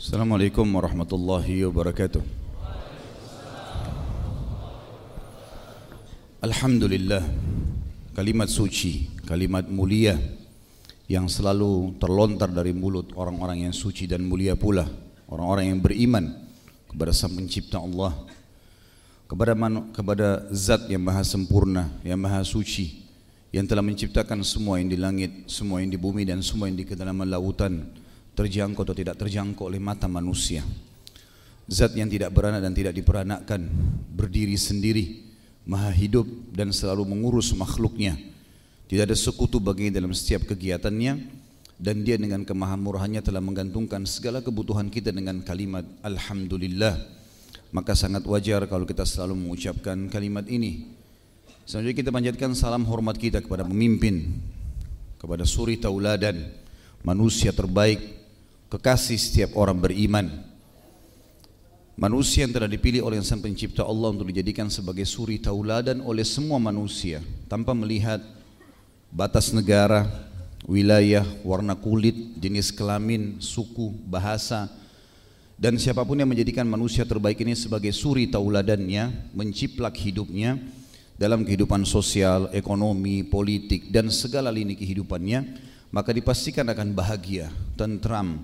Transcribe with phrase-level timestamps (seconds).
[0.00, 2.24] Assalamualaikum warahmatullahi wabarakatuh.
[6.40, 7.20] Alhamdulillah
[8.16, 10.16] kalimat suci, kalimat mulia
[11.04, 14.88] yang selalu terlontar dari mulut orang-orang yang suci dan mulia pula,
[15.28, 16.32] orang-orang yang beriman
[16.88, 18.16] kepada Sang Pencipta Allah,
[19.28, 23.04] kepada manu, kepada Zat yang Maha Sempurna, yang Maha Suci,
[23.52, 26.88] yang telah menciptakan semua yang di langit, semua yang di bumi dan semua yang di
[26.88, 27.99] kedalaman lautan
[28.34, 30.62] terjangkau atau tidak terjangkau oleh mata manusia.
[31.70, 33.62] Zat yang tidak beranak dan tidak diperanakkan,
[34.10, 35.22] berdiri sendiri,
[35.62, 38.18] maha hidup dan selalu mengurus makhluknya.
[38.90, 41.40] Tidak ada sekutu baginya dalam setiap kegiatannya
[41.78, 46.98] dan dia dengan kemahamurahannya telah menggantungkan segala kebutuhan kita dengan kalimat Alhamdulillah.
[47.70, 50.90] Maka sangat wajar kalau kita selalu mengucapkan kalimat ini.
[51.64, 54.42] Selanjutnya kita panjatkan salam hormat kita kepada pemimpin,
[55.22, 56.50] kepada suri tauladan,
[57.06, 58.19] manusia terbaik
[58.70, 60.30] kekasih setiap orang beriman.
[62.00, 66.56] Manusia yang telah dipilih oleh Sang Pencipta Allah untuk dijadikan sebagai suri tauladan oleh semua
[66.56, 68.24] manusia tanpa melihat
[69.12, 70.08] batas negara,
[70.64, 74.72] wilayah, warna kulit, jenis kelamin, suku, bahasa
[75.60, 80.56] dan siapa pun yang menjadikan manusia terbaik ini sebagai suri tauladannya, menciplak hidupnya
[81.20, 88.40] dalam kehidupan sosial, ekonomi, politik dan segala lini kehidupannya, maka dipastikan akan bahagia, tentram,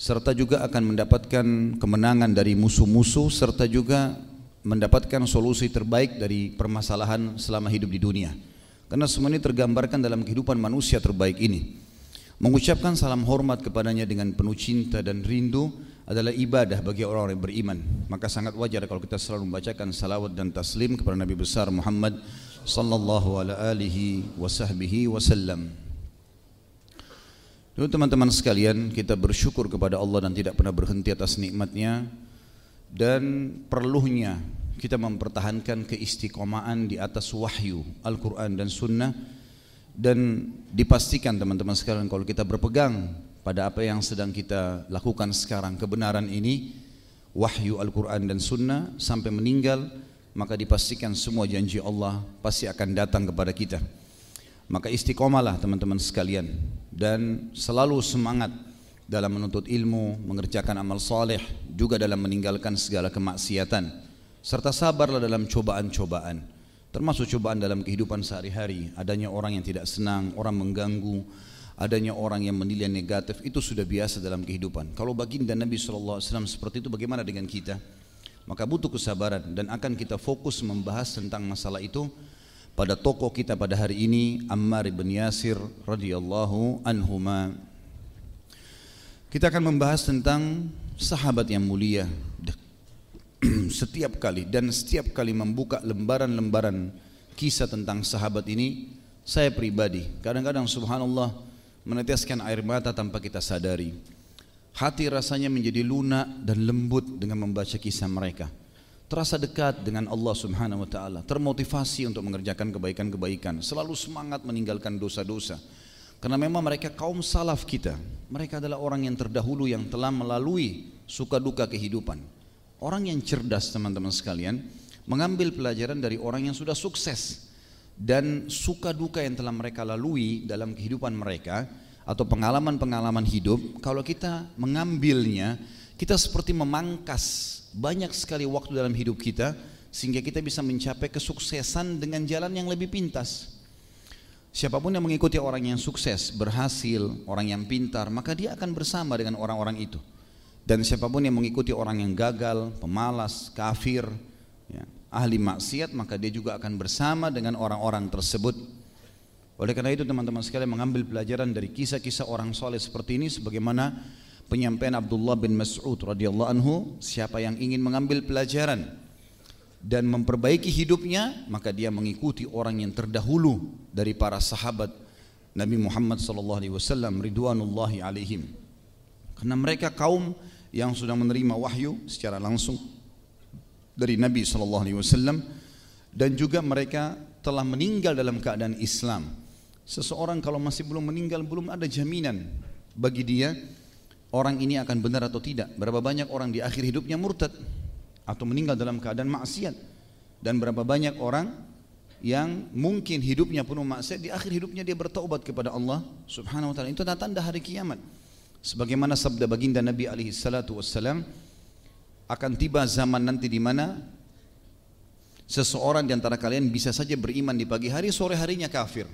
[0.00, 4.16] serta juga akan mendapatkan kemenangan dari musuh-musuh serta juga
[4.64, 8.32] mendapatkan solusi terbaik dari permasalahan selama hidup di dunia.
[8.88, 11.84] Karena semua ini tergambarkan dalam kehidupan manusia terbaik ini.
[12.40, 15.68] Mengucapkan salam hormat kepadanya dengan penuh cinta dan rindu
[16.08, 17.78] adalah ibadah bagi orang-orang yang beriman.
[18.08, 22.16] Maka sangat wajar kalau kita selalu membacakan salawat dan taslim kepada Nabi besar Muhammad
[22.64, 25.89] sallallahu alaihi wasallam.
[27.78, 32.06] Lalu teman-teman sekalian kita bersyukur kepada Allah dan tidak pernah berhenti atas nikmatnya.
[32.90, 34.34] Dan perlunya
[34.74, 39.14] kita mempertahankan keistiqomahan di atas wahyu Al-Quran dan Sunnah.
[39.94, 43.14] Dan dipastikan teman-teman sekalian kalau kita berpegang
[43.46, 46.74] pada apa yang sedang kita lakukan sekarang kebenaran ini
[47.32, 49.86] wahyu Al-Quran dan Sunnah sampai meninggal
[50.34, 53.78] maka dipastikan semua janji Allah pasti akan datang kepada kita
[54.70, 56.46] maka istiqomalah teman-teman sekalian
[56.94, 58.54] dan selalu semangat
[59.10, 61.42] dalam menuntut ilmu, mengerjakan amal soleh,
[61.74, 63.90] juga dalam meninggalkan segala kemaksiatan,
[64.38, 66.38] serta sabarlah dalam cobaan-cobaan,
[66.94, 68.94] termasuk cobaan dalam kehidupan sehari-hari.
[68.94, 71.26] Adanya orang yang tidak senang, orang mengganggu,
[71.74, 74.94] adanya orang yang menilai negatif, itu sudah biasa dalam kehidupan.
[74.94, 77.82] Kalau baginda Nabi SAW seperti itu, bagaimana dengan kita?
[78.46, 82.06] Maka butuh kesabaran dan akan kita fokus membahas tentang masalah itu
[82.80, 87.52] pada tokoh kita pada hari ini Ammar bin Yasir radhiyallahu anhuma.
[89.28, 92.08] Kita akan membahas tentang sahabat yang mulia.
[93.68, 96.88] setiap kali dan setiap kali membuka lembaran-lembaran
[97.36, 98.96] kisah tentang sahabat ini,
[99.28, 101.36] saya pribadi kadang-kadang subhanallah
[101.84, 103.92] meneteskan air mata tanpa kita sadari.
[104.72, 108.48] Hati rasanya menjadi lunak dan lembut dengan membaca kisah mereka
[109.10, 115.58] terasa dekat dengan Allah Subhanahu wa taala, termotivasi untuk mengerjakan kebaikan-kebaikan, selalu semangat meninggalkan dosa-dosa.
[116.22, 117.98] Karena memang mereka kaum salaf kita.
[118.30, 122.22] Mereka adalah orang yang terdahulu yang telah melalui suka duka kehidupan.
[122.78, 124.62] Orang yang cerdas teman-teman sekalian,
[125.10, 127.50] mengambil pelajaran dari orang yang sudah sukses
[127.98, 131.66] dan suka duka yang telah mereka lalui dalam kehidupan mereka
[132.06, 135.58] atau pengalaman-pengalaman hidup, kalau kita mengambilnya,
[135.98, 139.54] kita seperti memangkas banyak sekali waktu dalam hidup kita
[139.90, 143.58] sehingga kita bisa mencapai kesuksesan dengan jalan yang lebih pintas.
[144.50, 149.14] Siapa pun yang mengikuti orang yang sukses, berhasil, orang yang pintar, maka dia akan bersama
[149.14, 149.98] dengan orang-orang itu.
[150.66, 154.06] Dan siapa pun yang mengikuti orang yang gagal, pemalas, kafir,
[154.66, 158.58] ya, ahli maksiat, maka dia juga akan bersama dengan orang-orang tersebut.
[159.54, 163.92] Oleh karena itu teman-teman sekalian mengambil pelajaran dari kisah-kisah orang soleh seperti ini sebagaimana
[164.50, 168.98] penyampaian Abdullah bin Mas'ud radhiyallahu anhu siapa yang ingin mengambil pelajaran
[169.80, 174.90] dan memperbaiki hidupnya maka dia mengikuti orang yang terdahulu dari para sahabat
[175.54, 178.44] Nabi Muhammad sallallahu alaihi wasallam ridwanullahi alaihim.
[179.38, 180.36] Karena mereka kaum
[180.70, 182.76] yang sudah menerima wahyu secara langsung
[183.96, 185.42] dari Nabi sallallahu alaihi wasallam
[186.12, 189.32] dan juga mereka telah meninggal dalam keadaan Islam.
[189.88, 192.46] Seseorang kalau masih belum meninggal belum ada jaminan
[192.94, 193.56] bagi dia
[194.30, 195.70] orang ini akan benar atau tidak.
[195.74, 197.50] Berapa banyak orang di akhir hidupnya murtad
[198.26, 199.74] atau meninggal dalam keadaan maksiat
[200.40, 201.50] dan berapa banyak orang
[202.20, 206.92] yang mungkin hidupnya penuh maksiat di akhir hidupnya dia bertaubat kepada Allah Subhanahu wa taala.
[206.92, 207.98] Itu tanda hari kiamat.
[208.60, 211.24] Sebagaimana sabda baginda Nabi alaihi salatu wassalam
[212.28, 213.96] akan tiba zaman nanti di mana
[215.48, 219.08] seseorang di antara kalian bisa saja beriman di pagi hari, sore harinya kafir.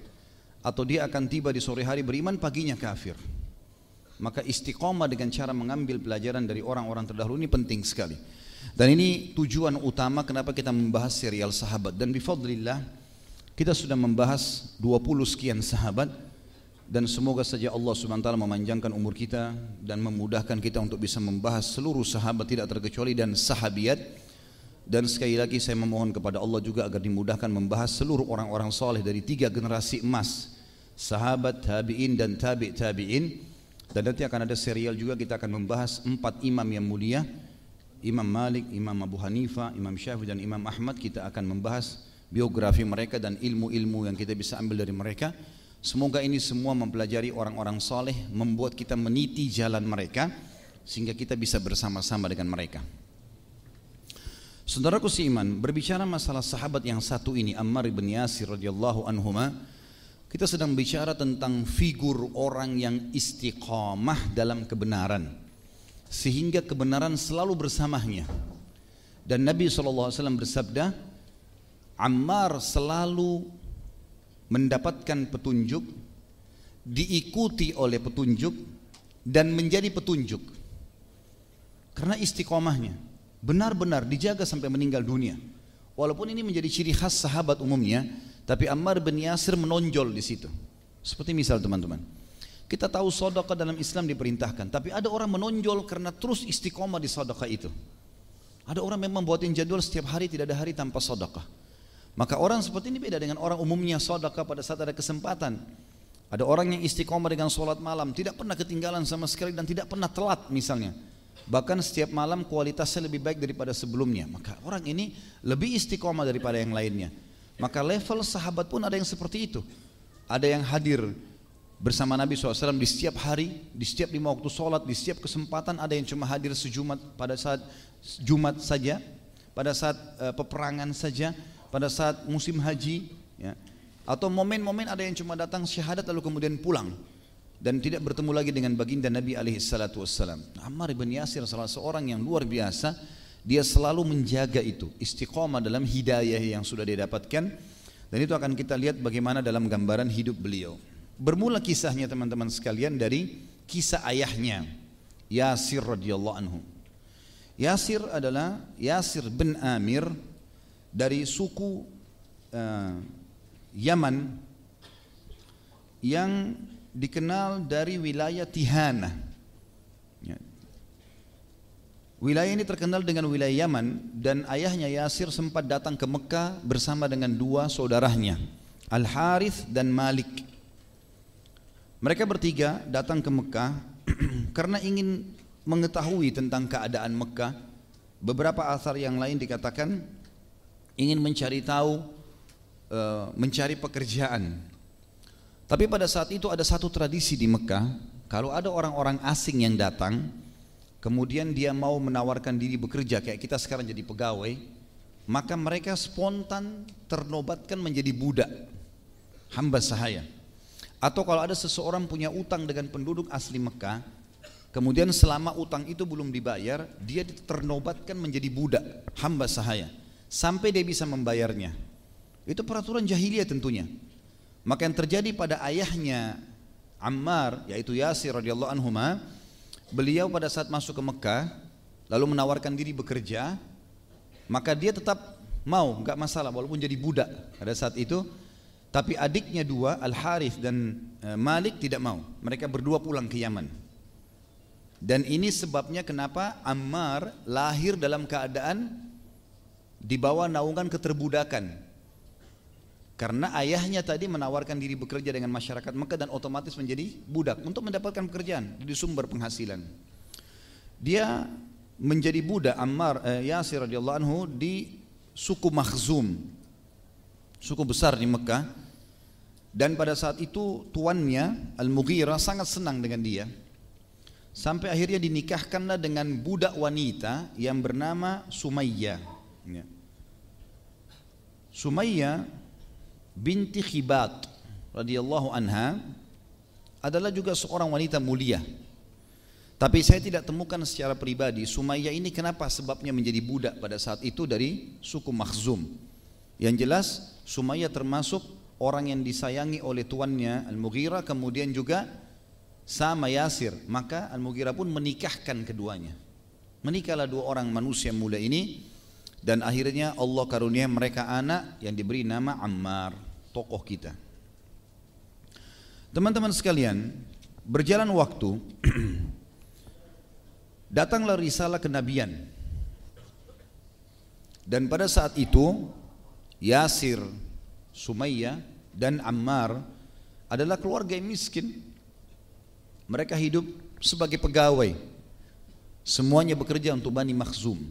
[0.66, 3.14] Atau dia akan tiba di sore hari beriman, paginya kafir.
[4.16, 8.16] Maka istiqomah dengan cara mengambil pelajaran dari orang-orang terdahulu ini penting sekali.
[8.72, 11.96] Dan ini tujuan utama kenapa kita membahas serial sahabat.
[11.96, 12.80] Dan bifadlillah
[13.56, 16.12] kita sudah membahas 20 sekian sahabat
[16.86, 21.18] dan semoga saja Allah Subhanahu wa taala memanjangkan umur kita dan memudahkan kita untuk bisa
[21.18, 23.98] membahas seluruh sahabat tidak terkecuali dan sahabiat
[24.86, 29.18] dan sekali lagi saya memohon kepada Allah juga agar dimudahkan membahas seluruh orang-orang soleh dari
[29.18, 30.54] tiga generasi emas
[30.94, 33.55] sahabat tabi'in dan tabi' tabi'in
[33.96, 37.24] dan nanti akan ada serial juga kita akan membahas empat imam yang mulia.
[38.04, 41.00] Imam Malik, Imam Abu Hanifa, Imam Syafi'i dan Imam Ahmad.
[41.00, 45.32] Kita akan membahas biografi mereka dan ilmu-ilmu yang kita bisa ambil dari mereka.
[45.80, 50.28] Semoga ini semua mempelajari orang-orang soleh membuat kita meniti jalan mereka
[50.84, 52.84] sehingga kita bisa bersama-sama dengan mereka.
[54.68, 59.56] Saudaraku seiman, berbicara masalah sahabat yang satu ini Ammar bin Yasir radhiyallahu anhuma,
[60.36, 65.32] kita sedang bicara tentang figur orang yang istiqamah dalam kebenaran
[66.12, 68.28] sehingga kebenaran selalu bersamanya.
[69.24, 70.92] Dan Nabi SAW bersabda,
[71.96, 73.48] Ammar selalu
[74.52, 75.88] mendapatkan petunjuk,
[76.84, 78.52] diikuti oleh petunjuk
[79.24, 80.44] dan menjadi petunjuk.
[81.96, 82.92] Karena istiqomahnya
[83.40, 85.40] benar-benar dijaga sampai meninggal dunia.
[85.96, 88.04] Walaupun ini menjadi ciri khas sahabat umumnya,
[88.46, 90.46] tapi Ammar bin Yasir menonjol di situ.
[91.02, 91.98] Seperti misal teman-teman,
[92.70, 97.46] kita tahu sodaka dalam Islam diperintahkan, tapi ada orang menonjol karena terus istiqomah di sodaka
[97.46, 97.70] itu.
[98.66, 101.42] Ada orang memang buatin jadwal setiap hari tidak ada hari tanpa sodaka.
[102.18, 105.62] Maka orang seperti ini beda dengan orang umumnya sodaka pada saat ada kesempatan.
[106.26, 110.10] Ada orang yang istiqomah dengan sholat malam, tidak pernah ketinggalan sama sekali dan tidak pernah
[110.10, 110.90] telat misalnya.
[111.46, 114.26] Bahkan setiap malam kualitasnya lebih baik daripada sebelumnya.
[114.26, 115.14] Maka orang ini
[115.46, 117.14] lebih istiqomah daripada yang lainnya.
[117.56, 119.60] Maka level sahabat pun ada yang seperti itu.
[120.28, 121.00] Ada yang hadir
[121.76, 125.92] bersama Nabi SAW di setiap hari, di setiap lima waktu sholat, di setiap kesempatan ada
[125.92, 127.60] yang cuma hadir sejumat pada saat
[128.20, 129.00] Jumat saja,
[129.56, 131.32] pada saat uh, peperangan saja,
[131.72, 133.52] pada saat musim haji ya.
[134.08, 136.92] atau momen-momen ada yang cuma datang syahadat lalu kemudian pulang
[137.56, 140.40] dan tidak bertemu lagi dengan baginda Nabi alaihi salatu wassalam.
[140.60, 142.96] Ammar bin Yasir salah seorang yang luar biasa
[143.46, 147.54] dia selalu menjaga itu istiqomah dalam hidayah yang sudah dia dapatkan
[148.10, 150.74] dan itu akan kita lihat bagaimana dalam gambaran hidup beliau.
[151.14, 154.66] Bermula kisahnya teman-teman sekalian dari kisah ayahnya
[155.30, 156.58] Yasir radhiyallahu anhu.
[157.54, 160.10] Yasir adalah Yasir bin Amir
[160.90, 161.86] dari suku
[162.50, 162.94] uh,
[163.72, 164.42] Yaman
[166.02, 166.54] yang
[166.92, 169.12] dikenal dari wilayah Tihana.
[172.16, 172.24] Ya.
[172.24, 177.28] Wilayah ini terkenal dengan wilayah Yaman dan ayahnya Yasir sempat datang ke Mekah bersama dengan
[177.28, 178.40] dua saudaranya,
[178.88, 180.28] Al Harith dan Malik.
[182.00, 183.76] Mereka bertiga datang ke Mekah
[184.56, 185.28] karena ingin
[185.68, 187.52] mengetahui tentang keadaan Mekah.
[188.16, 190.00] Beberapa asar yang lain dikatakan
[190.96, 192.00] ingin mencari tahu,
[192.88, 194.56] uh, mencari pekerjaan.
[195.68, 197.84] Tapi pada saat itu ada satu tradisi di Mekah,
[198.32, 200.32] kalau ada orang-orang asing yang datang,
[201.06, 204.58] kemudian dia mau menawarkan diri bekerja kayak kita sekarang jadi pegawai,
[205.30, 208.50] maka mereka spontan ternobatkan menjadi budak,
[209.54, 210.26] hamba sahaya.
[210.98, 214.02] Atau kalau ada seseorang punya utang dengan penduduk asli Mekah,
[214.74, 218.82] kemudian selama utang itu belum dibayar, dia ternobatkan menjadi budak,
[219.22, 219.86] hamba sahaya
[220.26, 221.70] sampai dia bisa membayarnya.
[222.42, 223.86] Itu peraturan jahiliyah tentunya.
[224.66, 226.42] Maka yang terjadi pada ayahnya
[226.98, 228.90] Ammar yaitu Yasir radhiyallahu anhu
[229.90, 231.42] beliau pada saat masuk ke Mekah
[232.06, 233.58] lalu menawarkan diri bekerja
[234.46, 237.28] maka dia tetap mau nggak masalah walaupun jadi budak
[237.58, 238.22] pada saat itu.
[238.94, 242.22] Tapi adiknya dua Al Harith dan e, Malik tidak mau.
[242.40, 243.68] Mereka berdua pulang ke Yaman.
[244.96, 248.88] Dan ini sebabnya kenapa Ammar lahir dalam keadaan
[250.00, 251.76] di bawah naungan keterbudakan.
[253.16, 258.28] Karena ayahnya tadi menawarkan diri bekerja dengan masyarakat Mekah dan otomatis menjadi budak untuk mendapatkan
[258.28, 259.80] pekerjaan di sumber penghasilan.
[261.00, 261.48] Dia
[261.96, 265.00] menjadi budak Ammar eh, Yasir radhiyallahu anhu di
[265.32, 266.36] suku Makhzum.
[267.56, 268.84] Suku besar di Mekah.
[269.72, 273.44] Dan pada saat itu tuannya Al-Mughirah sangat senang dengan dia.
[274.56, 279.20] Sampai akhirnya dinikahkanlah dengan budak wanita yang bernama Sumayyah.
[279.68, 279.84] Ya.
[281.76, 282.48] Sumayyah
[283.36, 284.48] binti Khibat
[284.96, 286.00] radhiyallahu anha
[287.04, 288.64] adalah juga seorang wanita mulia.
[289.76, 294.48] Tapi saya tidak temukan secara pribadi Sumayyah ini kenapa sebabnya menjadi budak pada saat itu
[294.48, 295.84] dari suku Makhzum.
[296.56, 297.06] Yang jelas
[297.44, 298.40] Sumayyah termasuk
[298.80, 302.08] orang yang disayangi oleh tuannya Al-Mughirah kemudian juga
[302.88, 303.76] sama Yasir.
[303.84, 306.16] Maka Al-Mughirah pun menikahkan keduanya.
[306.80, 308.88] Menikahlah dua orang manusia muda ini
[309.44, 313.12] dan akhirnya Allah karunia mereka anak yang diberi nama Ammar,
[313.56, 314.12] tokoh kita.
[316.12, 317.16] Teman-teman sekalian,
[317.64, 318.60] berjalan waktu
[320.86, 322.46] Datanglah risalah kenabian.
[324.66, 325.90] Dan pada saat itu
[326.62, 327.22] Yasir,
[327.94, 328.58] Sumayyah
[328.94, 329.82] dan Ammar
[330.50, 331.82] adalah keluarga yang miskin.
[333.06, 333.66] Mereka hidup
[334.02, 334.94] sebagai pegawai.
[336.06, 337.82] Semuanya bekerja untuk Bani Makhzum.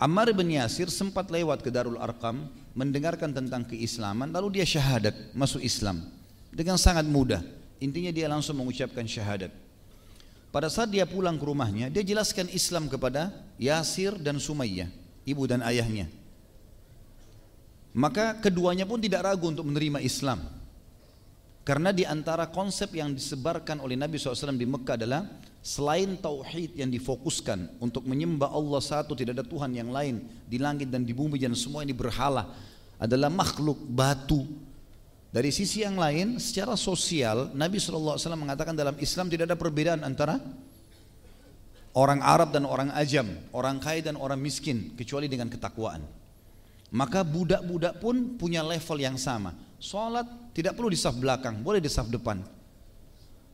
[0.00, 5.58] Ammar bin Yasir sempat lewat ke Darul Arqam mendengarkan tentang keislaman lalu dia syahadat masuk
[5.58, 6.06] Islam
[6.54, 7.42] dengan sangat mudah.
[7.82, 9.50] Intinya dia langsung mengucapkan syahadat.
[10.54, 14.88] Pada saat dia pulang ke rumahnya, dia jelaskan Islam kepada Yasir dan Sumayyah,
[15.26, 16.06] ibu dan ayahnya.
[17.92, 20.38] Maka keduanya pun tidak ragu untuk menerima Islam.
[21.66, 25.22] Karena di antara konsep yang disebarkan oleh Nabi SAW di Mekah adalah
[25.60, 30.88] selain tauhid yang difokuskan untuk menyembah Allah satu tidak ada Tuhan yang lain di langit
[30.88, 32.48] dan di bumi dan semua ini berhala
[32.98, 34.44] adalah makhluk batu
[35.28, 40.40] dari sisi yang lain, secara sosial, Nabi SAW mengatakan dalam Islam tidak ada perbedaan antara
[41.92, 46.00] orang Arab dan orang Ajam, orang kaya dan orang miskin, kecuali dengan ketakwaan.
[46.96, 49.52] Maka budak-budak pun punya level yang sama.
[49.76, 50.24] Sholat
[50.56, 52.40] tidak perlu di saf belakang, boleh di saf depan.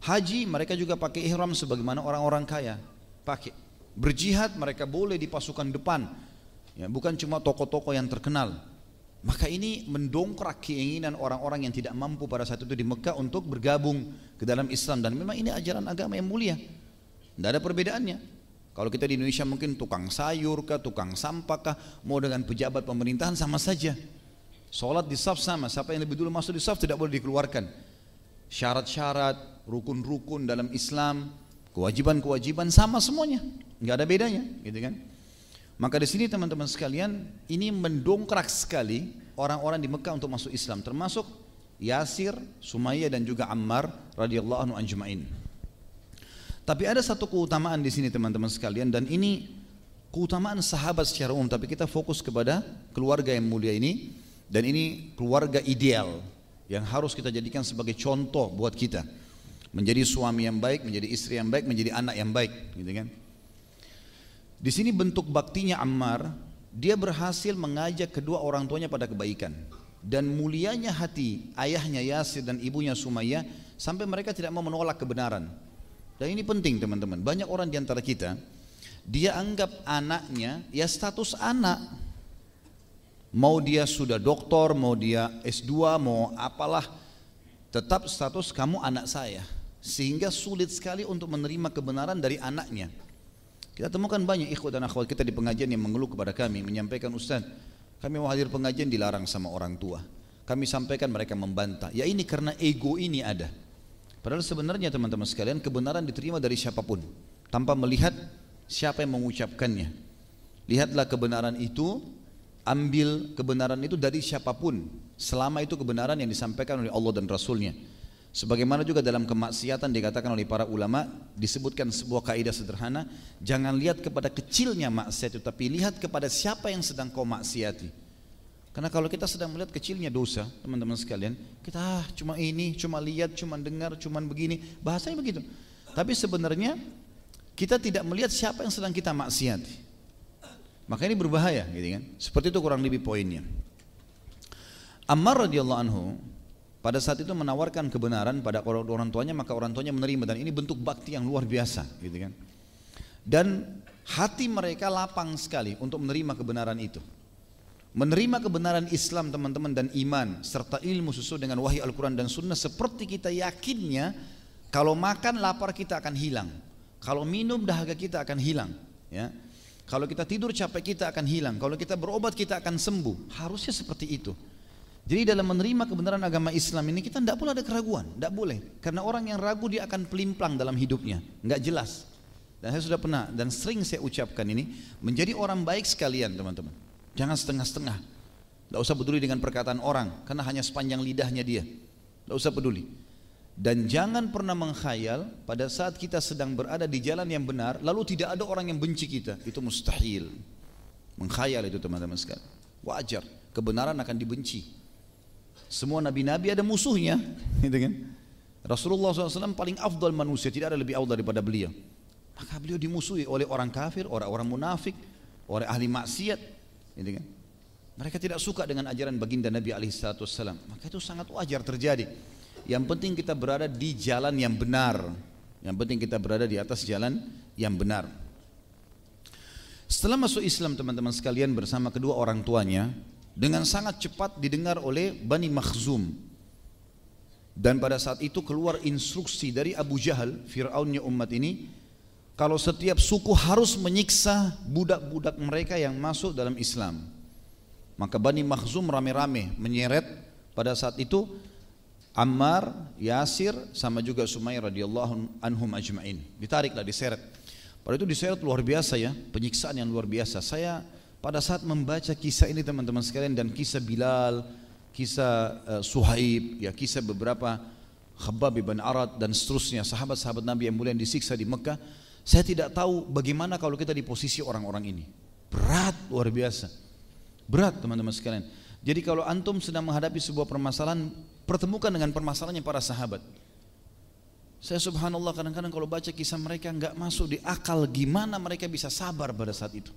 [0.07, 2.79] Haji mereka juga pakai ihram sebagaimana orang-orang kaya
[3.27, 3.51] pakai.
[3.99, 6.07] Berjihad mereka boleh di pasukan depan.
[6.79, 8.74] Ya, bukan cuma tokoh-tokoh yang terkenal.
[9.25, 14.13] Maka ini mendongkrak keinginan orang-orang yang tidak mampu pada saat itu di Mekah untuk bergabung
[14.37, 16.61] ke dalam Islam dan memang ini ajaran agama yang mulia.
[17.33, 18.37] Tidak ada perbedaannya.
[18.77, 23.33] Kalau kita di Indonesia mungkin tukang sayur kah, tukang sampah kah, mau dengan pejabat pemerintahan
[23.33, 23.97] sama saja.
[24.69, 27.65] Sholat di saf sama, siapa yang lebih dulu masuk di saf tidak boleh dikeluarkan.
[28.51, 31.33] Syarat-syarat, rukun-rukun dalam Islam,
[31.73, 33.41] kewajiban-kewajiban sama semuanya,
[33.79, 35.14] nggak ada bedanya, gitu kan?
[35.75, 41.27] Maka di sini teman-teman sekalian, ini mendongkrak sekali orang-orang di Mekah untuk masuk Islam, termasuk
[41.83, 45.27] Yasir, Sumayyah dan juga Ammar radhiyallahu anhu anjumain.
[46.65, 49.51] Tapi ada satu keutamaan di sini teman-teman sekalian dan ini
[50.09, 52.65] keutamaan sahabat secara umum tapi kita fokus kepada
[52.97, 54.17] keluarga yang mulia ini
[54.49, 56.25] dan ini keluarga ideal
[56.71, 59.05] yang harus kita jadikan sebagai contoh buat kita
[59.75, 63.11] menjadi suami yang baik, menjadi istri yang baik, menjadi anak yang baik, gitu kan?
[64.65, 66.33] Di sini bentuk baktinya Ammar,
[66.73, 69.53] dia berhasil mengajak kedua orang tuanya pada kebaikan.
[70.01, 73.45] Dan mulianya hati ayahnya Yasir dan ibunya Sumayyah
[73.77, 75.53] sampai mereka tidak mau menolak kebenaran.
[76.17, 77.21] Dan ini penting teman-teman.
[77.21, 78.41] Banyak orang di antara kita
[79.05, 81.85] dia anggap anaknya ya status anak.
[83.35, 86.87] Mau dia sudah doktor, mau dia S2, mau apalah,
[87.69, 89.45] tetap status kamu anak saya.
[89.85, 92.89] Sehingga sulit sekali untuk menerima kebenaran dari anaknya.
[93.75, 97.43] Kita temukan banyak ikhwat dan akhwat kita di pengajian yang mengeluh kepada kami menyampaikan Ustaz,
[97.99, 99.99] kami mau hadir pengajian dilarang sama orang tua.
[100.47, 101.91] Kami sampaikan mereka membantah.
[101.91, 103.51] Ya ini karena ego ini ada.
[104.23, 107.03] Padahal sebenarnya teman-teman sekalian kebenaran diterima dari siapa pun
[107.51, 108.15] tanpa melihat
[108.71, 109.91] siapa yang mengucapkannya.
[110.71, 112.01] Lihatlah kebenaran itu,
[112.65, 114.87] ambil kebenaran itu dari siapa pun
[115.19, 117.75] selama itu kebenaran yang disampaikan oleh Allah dan Rasulnya.
[118.35, 121.07] Sebagaimana juga dalam kemaksiatan dikatakan oleh para ulama
[121.39, 123.07] disebutkan sebuah kaidah sederhana,
[123.39, 127.95] jangan lihat kepada kecilnya maksiat itu tapi lihat kepada siapa yang sedang kau maksiati.
[128.75, 133.39] Karena kalau kita sedang melihat kecilnya dosa, teman-teman sekalian, kita ah, cuma ini, cuma lihat,
[133.39, 135.39] cuma dengar, cuma begini, bahasanya begitu.
[135.95, 136.75] Tapi sebenarnya
[137.55, 139.79] kita tidak melihat siapa yang sedang kita maksiati.
[140.91, 142.03] Maka ini berbahaya, gitu kan?
[142.19, 143.47] Seperti itu kurang lebih poinnya.
[145.07, 146.19] Ammar radhiyallahu anhu
[146.85, 150.29] pada saat itu menawarkan kebenaran pada orang, tuanya maka orang tuanya menerima.
[150.29, 152.33] Dan ini bentuk bakti yang luar biasa gitu kan.
[153.25, 153.65] Dan
[154.05, 157.01] hati mereka lapang sekali untuk menerima kebenaran itu.
[157.97, 163.09] Menerima kebenaran Islam teman-teman dan iman serta ilmu sesuai dengan wahyu Al-Quran dan Sunnah seperti
[163.09, 164.13] kita yakinnya
[164.69, 166.53] kalau makan lapar kita akan hilang.
[167.01, 168.77] Kalau minum dahaga kita akan hilang
[169.09, 169.33] ya.
[169.89, 171.57] Kalau kita tidur capek kita akan hilang.
[171.57, 173.41] Kalau kita berobat kita akan sembuh.
[173.41, 174.37] Harusnya seperti itu
[175.05, 178.59] jadi dalam menerima kebenaran agama Islam ini kita tidak boleh ada keraguan, tidak boleh.
[178.81, 182.09] Karena orang yang ragu dia akan pelimplang dalam hidupnya, nggak jelas.
[182.65, 184.73] Dan saya sudah pernah dan sering saya ucapkan ini
[185.05, 186.73] menjadi orang baik sekalian teman-teman.
[187.13, 188.01] Jangan setengah-setengah.
[188.73, 191.61] Tidak usah peduli dengan perkataan orang karena hanya sepanjang lidahnya dia.
[191.61, 192.89] Tidak usah peduli.
[193.55, 198.41] Dan jangan pernah mengkhayal pada saat kita sedang berada di jalan yang benar lalu tidak
[198.41, 199.37] ada orang yang benci kita.
[199.45, 200.33] Itu mustahil.
[201.21, 202.49] Mengkhayal itu teman-teman sekalian.
[202.81, 204.84] Wajar, kebenaran akan dibenci.
[205.69, 207.19] Semua nabi-nabi ada musuhnya,
[207.65, 207.93] gitu kan?
[208.65, 211.69] Rasulullah SAW paling afdal manusia, tidak ada lebih afdal daripada beliau.
[212.35, 214.97] Maka beliau dimusuhi oleh orang kafir, orang-orang munafik,
[215.47, 216.41] oleh ahli maksiat,
[216.97, 217.25] gitu kan?
[217.95, 220.59] Mereka tidak suka dengan ajaran baginda Nabi SAW.
[220.67, 222.11] Maka itu sangat wajar terjadi.
[222.67, 224.99] Yang penting kita berada di jalan yang benar.
[225.63, 227.23] Yang penting kita berada di atas jalan
[227.55, 228.11] yang benar.
[229.87, 232.91] Setelah masuk Islam teman-teman sekalian bersama kedua orang tuanya,
[233.35, 236.15] dengan sangat cepat didengar oleh Bani Makhzum.
[237.55, 241.71] Dan pada saat itu keluar instruksi dari Abu Jahal, Fir'aunnya umat ini,
[242.35, 247.07] kalau setiap suku harus menyiksa budak-budak mereka yang masuk dalam Islam.
[247.95, 250.03] Maka Bani Makhzum rame-rame menyeret
[250.51, 251.31] pada saat itu
[252.15, 256.23] Ammar, Yasir sama juga Sumair radhiyallahu anhum ajmain.
[256.39, 257.19] Ditariklah diseret.
[257.83, 260.39] Pada itu diseret luar biasa ya, penyiksaan yang luar biasa.
[260.43, 260.83] Saya
[261.25, 264.45] pada saat membaca kisah ini teman-teman sekalian dan kisah Bilal,
[264.93, 267.57] kisah uh, Suhaib, ya kisah beberapa
[268.21, 271.81] Khabbab bin Arad dan seterusnya sahabat-sahabat Nabi yang mulia yang disiksa di Mekah,
[272.21, 275.05] saya tidak tahu bagaimana kalau kita di posisi orang-orang ini.
[275.49, 276.69] Berat luar biasa.
[277.49, 278.45] Berat teman-teman sekalian.
[278.85, 281.09] Jadi kalau antum sedang menghadapi sebuah permasalahan,
[281.49, 283.25] pertemukan dengan permasalahannya para sahabat.
[284.61, 289.33] Saya subhanallah kadang-kadang kalau baca kisah mereka nggak masuk di akal gimana mereka bisa sabar
[289.33, 289.89] pada saat itu.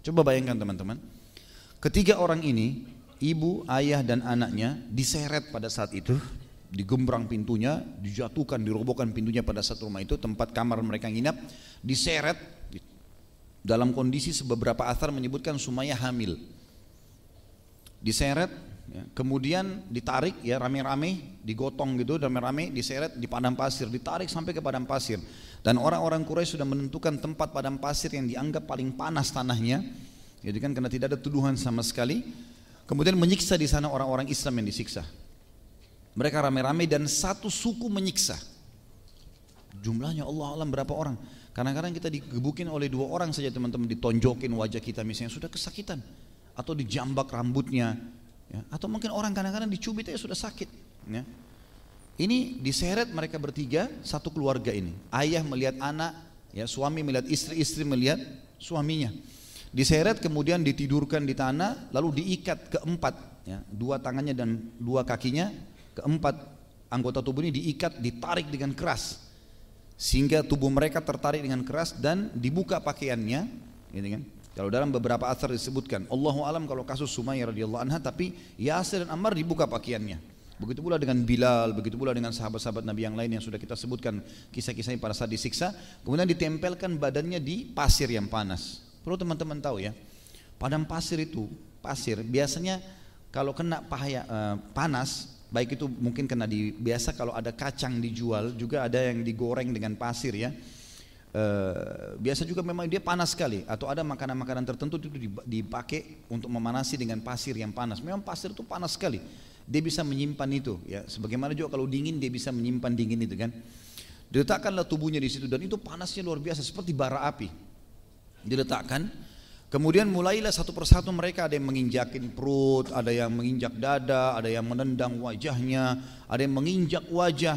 [0.00, 0.96] Coba bayangkan teman-teman.
[1.80, 2.88] Ketiga orang ini,
[3.20, 6.16] ibu, ayah dan anaknya diseret pada saat itu,
[6.72, 11.36] digembrang pintunya, dijatuhkan, dirobohkan pintunya pada saat rumah itu, tempat kamar mereka nginap,
[11.84, 12.36] diseret
[13.60, 16.40] dalam kondisi beberapa asar menyebutkan Sumaya hamil.
[18.00, 18.48] Diseret
[18.90, 24.58] Ya, kemudian ditarik ya rame-rame, digotong gitu rame-rame, diseret di padang pasir, ditarik sampai ke
[24.58, 25.22] padang pasir.
[25.62, 29.86] Dan orang-orang Quraisy sudah menentukan tempat padang pasir yang dianggap paling panas tanahnya,
[30.42, 32.26] jadi kan karena tidak ada tuduhan sama sekali.
[32.90, 35.06] Kemudian menyiksa di sana orang-orang Islam yang disiksa.
[36.18, 38.34] Mereka rame-rame dan satu suku menyiksa.
[39.78, 41.14] Jumlahnya Allah alam berapa orang?
[41.54, 46.02] Kadang-kadang kita digebukin oleh dua orang saja teman-teman ditonjokin wajah kita misalnya sudah kesakitan
[46.58, 47.94] atau dijambak rambutnya
[48.50, 50.68] ya, atau mungkin orang kadang-kadang dicubit aja sudah sakit
[51.08, 51.22] ya.
[52.20, 54.92] ini diseret mereka bertiga satu keluarga ini.
[55.08, 56.12] Ayah melihat anak
[56.50, 58.18] ya suami melihat istri istri melihat
[58.58, 59.14] suaminya.
[59.70, 63.14] Diseret kemudian ditidurkan di tanah lalu diikat keempat
[63.46, 65.54] ya, dua tangannya dan dua kakinya
[65.94, 66.34] keempat
[66.90, 69.30] anggota tubuh ini diikat ditarik dengan keras.
[69.94, 73.46] Sehingga tubuh mereka tertarik dengan keras dan dibuka pakaiannya
[73.94, 74.22] gitu kan
[74.60, 79.16] kalau dalam beberapa asar disebutkan, Allahu alam kalau kasus Sumayyah radhiyallahu anha tapi Yasir dan
[79.16, 80.20] Ammar dibuka pakaiannya.
[80.60, 84.20] Begitu pula dengan Bilal, begitu pula dengan sahabat-sahabat Nabi yang lain yang sudah kita sebutkan
[84.52, 85.72] kisah-kisahnya pada saat disiksa,
[86.04, 88.84] kemudian ditempelkan badannya di pasir yang panas.
[89.00, 89.96] Perlu teman-teman tahu ya,
[90.60, 91.48] padang pasir itu
[91.80, 92.84] pasir biasanya
[93.32, 98.52] kalau kena pahaya, uh, panas, baik itu mungkin kena di biasa kalau ada kacang dijual
[98.60, 100.52] juga ada yang digoreng dengan pasir ya
[101.30, 106.98] Uh, biasa juga memang dia panas sekali atau ada makanan-makanan tertentu itu dipakai untuk memanasi
[106.98, 108.02] dengan pasir yang panas.
[108.02, 109.22] Memang pasir itu panas sekali.
[109.62, 111.06] Dia bisa menyimpan itu ya.
[111.06, 113.54] Sebagaimana juga kalau dingin dia bisa menyimpan dingin itu kan.
[114.30, 117.46] Diletakkanlah tubuhnya di situ dan itu panasnya luar biasa seperti bara api.
[118.42, 119.06] Diletakkan
[119.70, 124.66] Kemudian mulailah satu persatu mereka ada yang menginjakin perut, ada yang menginjak dada, ada yang
[124.66, 125.94] menendang wajahnya,
[126.26, 127.54] ada yang menginjak wajah.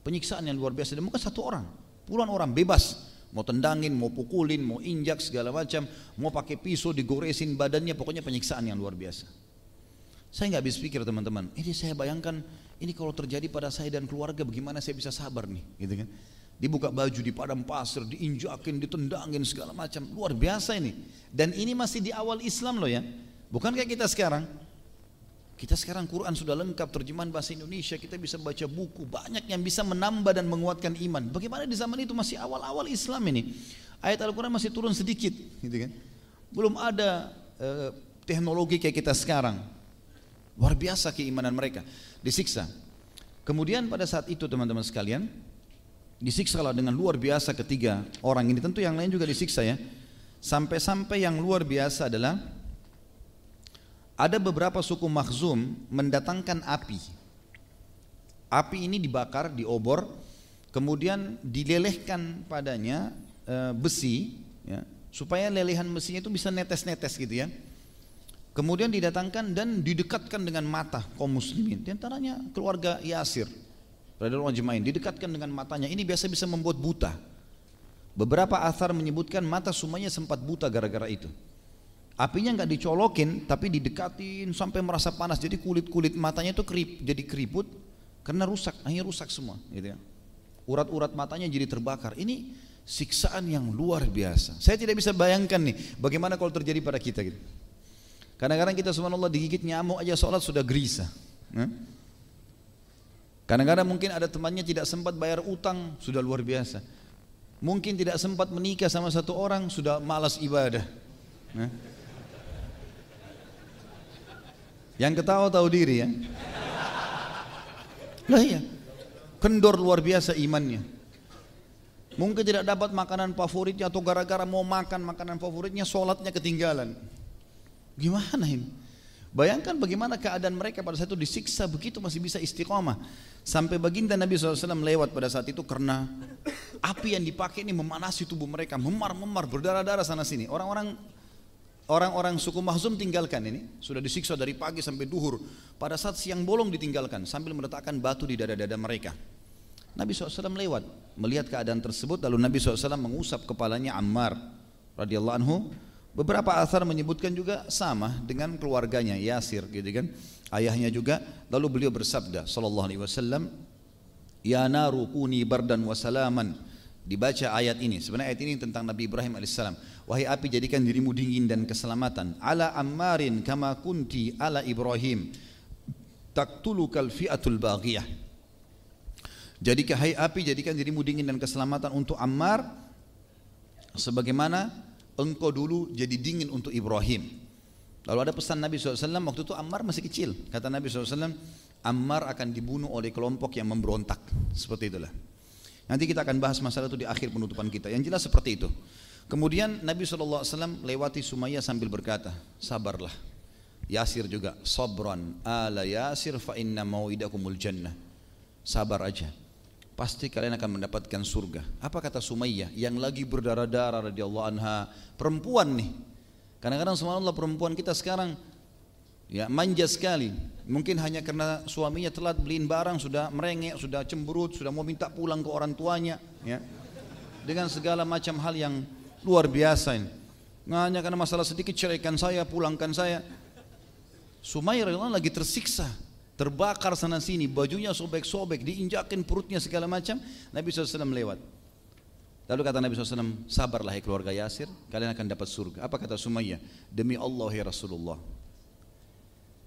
[0.00, 1.68] Penyiksaan yang luar biasa dan bukan satu orang,
[2.06, 5.88] Puluhan orang bebas mau tendangin, mau pukulin, mau injak segala macam,
[6.20, 9.24] mau pakai pisau digoresin badannya, pokoknya penyiksaan yang luar biasa.
[10.32, 12.40] Saya nggak habis pikir teman-teman, ini saya bayangkan
[12.80, 16.08] ini kalau terjadi pada saya dan keluarga bagaimana saya bisa sabar nih, gitu kan?
[16.56, 20.94] Dibuka baju di padang pasir, diinjakin, ditendangin segala macam, luar biasa ini.
[21.32, 23.00] Dan ini masih di awal Islam loh ya,
[23.48, 24.44] bukan kayak kita sekarang.
[25.62, 29.86] Kita sekarang Quran sudah lengkap terjemahan bahasa Indonesia, kita bisa baca buku, banyak yang bisa
[29.86, 31.30] menambah dan menguatkan iman.
[31.30, 33.54] Bagaimana di zaman itu masih awal-awal Islam ini?
[34.02, 35.30] Ayat Al-Quran masih turun sedikit,
[35.62, 35.94] gitu kan?
[36.50, 37.30] Belum ada
[37.62, 37.94] uh,
[38.26, 39.62] teknologi kayak kita sekarang.
[40.58, 41.86] Luar biasa keimanan mereka,
[42.26, 42.66] disiksa.
[43.46, 45.30] Kemudian pada saat itu teman-teman sekalian,
[46.18, 48.58] disiksalah dengan luar biasa ketiga orang ini.
[48.58, 49.78] Tentu yang lain juga disiksa ya.
[50.42, 52.34] Sampai-sampai yang luar biasa adalah
[54.16, 57.00] ada beberapa suku Makhzum mendatangkan api.
[58.52, 60.04] Api ini dibakar di obor,
[60.70, 63.10] kemudian dilelehkan padanya
[63.48, 64.36] e, besi,
[64.68, 67.48] ya, supaya lelehan besinya itu bisa netes-netes gitu ya.
[68.52, 71.80] Kemudian didatangkan dan didekatkan dengan mata kaum muslimin.
[71.80, 73.48] Di antaranya keluarga Yasir
[74.20, 75.88] radhiyallahu ajmain didekatkan dengan matanya.
[75.88, 77.16] Ini biasa bisa membuat buta.
[78.12, 81.32] Beberapa athar menyebutkan mata Sumayyah sempat buta gara-gara itu.
[82.12, 85.40] Apinya nggak dicolokin, tapi didekatin sampai merasa panas.
[85.40, 87.64] Jadi kulit-kulit matanya itu kerip, jadi keriput
[88.20, 89.56] karena rusak, akhirnya rusak semua.
[89.72, 89.98] Gitu ya.
[90.68, 92.12] Urat-urat matanya jadi terbakar.
[92.20, 92.52] Ini
[92.84, 94.60] siksaan yang luar biasa.
[94.60, 97.38] Saya tidak bisa bayangkan nih, bagaimana kalau terjadi pada kita gitu.
[98.36, 101.08] Kadang-kadang kita subhanallah digigit nyamuk aja sholat sudah gerisah.
[103.46, 106.82] Kadang-kadang mungkin ada temannya tidak sempat bayar utang, sudah luar biasa.
[107.62, 110.82] Mungkin tidak sempat menikah sama satu orang sudah malas ibadah.
[111.54, 111.91] Nah.
[115.02, 116.08] Yang ketawa tahu diri ya.
[118.30, 118.62] Lah iya.
[119.42, 120.78] Kendor luar biasa imannya.
[122.14, 126.94] Mungkin tidak dapat makanan favoritnya atau gara-gara mau makan makanan favoritnya sholatnya ketinggalan.
[127.98, 128.70] Gimana ini?
[129.32, 133.00] Bayangkan bagaimana keadaan mereka pada saat itu disiksa begitu masih bisa istiqomah.
[133.42, 136.06] Sampai baginda Nabi SAW lewat pada saat itu karena
[136.78, 140.46] api yang dipakai ini memanasi tubuh mereka, memar-memar, berdarah-darah sana sini.
[140.46, 140.94] Orang-orang
[141.90, 145.40] orang-orang suku Mahzum tinggalkan ini, sudah disiksa dari pagi sampai duhur.
[145.80, 149.16] Pada saat siang bolong ditinggalkan sambil meletakkan batu di dada-dada mereka.
[149.92, 150.82] Nabi SAW lewat
[151.20, 154.32] melihat keadaan tersebut lalu Nabi SAW mengusap kepalanya Ammar
[154.96, 155.56] radhiyallahu anhu
[156.12, 160.12] Beberapa asar menyebutkan juga sama dengan keluarganya Yasir gitu kan.
[160.52, 163.48] Ayahnya juga lalu beliau bersabda sallallahu alaihi wasallam
[164.44, 166.52] Ya naru kuni bardan wa salaman
[167.00, 169.72] Dibaca ayat ini Sebenarnya ayat ini tentang Nabi Ibrahim alaihissalam
[170.04, 175.30] Wahai api jadikan dirimu dingin dan keselamatan Ala ammarin kama kunti ala Ibrahim
[176.34, 178.04] Taktulukal fi'atul baghiyah
[179.62, 182.66] Jadikan hai api jadikan dirimu dingin dan keselamatan untuk Ammar
[183.94, 184.72] Sebagaimana
[185.20, 187.28] engkau dulu jadi dingin untuk Ibrahim.
[188.02, 190.34] Lalu ada pesan Nabi SAW, waktu itu Ammar masih kecil.
[190.50, 191.30] Kata Nabi SAW,
[191.82, 194.18] Ammar akan dibunuh oleh kelompok yang memberontak.
[194.54, 195.12] Seperti itulah.
[195.86, 197.90] Nanti kita akan bahas masalah itu di akhir penutupan kita.
[197.92, 198.68] Yang jelas seperti itu.
[199.32, 200.44] Kemudian Nabi SAW
[200.84, 203.12] lewati Sumayyah sambil berkata, sabarlah.
[203.88, 207.96] Yasir juga, sabran ala Yasir fa inna mau'idakumul jannah.
[208.60, 209.32] Sabar aja
[209.92, 211.62] pasti kalian akan mendapatkan surga.
[211.80, 215.90] Apa kata Sumayyah yang lagi berdarah-darah radhiyallahu anha, perempuan nih.
[216.60, 218.36] Kadang-kadang subhanallah perempuan kita sekarang
[219.32, 220.32] ya manja sekali.
[220.62, 225.42] Mungkin hanya karena suaminya telat beliin barang sudah merengek, sudah cemberut, sudah mau minta pulang
[225.42, 226.62] ke orang tuanya, ya.
[227.42, 228.74] Dengan segala macam hal yang
[229.26, 230.10] luar biasa ini.
[230.70, 233.22] Hanya karena masalah sedikit ceraikan saya, pulangkan saya.
[234.42, 235.90] Radhiyallahu lagi tersiksa
[236.42, 240.18] terbakar sana sini, bajunya sobek-sobek, diinjakin perutnya segala macam,
[240.50, 241.38] Nabi SAW lewat.
[242.50, 245.86] Lalu kata Nabi SAW, sabarlah ya keluarga Yasir, kalian akan dapat surga.
[245.86, 246.58] Apa kata Sumayyah?
[246.90, 248.18] Demi Allah ya Rasulullah.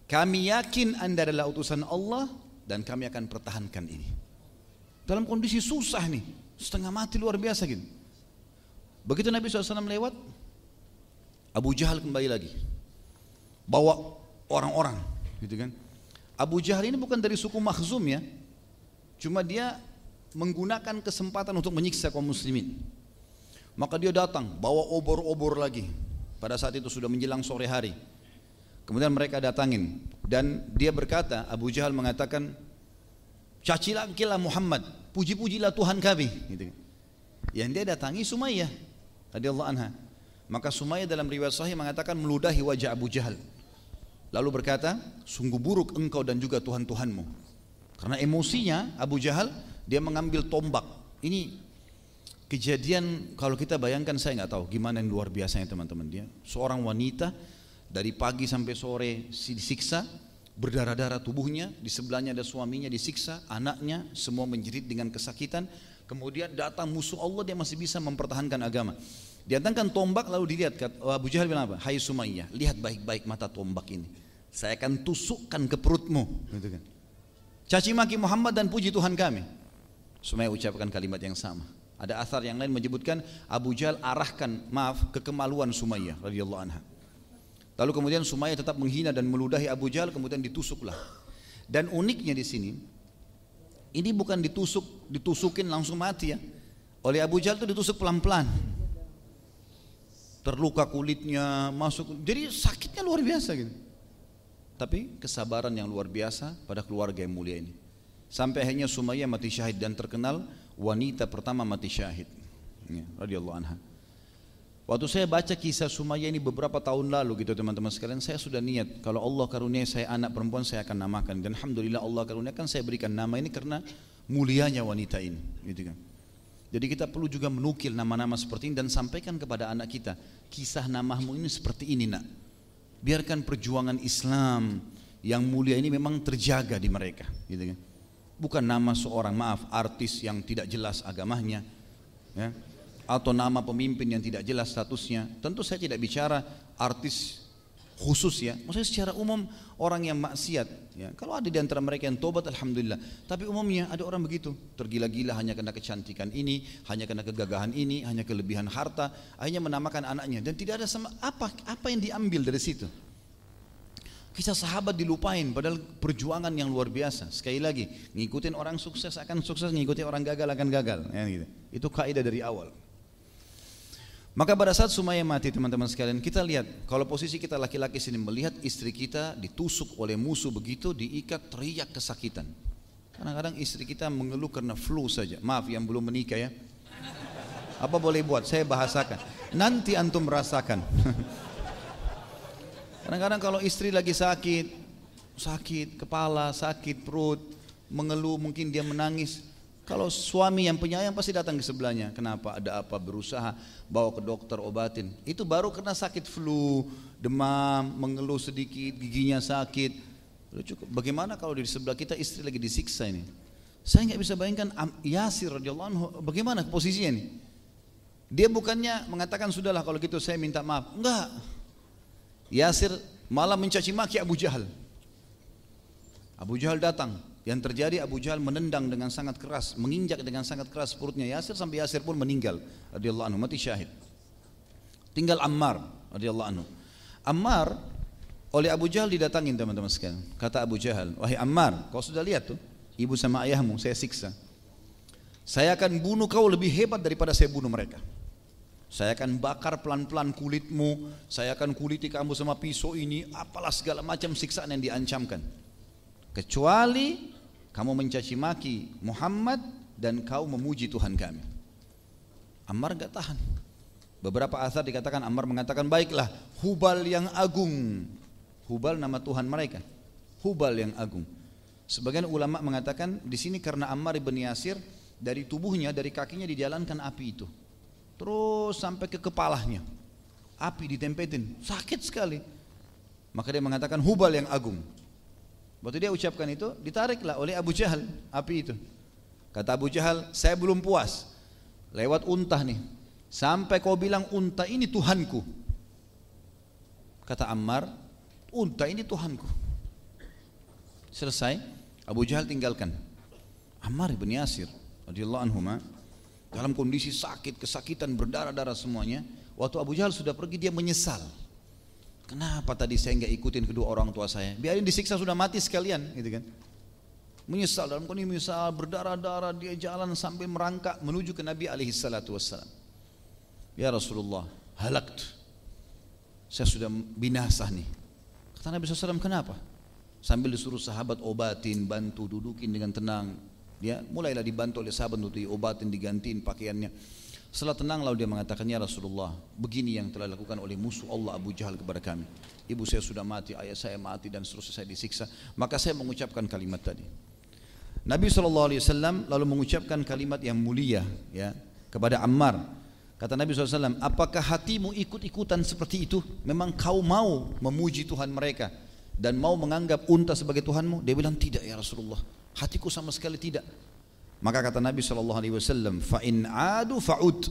[0.05, 2.29] Kami yakin anda adalah utusan Allah
[2.67, 4.05] dan kami akan pertahankan ini.
[5.07, 6.21] Dalam kondisi susah nih,
[6.59, 7.81] setengah mati luar biasa gitu.
[9.05, 10.13] Begitu Nabi SAW lewat,
[11.53, 12.51] Abu Jahal kembali lagi.
[13.69, 14.17] Bawa
[14.49, 14.97] orang-orang,
[15.45, 15.69] gitu kan.
[16.35, 18.19] Abu Jahal ini bukan dari suku Makhzum ya.
[19.21, 19.77] Cuma dia
[20.35, 22.75] menggunakan kesempatan untuk menyiksa kaum muslimin.
[23.77, 25.87] Maka dia datang bawa obor-obor lagi.
[26.41, 27.95] Pada saat itu sudah menjelang sore hari.
[28.85, 32.53] Kemudian mereka datangin dan dia berkata, Abu Jahal mengatakan,
[33.65, 36.27] cacilah Muhammad, puji-pujilah Tuhan kami.
[36.51, 36.69] Gitu.
[37.55, 38.69] Yang dia datangi Sumayyah
[39.35, 39.91] radhiyallahu anha.
[40.47, 43.35] Maka Sumayyah dalam riwayat sahih mengatakan meludahi wajah Abu Jahal.
[44.31, 47.23] Lalu berkata, sungguh buruk engkau dan juga Tuhan-Tuhanmu.
[47.99, 49.49] Karena emosinya Abu Jahal,
[49.87, 50.83] dia mengambil tombak.
[51.25, 51.55] Ini
[52.45, 56.25] kejadian kalau kita bayangkan saya nggak tahu gimana yang luar biasanya teman-teman dia.
[56.45, 57.33] Seorang wanita
[57.89, 60.05] dari pagi sampai sore disiksa,
[60.59, 65.65] berdarah-darah tubuhnya, di sebelahnya ada suaminya disiksa, anaknya semua menjerit dengan kesakitan.
[66.05, 68.93] Kemudian datang musuh Allah dia masih bisa mempertahankan agama.
[69.45, 70.73] Diantangkan tombak lalu dilihat
[71.05, 71.77] Abu Jahal bilang apa?
[71.77, 74.09] Hai Sumayyah, lihat baik-baik mata tombak ini.
[74.49, 76.25] Saya akan tusukkan ke perutmu.
[76.49, 76.81] Gitu kan.
[77.69, 79.45] Caci maki Muhammad dan puji Tuhan kami.
[80.17, 81.61] Sumaya ucapkan kalimat yang sama.
[82.01, 86.81] Ada asar yang lain menyebutkan Abu Jahal arahkan maaf ke kemaluan Sumayyah radhiyallahu anha.
[87.77, 90.97] Lalu kemudian Sumayyah tetap menghina dan meludahi Abu Jahal kemudian ditusuklah.
[91.69, 92.71] Dan uniknya di sini
[93.93, 96.41] ini bukan ditusuk ditusukin langsung mati ya.
[97.05, 98.49] Oleh Abu Jahal itu ditusuk pelan-pelan
[100.45, 103.73] terluka kulitnya masuk jadi sakitnya luar biasa gitu
[104.75, 107.71] tapi kesabaran yang luar biasa pada keluarga yang mulia ini.
[108.27, 110.43] Sampai akhirnya Sumayyah mati syahid dan terkenal
[110.75, 112.27] wanita pertama mati syahid.
[112.91, 113.75] Ya, radhiyallahu anha.
[114.85, 119.01] Waktu saya baca kisah Sumayyah ini beberapa tahun lalu gitu teman-teman sekalian, saya sudah niat
[119.01, 123.09] kalau Allah karunia saya anak perempuan saya akan namakan dan alhamdulillah Allah karuniakan saya berikan
[123.09, 123.81] nama ini karena
[124.29, 125.97] mulianya wanita ini, gitu kan.
[126.73, 130.17] Jadi kita perlu juga menukil nama-nama seperti ini dan sampaikan kepada anak kita,
[130.49, 132.25] kisah namamu ini seperti ini nak.
[133.05, 134.81] Biarkan perjuangan Islam
[135.21, 137.77] yang mulia ini memang terjaga di mereka, gitu kan.
[138.35, 141.63] Bukan nama seorang maaf artis yang tidak jelas agamanya,
[142.33, 142.51] ya,
[143.05, 145.29] atau nama pemimpin yang tidak jelas statusnya.
[145.39, 146.41] Tentu saya tidak bicara
[146.75, 147.44] artis
[147.95, 148.53] khusus ya.
[148.67, 149.47] Maksudnya secara umum
[149.79, 151.09] orang yang maksiat ya.
[151.15, 152.99] Kalau ada di antara mereka yang tobat alhamdulillah.
[153.27, 158.27] Tapi umumnya ada orang begitu, tergila-gila hanya karena kecantikan ini, hanya karena kegagahan ini, hanya
[158.27, 162.87] kelebihan harta, akhirnya menamakan anaknya dan tidak ada sama apa apa yang diambil dari situ.
[164.35, 167.31] Kisah sahabat dilupain padahal perjuangan yang luar biasa.
[167.31, 170.99] Sekali lagi, ngikutin orang sukses akan sukses, ngikutin orang gagal akan gagal.
[171.15, 171.47] Ya, gitu.
[171.71, 172.67] Itu kaidah dari awal.
[174.35, 178.51] Maka pada saat Sumayyah mati teman-teman sekalian kita lihat kalau posisi kita laki-laki sini melihat
[178.67, 182.43] istri kita ditusuk oleh musuh begitu diikat teriak kesakitan.
[183.15, 185.39] Kadang-kadang istri kita mengeluh karena flu saja.
[185.39, 186.51] Maaf yang belum menikah ya.
[187.79, 188.43] Apa boleh buat?
[188.43, 189.23] Saya bahasakan.
[189.55, 190.83] Nanti antum merasakan.
[193.07, 194.67] Kadang-kadang kalau istri lagi sakit,
[195.39, 197.39] sakit kepala, sakit perut,
[197.87, 199.47] mengeluh mungkin dia menangis,
[199.85, 202.09] kalau suami yang penyayang pasti datang ke sebelahnya.
[202.09, 202.57] Kenapa?
[202.57, 202.97] Ada apa?
[202.97, 203.53] Berusaha
[203.85, 205.13] bawa ke dokter obatin.
[205.29, 206.89] Itu baru kena sakit flu,
[207.21, 210.17] demam, mengeluh sedikit, giginya sakit.
[210.55, 210.87] Cukup.
[210.89, 213.27] Bagaimana kalau di sebelah kita istri lagi disiksa ini?
[213.85, 214.73] Saya nggak bisa bayangkan
[215.05, 217.23] Yasir radhiyallahu anhu bagaimana posisinya ini?
[218.33, 220.97] Dia bukannya mengatakan sudahlah kalau gitu saya minta maaf.
[220.97, 221.29] Enggak.
[222.49, 222.89] Yasir
[223.29, 224.65] malah mencaci maki Abu Jahal.
[226.41, 230.97] Abu Jahal datang, yang terjadi Abu Jahal menendang dengan sangat keras, menginjak dengan sangat keras
[230.97, 232.57] perutnya Yasir sampai Yasir pun meninggal
[232.89, 233.85] radhiyallahu anhu, mati syahid.
[235.13, 235.77] Tinggal Ammar
[236.09, 236.65] radhiyallahu anhu.
[237.21, 237.77] Ammar
[238.49, 240.25] oleh Abu Jahal didatangin teman-teman sekalian.
[240.41, 242.57] Kata Abu Jahal, "Wahai Ammar, kau sudah lihat tuh,
[242.97, 244.33] ibu sama ayahmu saya siksa.
[245.45, 248.01] Saya akan bunuh kau lebih hebat daripada saya bunuh mereka."
[248.89, 254.31] Saya akan bakar pelan-pelan kulitmu, saya akan kuliti kamu sama pisau ini, apalah segala macam
[254.31, 255.41] siksaan yang diancamkan.
[256.31, 257.34] Kecuali
[257.75, 259.59] kamu mencaci maki Muhammad
[259.99, 261.43] dan kau memuji Tuhan kami.
[262.71, 263.35] Ammar gak tahan.
[264.23, 266.31] Beberapa asar dikatakan Ammar mengatakan baiklah
[266.63, 268.07] Hubal yang agung.
[268.71, 269.83] Hubal nama Tuhan mereka.
[270.39, 271.27] Hubal yang agung.
[271.85, 274.79] Sebagian ulama mengatakan di sini karena Ammar ibn Yasir
[275.19, 277.45] dari tubuhnya dari kakinya dijalankan api itu.
[278.15, 279.83] Terus sampai ke kepalanya.
[280.55, 282.39] Api ditempetin, sakit sekali.
[283.35, 284.79] Maka dia mengatakan Hubal yang agung.
[285.85, 288.73] Waktu dia ucapkan itu, ditariklah oleh Abu Jahal api itu.
[289.53, 291.29] Kata Abu Jahal, saya belum puas.
[291.93, 292.81] Lewat unta nih.
[293.29, 295.45] Sampai kau bilang unta ini Tuhanku.
[297.21, 297.85] Kata Ammar,
[298.49, 299.45] unta ini Tuhanku.
[301.13, 301.61] Selesai,
[302.09, 302.89] Abu Jahal tinggalkan.
[303.85, 304.65] Ammar ibn Yasir
[305.05, 305.61] radhiyallahu anhu
[306.49, 309.21] dalam kondisi sakit, kesakitan, berdarah-darah semuanya.
[309.53, 311.21] Waktu Abu Jahal sudah pergi dia menyesal.
[312.25, 314.57] Kenapa tadi saya nggak ikutin kedua orang tua saya?
[314.57, 316.43] Biarin disiksa sudah mati sekalian, gitu kan?
[317.45, 322.65] Menyesal dalam kondisi menyesal berdarah-darah dia jalan sampai merangkak menuju ke Nabi alaihi salatu wassalam.
[323.77, 324.49] Ya Rasulullah,
[324.81, 325.37] halakt.
[326.49, 327.85] Saya sudah binasa nih.
[328.57, 329.53] Kata Nabi SAW, kenapa?
[330.25, 333.37] Sambil disuruh sahabat obatin, bantu, dudukin dengan tenang.
[333.77, 336.89] Dia mulailah dibantu oleh sahabat untuk diobatin, digantiin pakaiannya.
[337.55, 341.55] Setelah tenang lalu dia mengatakan ya Rasulullah begini yang telah dilakukan oleh musuh Allah Abu
[341.55, 342.27] Jahal kepada kami.
[342.67, 345.23] Ibu saya sudah mati, ayah saya mati dan seterusnya saya disiksa.
[345.55, 347.07] Maka saya mengucapkan kalimat tadi.
[348.03, 348.67] Nabi SAW
[349.31, 351.55] lalu mengucapkan kalimat yang mulia ya
[351.87, 352.59] kepada Ammar.
[353.15, 356.19] Kata Nabi SAW, apakah hatimu ikut-ikutan seperti itu?
[356.43, 358.67] Memang kau mau memuji Tuhan mereka
[359.15, 361.07] dan mau menganggap unta sebagai Tuhanmu?
[361.07, 362.19] Dia bilang tidak ya Rasulullah.
[362.59, 363.63] Hatiku sama sekali tidak.
[364.43, 367.47] Maka kata Nabi Shallallahu Alaihi Wasallam, fa'in adu fa'ud.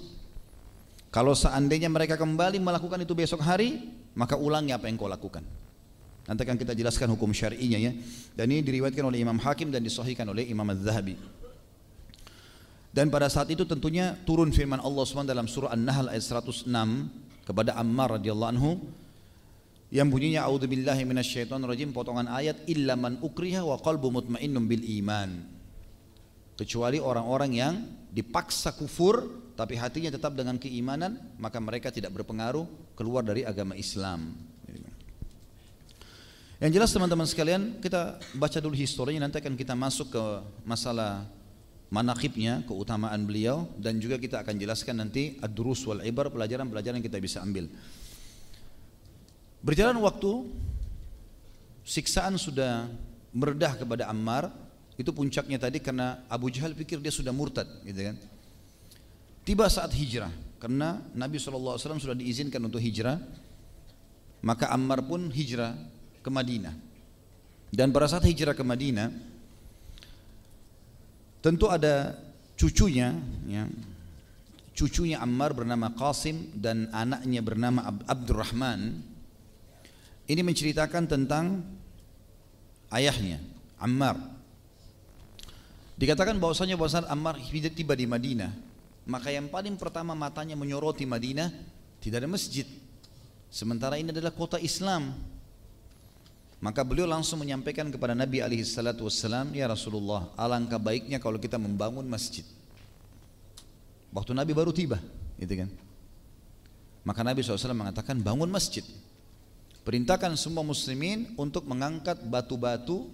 [1.14, 3.86] Kalau seandainya mereka kembali melakukan itu besok hari,
[4.18, 5.46] maka ulangi apa yang kau lakukan.
[6.24, 7.92] Nanti akan kita jelaskan hukum syar'inya ya.
[8.32, 11.20] Dan ini diriwayatkan oleh Imam Hakim dan disahihkan oleh Imam Az-Zahabi.
[12.94, 16.70] Dan pada saat itu tentunya turun firman Allah SWT dalam surah An-Nahl ayat 106
[17.42, 18.70] kepada Ammar radhiyallahu anhu
[19.94, 25.53] yang bunyinya a'udzubillahi minasyaitonirrajim potongan ayat illa man ukriha wa qalbu mutmainnun bil iman
[26.54, 27.74] kecuali orang-orang yang
[28.14, 34.34] dipaksa kufur tapi hatinya tetap dengan keimanan maka mereka tidak berpengaruh keluar dari agama Islam.
[36.62, 40.24] Yang jelas teman-teman sekalian kita baca dulu historinya nanti akan kita masuk ke
[40.62, 41.26] masalah
[41.92, 47.18] manakibnya keutamaan beliau dan juga kita akan jelaskan nanti ad-durus wal ibar pelajaran-pelajaran yang kita
[47.20, 47.68] bisa ambil.
[49.60, 50.30] Berjalan waktu
[51.84, 52.88] siksaan sudah
[53.34, 54.48] meredah kepada Ammar
[54.94, 58.16] Itu puncaknya tadi karena Abu Jahal pikir dia sudah murtad, gitu kan.
[59.44, 60.30] Tiba saat hijrah,
[60.62, 63.18] karena Nabi SAW sudah diizinkan untuk hijrah,
[64.40, 65.76] maka Ammar pun hijrah
[66.22, 66.72] ke Madinah.
[67.74, 69.10] Dan pada saat hijrah ke Madinah,
[71.42, 72.14] tentu ada
[72.54, 73.18] cucunya,
[73.50, 73.66] ya,
[74.72, 79.02] cucunya Ammar bernama Qasim dan anaknya bernama Abdurrahman.
[80.24, 81.60] Ini menceritakan tentang
[82.94, 83.42] ayahnya,
[83.76, 84.33] Ammar.
[85.94, 87.38] Dikatakan bahwasanya bahwasan Ammar
[87.70, 88.50] tiba di Madinah,
[89.06, 91.54] maka yang paling pertama matanya menyoroti Madinah
[92.02, 92.66] tidak ada masjid.
[93.46, 95.14] Sementara ini adalah kota Islam.
[96.58, 101.60] Maka beliau langsung menyampaikan kepada Nabi alaihi salatu wassalam, "Ya Rasulullah, alangkah baiknya kalau kita
[101.60, 102.42] membangun masjid."
[104.10, 104.98] Waktu Nabi baru tiba,
[105.38, 105.70] gitu kan.
[107.04, 108.82] Maka Nabi SAW mengatakan bangun masjid.
[109.84, 113.12] Perintahkan semua muslimin untuk mengangkat batu-batu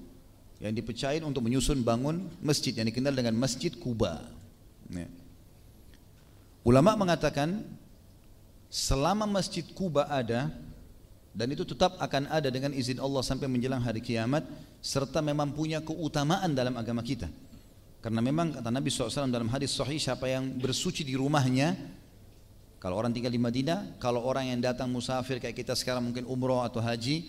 [0.61, 4.21] yang dipecahin untuk menyusun bangun masjid yang dikenal dengan Masjid Kuba.
[4.93, 5.09] Ya.
[6.61, 7.65] Ulama mengatakan
[8.69, 10.53] selama Masjid Kuba ada
[11.33, 14.45] dan itu tetap akan ada dengan izin Allah sampai menjelang hari kiamat
[14.85, 17.33] serta memang punya keutamaan dalam agama kita.
[18.05, 21.77] Karena memang kata Nabi SAW dalam hadis sahih siapa yang bersuci di rumahnya
[22.81, 26.65] kalau orang tinggal di Madinah, kalau orang yang datang musafir kayak kita sekarang mungkin umroh
[26.65, 27.29] atau haji,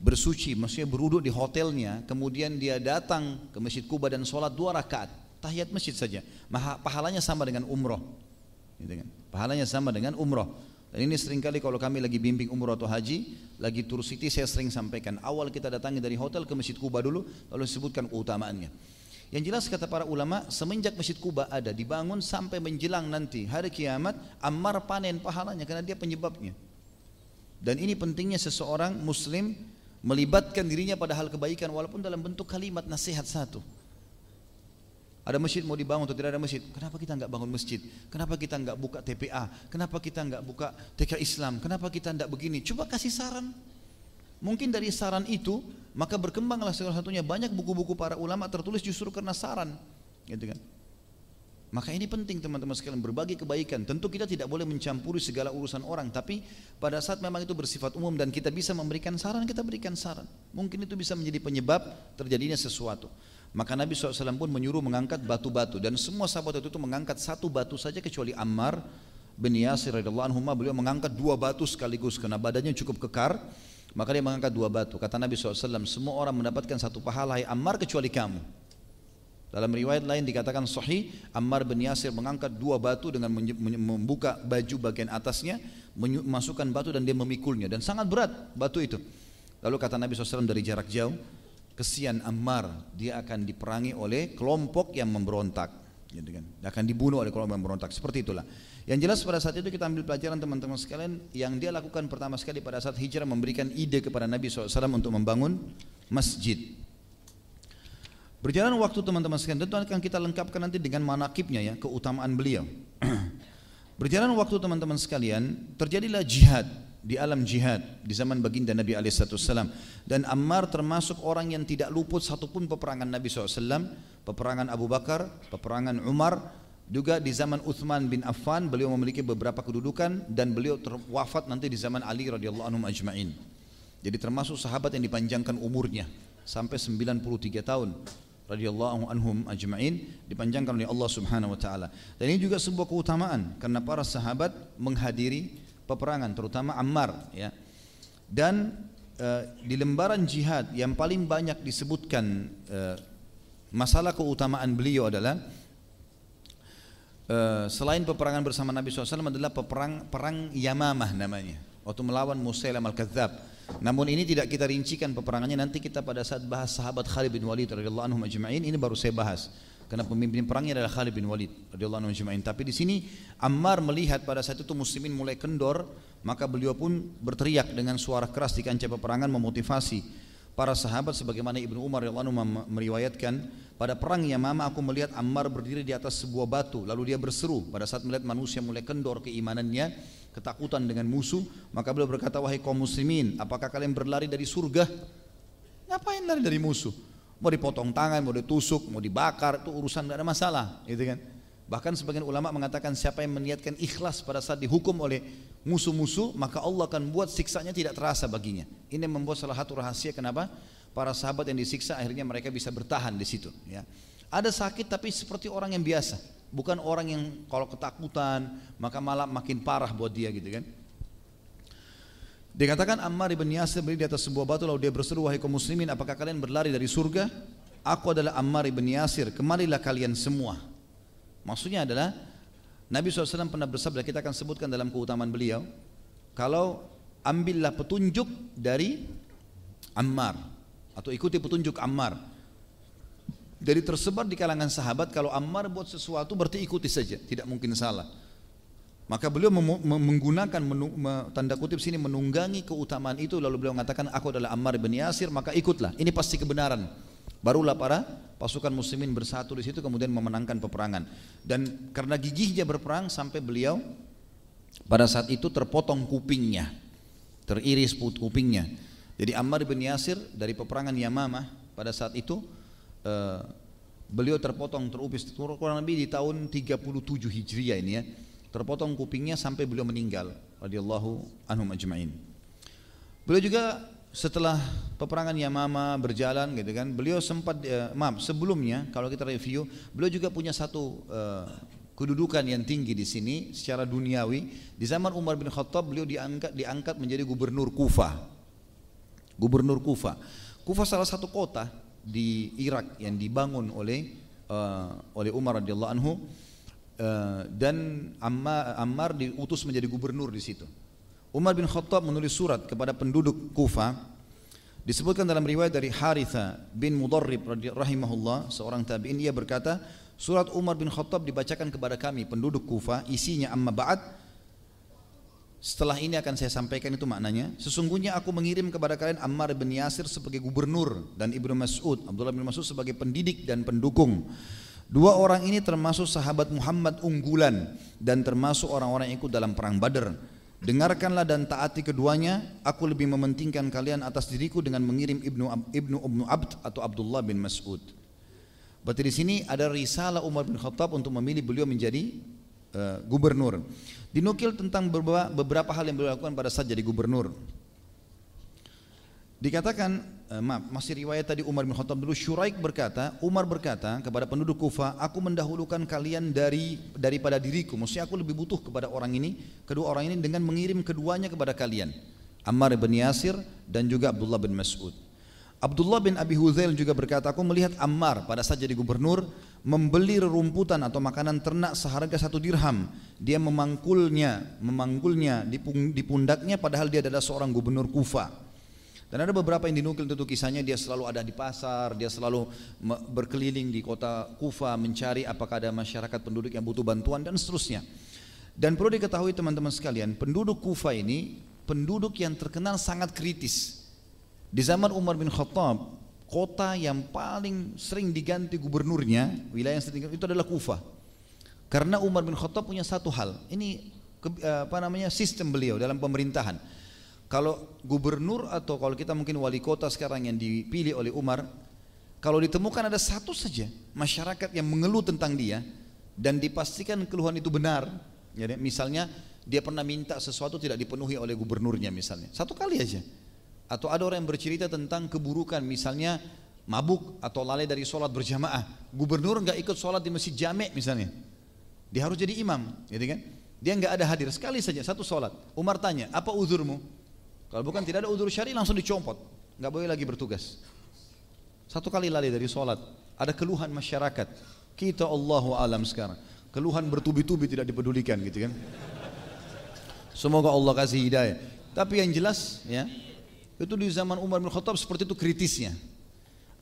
[0.00, 5.12] bersuci, maksudnya beruduk di hotelnya, kemudian dia datang ke Masjid Kuba dan sholat dua rakaat,
[5.44, 6.20] tahiyat masjid saja,
[6.80, 8.00] pahalanya sama dengan umroh,
[8.80, 9.08] gitu kan?
[9.28, 10.48] pahalanya sama dengan umroh.
[10.90, 14.48] Dan ini sering kali kalau kami lagi bimbing umroh atau haji, lagi tur city saya
[14.48, 18.72] sering sampaikan, awal kita datangi dari hotel ke Masjid Kuba dulu, lalu sebutkan keutamaannya.
[19.30, 24.18] Yang jelas kata para ulama, semenjak Masjid Kuba ada dibangun sampai menjelang nanti hari kiamat,
[24.42, 26.50] Ammar panen pahalanya karena dia penyebabnya.
[27.62, 29.54] Dan ini pentingnya seseorang muslim
[30.00, 33.60] melibatkan dirinya pada hal kebaikan walaupun dalam bentuk kalimat nasihat satu.
[35.20, 36.64] Ada masjid mau dibangun atau tidak ada masjid?
[36.72, 37.80] Kenapa kita nggak bangun masjid?
[38.08, 39.44] Kenapa kita nggak buka TPA?
[39.68, 41.60] Kenapa kita nggak buka TK Islam?
[41.60, 42.64] Kenapa kita nggak begini?
[42.64, 43.52] Coba kasih saran.
[44.40, 45.60] Mungkin dari saran itu
[45.92, 49.76] maka berkembanglah salah satunya banyak buku-buku para ulama tertulis justru karena saran,
[50.24, 50.58] gitu kan?
[51.70, 53.86] Maka ini penting teman-teman sekalian berbagi kebaikan.
[53.86, 56.42] Tentu kita tidak boleh mencampuri segala urusan orang, tapi
[56.82, 60.26] pada saat memang itu bersifat umum dan kita bisa memberikan saran, kita berikan saran.
[60.50, 61.86] Mungkin itu bisa menjadi penyebab
[62.18, 63.06] terjadinya sesuatu.
[63.54, 68.02] Maka Nabi SAW pun menyuruh mengangkat batu-batu dan semua sahabat itu, mengangkat satu batu saja
[68.02, 68.82] kecuali Ammar
[69.40, 73.40] bin Yasir radhiyallahu anhu beliau mengangkat dua batu sekaligus karena badannya cukup kekar
[73.96, 78.12] maka dia mengangkat dua batu kata Nabi SAW semua orang mendapatkan satu pahala Ammar kecuali
[78.12, 78.59] kamu
[79.50, 85.10] dalam riwayat lain dikatakan sahih Ammar bin Yasir mengangkat dua batu dengan membuka baju bagian
[85.10, 85.58] atasnya
[85.98, 88.98] memasukkan batu dan dia memikulnya dan sangat berat batu itu.
[89.60, 91.12] Lalu kata Nabi SAW dari jarak jauh,
[91.74, 95.68] kesian Ammar dia akan diperangi oleh kelompok yang memberontak.
[96.10, 96.44] Gitu kan.
[96.62, 97.90] Dia akan dibunuh oleh kelompok yang memberontak.
[97.92, 98.46] Seperti itulah.
[98.88, 102.64] Yang jelas pada saat itu kita ambil pelajaran teman-teman sekalian yang dia lakukan pertama sekali
[102.64, 105.60] pada saat hijrah memberikan ide kepada Nabi SAW untuk membangun
[106.08, 106.79] masjid.
[108.40, 112.64] Berjalan waktu teman-teman sekalian, tentu akan kita lengkapkan nanti dengan manakibnya ya, keutamaan beliau.
[114.00, 116.64] Berjalan waktu teman-teman sekalian, terjadilah jihad
[117.04, 119.68] di alam jihad di zaman baginda Nabi Alaihissalam
[120.08, 123.92] dan Ammar termasuk orang yang tidak luput satupun peperangan Nabi SAW,
[124.24, 126.40] peperangan Abu Bakar, peperangan Umar,
[126.88, 130.80] juga di zaman Uthman bin Affan beliau memiliki beberapa kedudukan dan beliau
[131.12, 133.36] wafat nanti di zaman Ali radhiyallahu anhu ajma'in.
[134.00, 136.08] Jadi termasuk sahabat yang dipanjangkan umurnya
[136.42, 137.20] sampai 93
[137.60, 137.92] tahun
[138.50, 141.86] radhiyallahu anhum ajma'in dipanjangkan oleh Allah Subhanahu wa taala.
[142.18, 145.54] Dan ini juga sebuah keutamaan karena para sahabat menghadiri
[145.86, 147.54] peperangan terutama Ammar ya.
[148.26, 148.74] Dan
[149.22, 152.98] uh, di lembaran jihad yang paling banyak disebutkan uh,
[153.70, 155.38] masalah keutamaan beliau adalah
[157.30, 163.50] uh, selain peperangan bersama Nabi SAW adalah peperang perang Yamamah namanya waktu melawan Musailam al-Kadzab
[163.78, 167.70] namun ini tidak kita rincikan peperangannya nanti kita pada saat bahas sahabat Khalid bin Walid
[167.70, 169.46] radhiyallahu anhu majma'in ini baru saya bahas.
[169.86, 172.42] Karena pemimpin perangnya adalah Khalid bin Walid radhiyallahu anhu majma'in.
[172.42, 173.06] Tapi di sini
[173.38, 175.86] Ammar melihat pada saat itu muslimin mulai kendor,
[176.26, 180.02] maka beliau pun berteriak dengan suara keras di kancah peperangan memotivasi
[180.58, 183.32] para sahabat sebagaimana Ibnu Umar radhiyallahu meriwayatkan
[183.80, 187.88] pada perang Yamama aku melihat Ammar berdiri di atas sebuah batu lalu dia berseru pada
[187.88, 189.88] saat melihat manusia mulai kendor keimanannya
[190.30, 191.42] ketakutan dengan musuh,
[191.74, 194.86] maka beliau berkata, wahai kaum muslimin, apakah kalian berlari dari surga?
[195.90, 196.94] Ngapain lari dari musuh?
[197.40, 201.18] Mau dipotong tangan, mau ditusuk, mau dibakar, itu urusan tidak ada masalah, gitu kan?
[201.70, 205.22] Bahkan sebagian ulama mengatakan siapa yang meniatkan ikhlas pada saat dihukum oleh
[205.62, 208.66] musuh-musuh, maka Allah akan buat siksanya tidak terasa baginya.
[208.90, 210.50] Ini membuat salah satu rahasia kenapa
[210.90, 213.86] para sahabat yang disiksa akhirnya mereka bisa bertahan di situ ya.
[214.30, 216.18] Ada sakit tapi seperti orang yang biasa,
[216.50, 220.64] bukan orang yang kalau ketakutan maka malah makin parah buat dia gitu kan.
[222.50, 225.86] Dikatakan Ammar ibn Yasir berdiri di atas sebuah batu lalu dia berseru wahai kaum muslimin
[225.86, 227.30] apakah kalian berlari dari surga?
[227.80, 230.60] Aku adalah Ammar ibn Yasir, kemarilah kalian semua.
[231.46, 232.12] Maksudnya adalah
[232.90, 235.62] Nabi SAW pernah bersabda kita akan sebutkan dalam keutamaan beliau
[236.34, 236.84] kalau
[237.22, 238.26] ambillah petunjuk
[238.58, 239.06] dari
[239.94, 240.34] Ammar
[240.98, 242.18] atau ikuti petunjuk Ammar
[243.60, 248.08] dari tersebar di kalangan sahabat kalau Ammar buat sesuatu berarti ikuti saja, tidak mungkin salah.
[249.04, 249.52] Maka beliau
[249.84, 250.62] menggunakan
[251.34, 255.52] tanda kutip sini menunggangi keutamaan itu lalu beliau mengatakan aku adalah Ammar bin Yasir maka
[255.52, 255.92] ikutlah.
[255.98, 256.86] Ini pasti kebenaran.
[257.42, 258.06] Barulah para
[258.38, 261.10] pasukan muslimin bersatu di situ kemudian memenangkan peperangan.
[261.42, 263.82] Dan karena gigihnya berperang sampai beliau
[264.86, 266.70] pada saat itu terpotong kupingnya.
[267.50, 268.70] Teriris kupingnya.
[269.18, 272.38] Jadi Ammar bin Yasir dari peperangan Yamamah pada saat itu
[273.06, 273.44] uh,
[274.10, 276.80] beliau terpotong terupis kurang lebih di tahun 37
[277.30, 278.02] Hijriah ini ya.
[278.50, 282.12] Terpotong kupingnya sampai beliau meninggal radhiyallahu anhu majma'in
[283.24, 283.80] beliau juga
[284.10, 284.58] setelah
[284.98, 290.28] peperangan Yamama berjalan gitu kan beliau sempat uh, maaf sebelumnya kalau kita review beliau juga
[290.28, 291.46] punya satu uh,
[291.94, 294.72] kedudukan yang tinggi di sini secara duniawi.
[294.72, 298.16] Di zaman Umar bin Khattab beliau diangkat diangkat menjadi gubernur Kufah
[299.40, 300.16] gubernur Kufah
[300.64, 301.68] Kufah salah satu kota
[302.00, 304.16] di Irak yang dibangun oleh
[304.48, 306.12] uh, oleh Umar radhiyallahu anhu
[307.00, 310.64] uh, dan Ammar, Ammar diutus menjadi gubernur di situ.
[311.30, 313.94] Umar bin Khattab menulis surat kepada penduduk Kufa
[314.82, 319.78] disebutkan dalam riwayat dari Haritha bin Mudarrib rahimahullah seorang tabi'in ia berkata
[320.18, 324.00] surat Umar bin Khattab dibacakan kepada kami penduduk Kufa isinya amma ba'd
[325.60, 327.52] setelah ini akan saya sampaikan itu maknanya.
[327.60, 332.48] Sesungguhnya aku mengirim kepada kalian Ammar bin Yasir sebagai gubernur dan Ibnu Mas'ud, Abdullah bin
[332.48, 334.24] Mas'ud sebagai pendidik dan pendukung.
[334.90, 340.16] Dua orang ini termasuk sahabat Muhammad unggulan dan termasuk orang-orang yang ikut dalam perang Badar.
[340.64, 342.40] Dengarkanlah dan taati keduanya.
[342.64, 347.36] Aku lebih mementingkan kalian atas diriku dengan mengirim Ibnu Ibnu Ibnu Abd atau Abdullah bin
[347.36, 347.80] Mas'ud.
[348.80, 352.16] Berarti di sini ada risalah Umar bin Khattab untuk memilih beliau menjadi
[352.72, 353.60] uh, gubernur.
[354.10, 357.30] Dinukil tentang beberapa, hal yang beliau lakukan pada saat jadi gubernur.
[359.40, 364.28] Dikatakan, uh, maaf, masih riwayat tadi Umar bin Khattab dulu, Syuraik berkata, Umar berkata kepada
[364.28, 367.78] penduduk Kufa, aku mendahulukan kalian dari daripada diriku.
[367.78, 371.94] Maksudnya aku lebih butuh kepada orang ini, kedua orang ini dengan mengirim keduanya kepada kalian.
[372.44, 373.32] Ammar bin Yasir
[373.64, 374.92] dan juga Abdullah bin Mas'ud.
[375.60, 379.24] Abdullah bin Abi Huzail juga berkata, aku melihat Ammar pada saat jadi gubernur
[379.60, 382.88] membeli rerumputan atau makanan ternak seharga satu dirham.
[383.20, 388.48] Dia memangkulnya, memanggulnya di pundaknya padahal dia adalah seorang gubernur Kufa.
[389.10, 392.46] Dan ada beberapa yang dinukil tentu kisahnya dia selalu ada di pasar, dia selalu
[393.10, 397.82] berkeliling di kota Kufa mencari apakah ada masyarakat penduduk yang butuh bantuan dan seterusnya.
[398.54, 403.82] Dan perlu diketahui teman-teman sekalian, penduduk Kufa ini penduduk yang terkenal sangat kritis.
[404.50, 405.99] Di zaman Umar bin Khattab,
[406.30, 410.78] kota yang paling sering diganti gubernurnya, wilayah yang sering itu adalah Kufah.
[411.66, 413.90] Karena Umar bin Khattab punya satu hal, ini
[414.42, 416.54] apa namanya sistem beliau dalam pemerintahan.
[417.30, 421.46] Kalau gubernur atau kalau kita mungkin wali kota sekarang yang dipilih oleh Umar,
[422.18, 425.62] kalau ditemukan ada satu saja masyarakat yang mengeluh tentang dia
[426.18, 427.86] dan dipastikan keluhan itu benar,
[428.34, 429.06] ya, misalnya
[429.46, 432.98] dia pernah minta sesuatu tidak dipenuhi oleh gubernurnya misalnya, satu kali aja
[433.70, 436.18] atau ada orang yang bercerita tentang keburukan misalnya
[436.66, 438.90] mabuk atau lalai dari sholat berjamaah.
[438.90, 441.06] Gubernur nggak ikut sholat di masjid jamek misalnya.
[441.86, 443.22] Dia harus jadi imam gitu kan?
[443.62, 445.30] Dia nggak ada hadir sekali saja satu sholat.
[445.54, 446.82] Umar tanya apa uzurmu?
[447.46, 449.18] Kalau bukan tidak ada uzur syari langsung dicopot
[449.60, 450.58] nggak boleh lagi bertugas.
[451.70, 452.80] Satu kali lalai dari sholat.
[453.20, 454.26] Ada keluhan masyarakat.
[454.74, 456.18] Kita Allahu alam sekarang.
[456.50, 458.52] Keluhan bertubi-tubi tidak dipedulikan gitu kan?
[460.16, 461.36] Semoga Allah kasih hidayah.
[461.76, 462.88] Tapi yang jelas ya
[463.60, 465.76] itu di zaman Umar bin Khattab seperti itu kritisnya.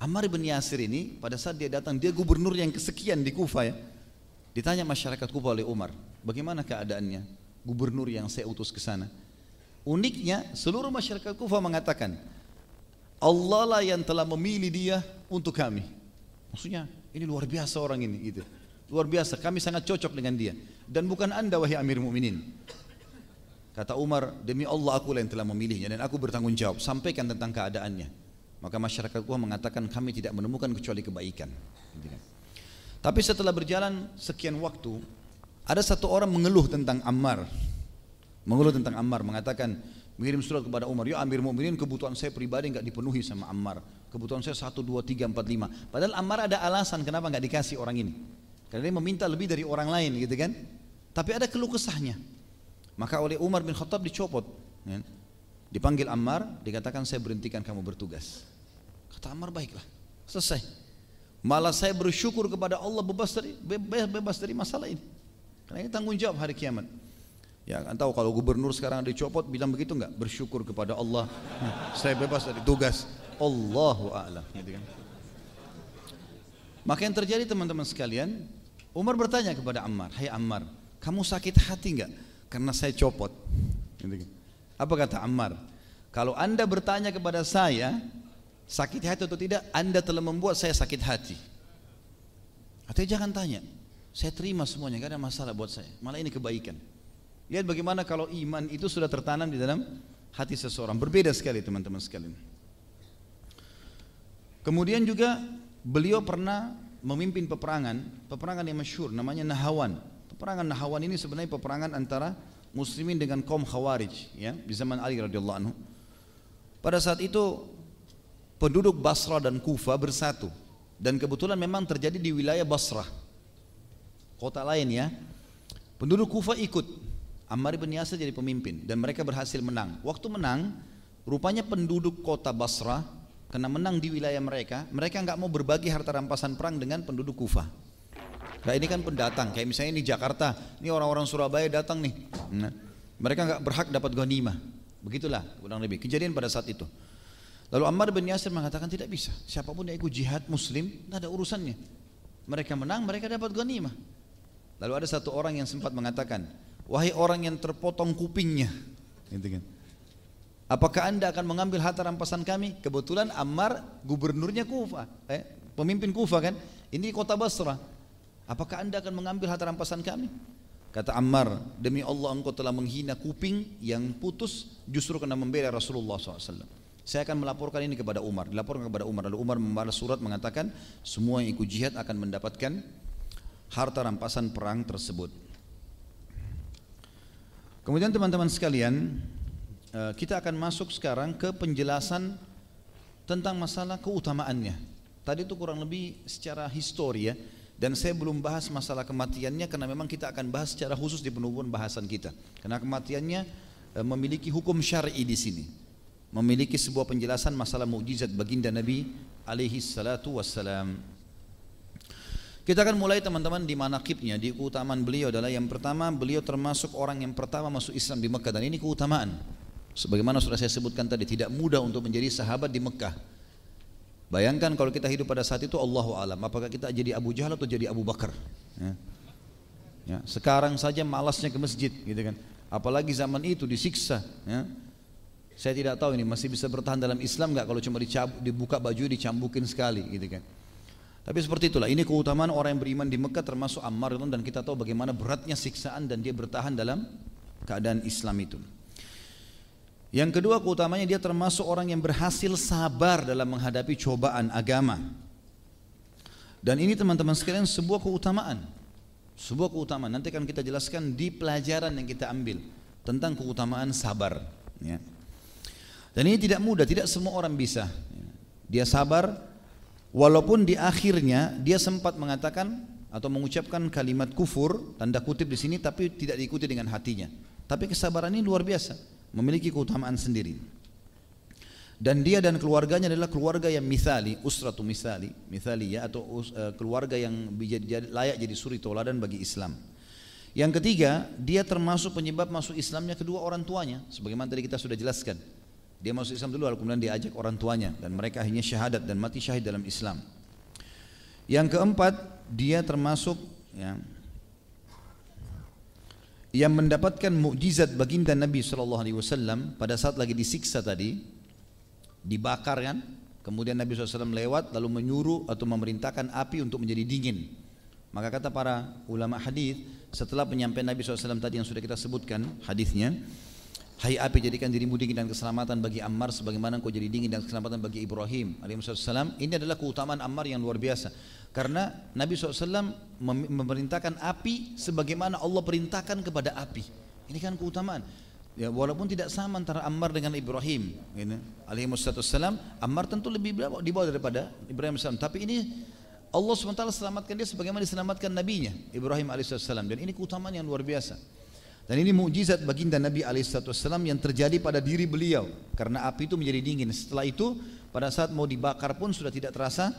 [0.02, 3.74] Ammar bin Yasir ini pada saat dia datang, dia gubernur yang kesekian di Kufa ya.
[4.50, 5.94] Ditanya masyarakat Kufa oleh Umar,
[6.26, 7.22] bagaimana keadaannya?
[7.62, 9.06] Gubernur yang saya utus ke sana.
[9.86, 12.18] Uniknya seluruh masyarakat Kufa mengatakan,
[13.18, 14.96] Allah lah yang telah memilih dia
[15.30, 15.86] untuk kami.
[16.50, 18.42] Maksudnya ini luar biasa orang ini gitu.
[18.88, 20.54] Luar biasa, kami sangat cocok dengan dia.
[20.88, 22.40] Dan bukan anda wahai Amir Mu'minin.
[23.78, 26.82] Kata Umar, demi Allah aku yang telah memilihnya dan aku bertanggung jawab.
[26.82, 28.10] Sampaikan tentang keadaannya.
[28.58, 31.46] Maka masyarakat mengatakan kami tidak menemukan kecuali kebaikan.
[32.98, 34.98] Tapi setelah berjalan sekian waktu,
[35.62, 37.46] ada satu orang mengeluh tentang Ammar.
[38.42, 39.78] Mengeluh tentang Ammar, mengatakan,
[40.18, 43.78] Mengirim surat kepada Umar, ya Amir Mu'minin kebutuhan saya pribadi nggak dipenuhi sama Ammar.
[44.10, 45.70] Kebutuhan saya satu, dua, tiga, empat, lima.
[45.70, 48.12] Padahal Ammar ada alasan kenapa nggak dikasih orang ini.
[48.66, 50.50] Karena dia meminta lebih dari orang lain gitu kan.
[51.14, 52.18] Tapi ada keluh kesahnya.
[52.98, 54.42] Maka oleh Umar bin Khattab dicopot.
[54.82, 54.98] Ya.
[55.70, 58.42] Dipanggil Ammar, dikatakan saya berhentikan kamu bertugas.
[59.14, 59.84] Kata Ammar baiklah,
[60.26, 60.58] selesai.
[61.38, 63.54] Malah saya bersyukur kepada Allah bebas dari
[64.10, 64.98] bebas dari masalah ini.
[65.70, 66.90] Karena ini tanggung jawab hari kiamat.
[67.62, 70.10] Ya kan tahu kalau gubernur sekarang dicopot bilang begitu enggak?
[70.18, 71.30] Bersyukur kepada Allah.
[72.00, 73.06] saya bebas dari tugas.
[73.38, 74.84] Allahu a'lam gitu kan.
[76.82, 78.42] Maka yang terjadi teman-teman sekalian,
[78.90, 80.66] Umar bertanya kepada Ammar, "Hai Ammar,
[80.98, 82.10] kamu sakit hati enggak
[82.48, 83.30] karena saya copot?"
[84.00, 84.26] Gitu.
[84.78, 85.58] Apa kata Ammar?
[86.14, 88.00] Kalau Anda bertanya kepada saya,
[88.68, 91.36] sakit hati atau tidak, Anda telah membuat saya sakit hati.
[92.88, 93.60] Artinya jangan tanya.
[94.16, 95.86] Saya terima semuanya, gak ada masalah buat saya.
[96.00, 96.74] Malah ini kebaikan.
[97.52, 99.84] Lihat bagaimana kalau iman itu sudah tertanam di dalam
[100.32, 100.96] hati seseorang.
[100.96, 102.34] Berbeda sekali teman-teman sekalian.
[104.64, 105.40] Kemudian juga
[105.80, 109.96] beliau pernah memimpin peperangan, peperangan yang masyhur namanya Nahawan.
[110.38, 112.30] Peperangan Nahawan ini sebenarnya peperangan antara
[112.70, 115.74] muslimin dengan kaum khawarij ya di zaman Ali radhiyallahu anhu.
[116.78, 117.66] Pada saat itu
[118.54, 120.46] penduduk Basra dan Kufa bersatu
[120.94, 123.10] dan kebetulan memang terjadi di wilayah Basrah.
[124.38, 125.10] Kota lain ya.
[125.98, 126.86] Penduduk Kufa ikut
[127.50, 129.98] Ammar bin Yasir jadi pemimpin dan mereka berhasil menang.
[130.06, 130.70] Waktu menang,
[131.26, 133.02] rupanya penduduk kota Basrah
[133.50, 137.87] karena menang di wilayah mereka, mereka nggak mau berbagi harta rampasan perang dengan penduduk Kufa.
[138.66, 142.14] Nah ini kan pendatang, kayak misalnya di Jakarta, ini orang-orang Surabaya datang nih.
[142.54, 142.72] Nah,
[143.18, 144.56] mereka nggak berhak dapat ghanimah.
[144.98, 146.82] Begitulah kurang lebih kejadian pada saat itu.
[147.68, 149.30] Lalu Ammar bin Yasir mengatakan tidak bisa.
[149.44, 151.76] Siapa pun yang ikut jihad muslim, tidak ada urusannya.
[152.48, 153.92] Mereka menang, mereka dapat ghanimah.
[154.80, 156.48] Lalu ada satu orang yang sempat mengatakan,
[156.88, 158.72] wahai orang yang terpotong kupingnya,
[159.28, 159.62] gitu kan.
[160.68, 162.76] Apakah anda akan mengambil harta rampasan kami?
[162.84, 166.54] Kebetulan Ammar gubernurnya Kufa, eh, pemimpin Kufa kan.
[166.88, 167.76] Ini kota Basra.
[168.48, 170.32] Apakah anda akan mengambil harta rampasan kami?
[170.88, 176.64] Kata Ammar, demi Allah engkau telah menghina kuping yang putus justru karena membela Rasulullah SAW.
[177.04, 178.48] Saya akan melaporkan ini kepada Umar.
[178.48, 179.28] Dilaporkan kepada Umar.
[179.28, 180.72] Lalu Umar membalas surat mengatakan
[181.04, 182.72] semua yang ikut jihad akan mendapatkan
[183.68, 185.28] harta rampasan perang tersebut.
[187.84, 189.24] Kemudian teman-teman sekalian,
[189.92, 192.36] eh, kita akan masuk sekarang ke penjelasan
[193.28, 194.76] tentang masalah keutamaannya.
[195.24, 197.36] Tadi itu kurang lebih secara histori ya.
[197.78, 201.70] Dan saya belum bahas masalah kematiannya karena memang kita akan bahas secara khusus di penubuhan
[201.70, 202.34] bahasan kita.
[202.58, 203.40] Karena kematiannya
[203.94, 205.64] e, memiliki hukum syar'i di sini.
[206.34, 209.06] Memiliki sebuah penjelasan masalah mukjizat baginda Nabi
[209.46, 210.98] alaihi salatu wassalam.
[212.66, 217.24] Kita akan mulai teman-teman di manakibnya, di keutamaan beliau adalah yang pertama beliau termasuk orang
[217.24, 219.38] yang pertama masuk Islam di Mekah dan ini keutamaan.
[219.96, 223.37] Sebagaimana sudah saya sebutkan tadi tidak mudah untuk menjadi sahabat di Mekah.
[224.28, 227.64] Bayangkan kalau kita hidup pada saat itu Allahu alam, apakah kita jadi Abu Jahal atau
[227.64, 228.28] jadi Abu Bakar?
[228.76, 228.92] Ya.
[230.08, 232.36] Ya, sekarang saja malasnya ke masjid, gitu kan.
[232.68, 234.24] Apalagi zaman itu disiksa.
[234.44, 234.68] Ya.
[235.56, 239.04] Saya tidak tahu ini masih bisa bertahan dalam Islam nggak kalau cuma dicabuk, dibuka baju
[239.08, 240.42] dicambukin sekali, gitu kan.
[241.28, 241.88] Tapi seperti itulah.
[241.92, 246.08] Ini keutamaan orang yang beriman di Mekah termasuk Ammar dan kita tahu bagaimana beratnya siksaan
[246.08, 247.04] dan dia bertahan dalam
[247.68, 248.56] keadaan Islam itu.
[250.08, 254.96] Yang kedua keutamanya dia termasuk orang yang berhasil sabar dalam menghadapi cobaan agama.
[256.64, 258.64] Dan ini teman-teman sekalian sebuah keutamaan.
[259.36, 260.16] Sebuah keutamaan.
[260.16, 262.56] Nanti akan kita jelaskan di pelajaran yang kita ambil
[263.04, 264.40] tentang keutamaan sabar.
[264.80, 264.96] Ya.
[266.16, 267.86] Dan ini tidak mudah, tidak semua orang bisa.
[268.64, 269.38] Dia sabar,
[270.10, 272.80] walaupun di akhirnya dia sempat mengatakan
[273.12, 277.28] atau mengucapkan kalimat kufur, tanda kutip di sini, tapi tidak diikuti dengan hatinya.
[277.68, 280.56] Tapi kesabaran ini luar biasa memiliki keutamaan sendiri.
[281.98, 287.18] Dan dia dan keluarganya adalah keluarga yang misali, usratu misali, misali ya atau uh, keluarga
[287.18, 287.50] yang
[288.14, 289.74] layak jadi suri toladan bagi Islam.
[290.54, 295.42] Yang ketiga, dia termasuk penyebab masuk Islamnya kedua orang tuanya, sebagaimana tadi kita sudah jelaskan.
[295.98, 299.42] Dia masuk Islam dulu lalu kemudian diajak orang tuanya dan mereka akhirnya syahadat dan mati
[299.42, 300.22] syahid dalam Islam.
[301.50, 302.14] Yang keempat,
[302.54, 303.34] dia termasuk
[303.74, 303.98] ya,
[306.52, 311.20] yang mendapatkan mukjizat baginda Nabi Shallallahu Alaihi Wasallam pada saat lagi disiksa tadi
[312.24, 312.98] dibakar kan
[313.44, 317.48] kemudian Nabi SAW lewat lalu menyuruh atau memerintahkan api untuk menjadi dingin
[318.12, 319.76] maka kata para ulama hadis
[320.12, 323.12] setelah penyampaian Nabi SAW tadi yang sudah kita sebutkan hadisnya
[323.98, 327.82] Hai api jadikan dirimu dingin dan keselamatan bagi Ammar sebagaimana engkau jadi dingin dan keselamatan
[327.82, 329.42] bagi Ibrahim alaihissalam.
[329.42, 331.10] Ini adalah keutamaan Ammar yang luar biasa.
[331.50, 336.84] Karena Nabi SAW memerintahkan api sebagaimana Allah perintahkan kepada api.
[337.28, 338.04] Ini kan keutamaan.
[338.58, 341.38] Ya, walaupun tidak sama antara Ammar dengan Ibrahim, gitu.
[341.70, 345.14] alaihi wassalam, Ammar tentu lebih di bawah daripada Ibrahim SAW.
[345.14, 345.56] Tapi ini
[346.28, 351.16] Allah SWT selamatkan dia sebagaimana diselamatkan nabinya Ibrahim alaihissalam dan ini keutamaan yang luar biasa.
[351.88, 356.60] Dan ini mukjizat baginda Nabi alaihissalam yang terjadi pada diri beliau karena api itu menjadi
[356.60, 356.92] dingin.
[356.92, 357.56] Setelah itu
[357.88, 359.96] pada saat mau dibakar pun sudah tidak terasa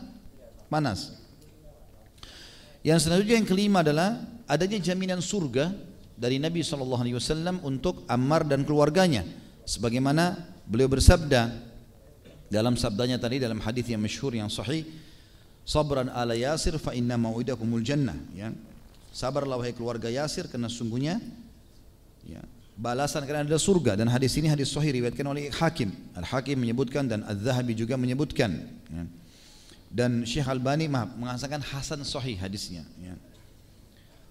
[0.69, 1.17] panas.
[2.85, 5.71] Yang selanjutnya yang kelima adalah adanya jaminan surga
[6.15, 9.27] dari Nabi SAW untuk Ammar dan keluarganya.
[9.67, 11.51] Sebagaimana beliau bersabda
[12.49, 14.87] dalam sabdanya tadi dalam hadis yang masyhur yang sahih
[15.69, 18.17] sabran ala yasir fa inna mau'idakumul jannah.
[18.33, 18.49] Ya.
[19.09, 21.17] Sabarlah wahai keluarga Yasir karena sungguhnya
[22.21, 22.41] ya
[22.77, 23.97] balasan karena ada surga.
[23.97, 25.89] Dan hadis ini hadis sahih riwayatkan oleh Hakim.
[26.13, 29.03] Al-Hakim menyebutkan dan Az-Zahabi juga menyebutkan ya.
[29.89, 33.17] Dan Syekh Albani mengatakan hasan sahih hadisnya ya.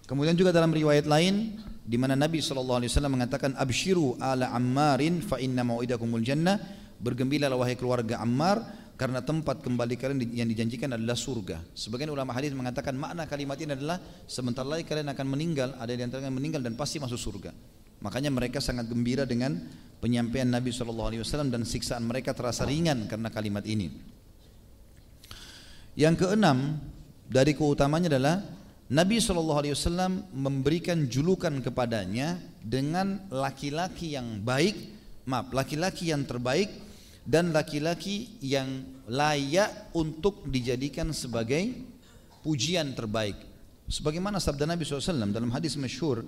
[0.07, 5.61] Kemudian juga dalam riwayat lain di mana Nabi SAW mengatakan abshiru ala ammarin fa inna
[5.61, 6.57] mau'idakumul jannah
[6.97, 8.57] bergembiralah wahai keluarga Ammar
[8.99, 11.63] karena tempat kembali kalian yang dijanjikan adalah surga.
[11.71, 13.95] Sebagian ulama hadis mengatakan makna kalimat ini adalah
[14.27, 17.55] sebentar lagi kalian akan meninggal, ada di antara kalian meninggal dan pasti masuk surga.
[18.03, 19.55] Makanya mereka sangat gembira dengan
[20.03, 21.15] penyampaian Nabi SAW
[21.47, 24.18] dan siksaan mereka terasa ringan karena kalimat ini.
[25.97, 26.77] Yang keenam
[27.29, 28.41] dari keutamanya adalah
[28.89, 34.73] Nabi SAW memberikan julukan kepadanya dengan laki-laki yang baik,
[35.29, 36.73] maaf, laki-laki yang terbaik
[37.21, 41.77] dan laki-laki yang layak untuk dijadikan sebagai
[42.41, 43.37] pujian terbaik.
[43.85, 46.25] Sebagaimana sabda Nabi SAW dalam hadis masyhur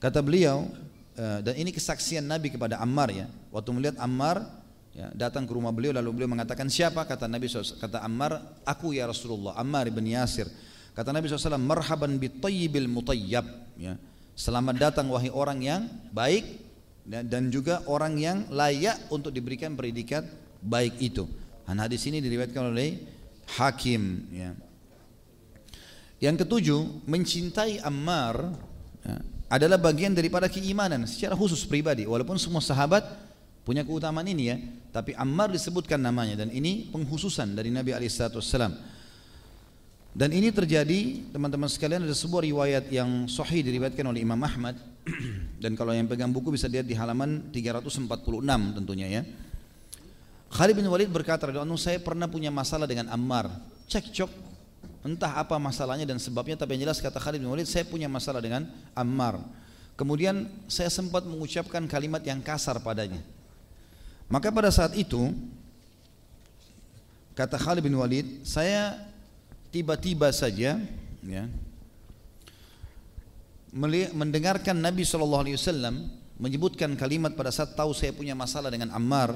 [0.00, 0.64] kata beliau
[1.12, 3.28] eh, dan ini kesaksian Nabi kepada Ammar ya.
[3.52, 4.44] Waktu melihat Ammar
[4.98, 8.98] ya, datang ke rumah beliau lalu beliau mengatakan siapa kata Nabi SAW kata Ammar aku
[8.98, 10.50] ya Rasulullah Ammar bin Yasir
[10.98, 13.46] Kata Nabi SAW, marhaban bitayyibil mutayyab.
[13.78, 13.94] Ya.
[14.34, 16.58] Selamat datang wahai orang yang baik
[17.06, 20.26] dan juga orang yang layak untuk diberikan predikat
[20.58, 21.22] baik itu.
[21.62, 22.98] Dan hadis ini diriwayatkan oleh
[23.46, 24.26] Hakim.
[24.34, 24.58] Ya.
[26.18, 28.58] Yang ketujuh, mencintai Ammar
[29.06, 29.22] ya,
[29.54, 32.10] adalah bagian daripada keimanan secara khusus pribadi.
[32.10, 33.06] Walaupun semua sahabat
[33.62, 34.58] punya keutamaan ini ya,
[34.98, 38.98] tapi Ammar disebutkan namanya dan ini penghususan dari Nabi Alaihissalam.
[40.18, 44.74] Dan ini terjadi teman-teman sekalian ada sebuah riwayat yang sahih diriwayatkan oleh Imam Ahmad
[45.62, 48.10] dan kalau yang pegang buku bisa lihat di halaman 346
[48.74, 49.22] tentunya ya.
[50.50, 53.46] Khalid bin Walid berkata, "Anu saya pernah punya masalah dengan Ammar.
[53.86, 54.32] Cekcok
[55.06, 58.42] entah apa masalahnya dan sebabnya tapi yang jelas kata Khalid bin Walid saya punya masalah
[58.42, 58.66] dengan
[58.98, 59.38] Ammar.
[59.94, 63.22] Kemudian saya sempat mengucapkan kalimat yang kasar padanya.
[64.28, 65.32] Maka pada saat itu
[67.32, 68.96] kata Khalid bin Walid, saya
[69.72, 70.76] tiba-tiba saja
[71.24, 71.44] ya,
[74.12, 75.48] mendengarkan Nabi SAW
[76.38, 79.34] menyebutkan kalimat pada saat tahu saya punya masalah dengan Ammar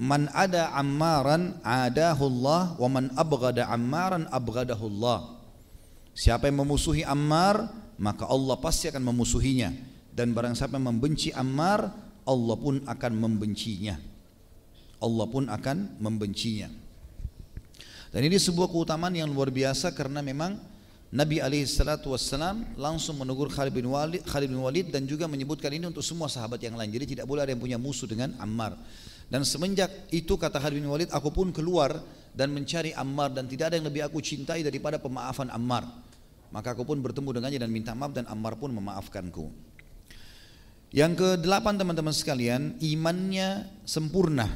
[0.00, 5.36] man ada ammaran adahullah wa man abghada ammaran abghadahullah.
[6.16, 7.68] Siapa yang memusuhi Ammar
[8.00, 9.70] maka Allah pasti akan memusuhinya.
[10.10, 11.92] Dan barang siapa yang membenci Ammar
[12.30, 13.98] Allah pun akan membencinya
[15.02, 16.70] Allah pun akan membencinya
[18.10, 20.58] dan ini sebuah keutamaan yang luar biasa karena memang
[21.10, 26.06] Nabi Alaihissalam langsung menegur Khalid bin, Walid, Khalid bin Walid dan juga menyebutkan ini untuk
[26.06, 26.86] semua sahabat yang lain.
[26.86, 28.78] Jadi tidak boleh ada yang punya musuh dengan Ammar.
[29.26, 31.98] Dan semenjak itu kata Khalid bin Walid, aku pun keluar
[32.30, 35.82] dan mencari Ammar dan tidak ada yang lebih aku cintai daripada pemaafan Ammar.
[36.54, 39.50] Maka aku pun bertemu dengannya dan minta maaf dan Ammar pun memaafkanku.
[40.90, 44.50] Yang ke delapan teman-teman sekalian, imannya sempurna.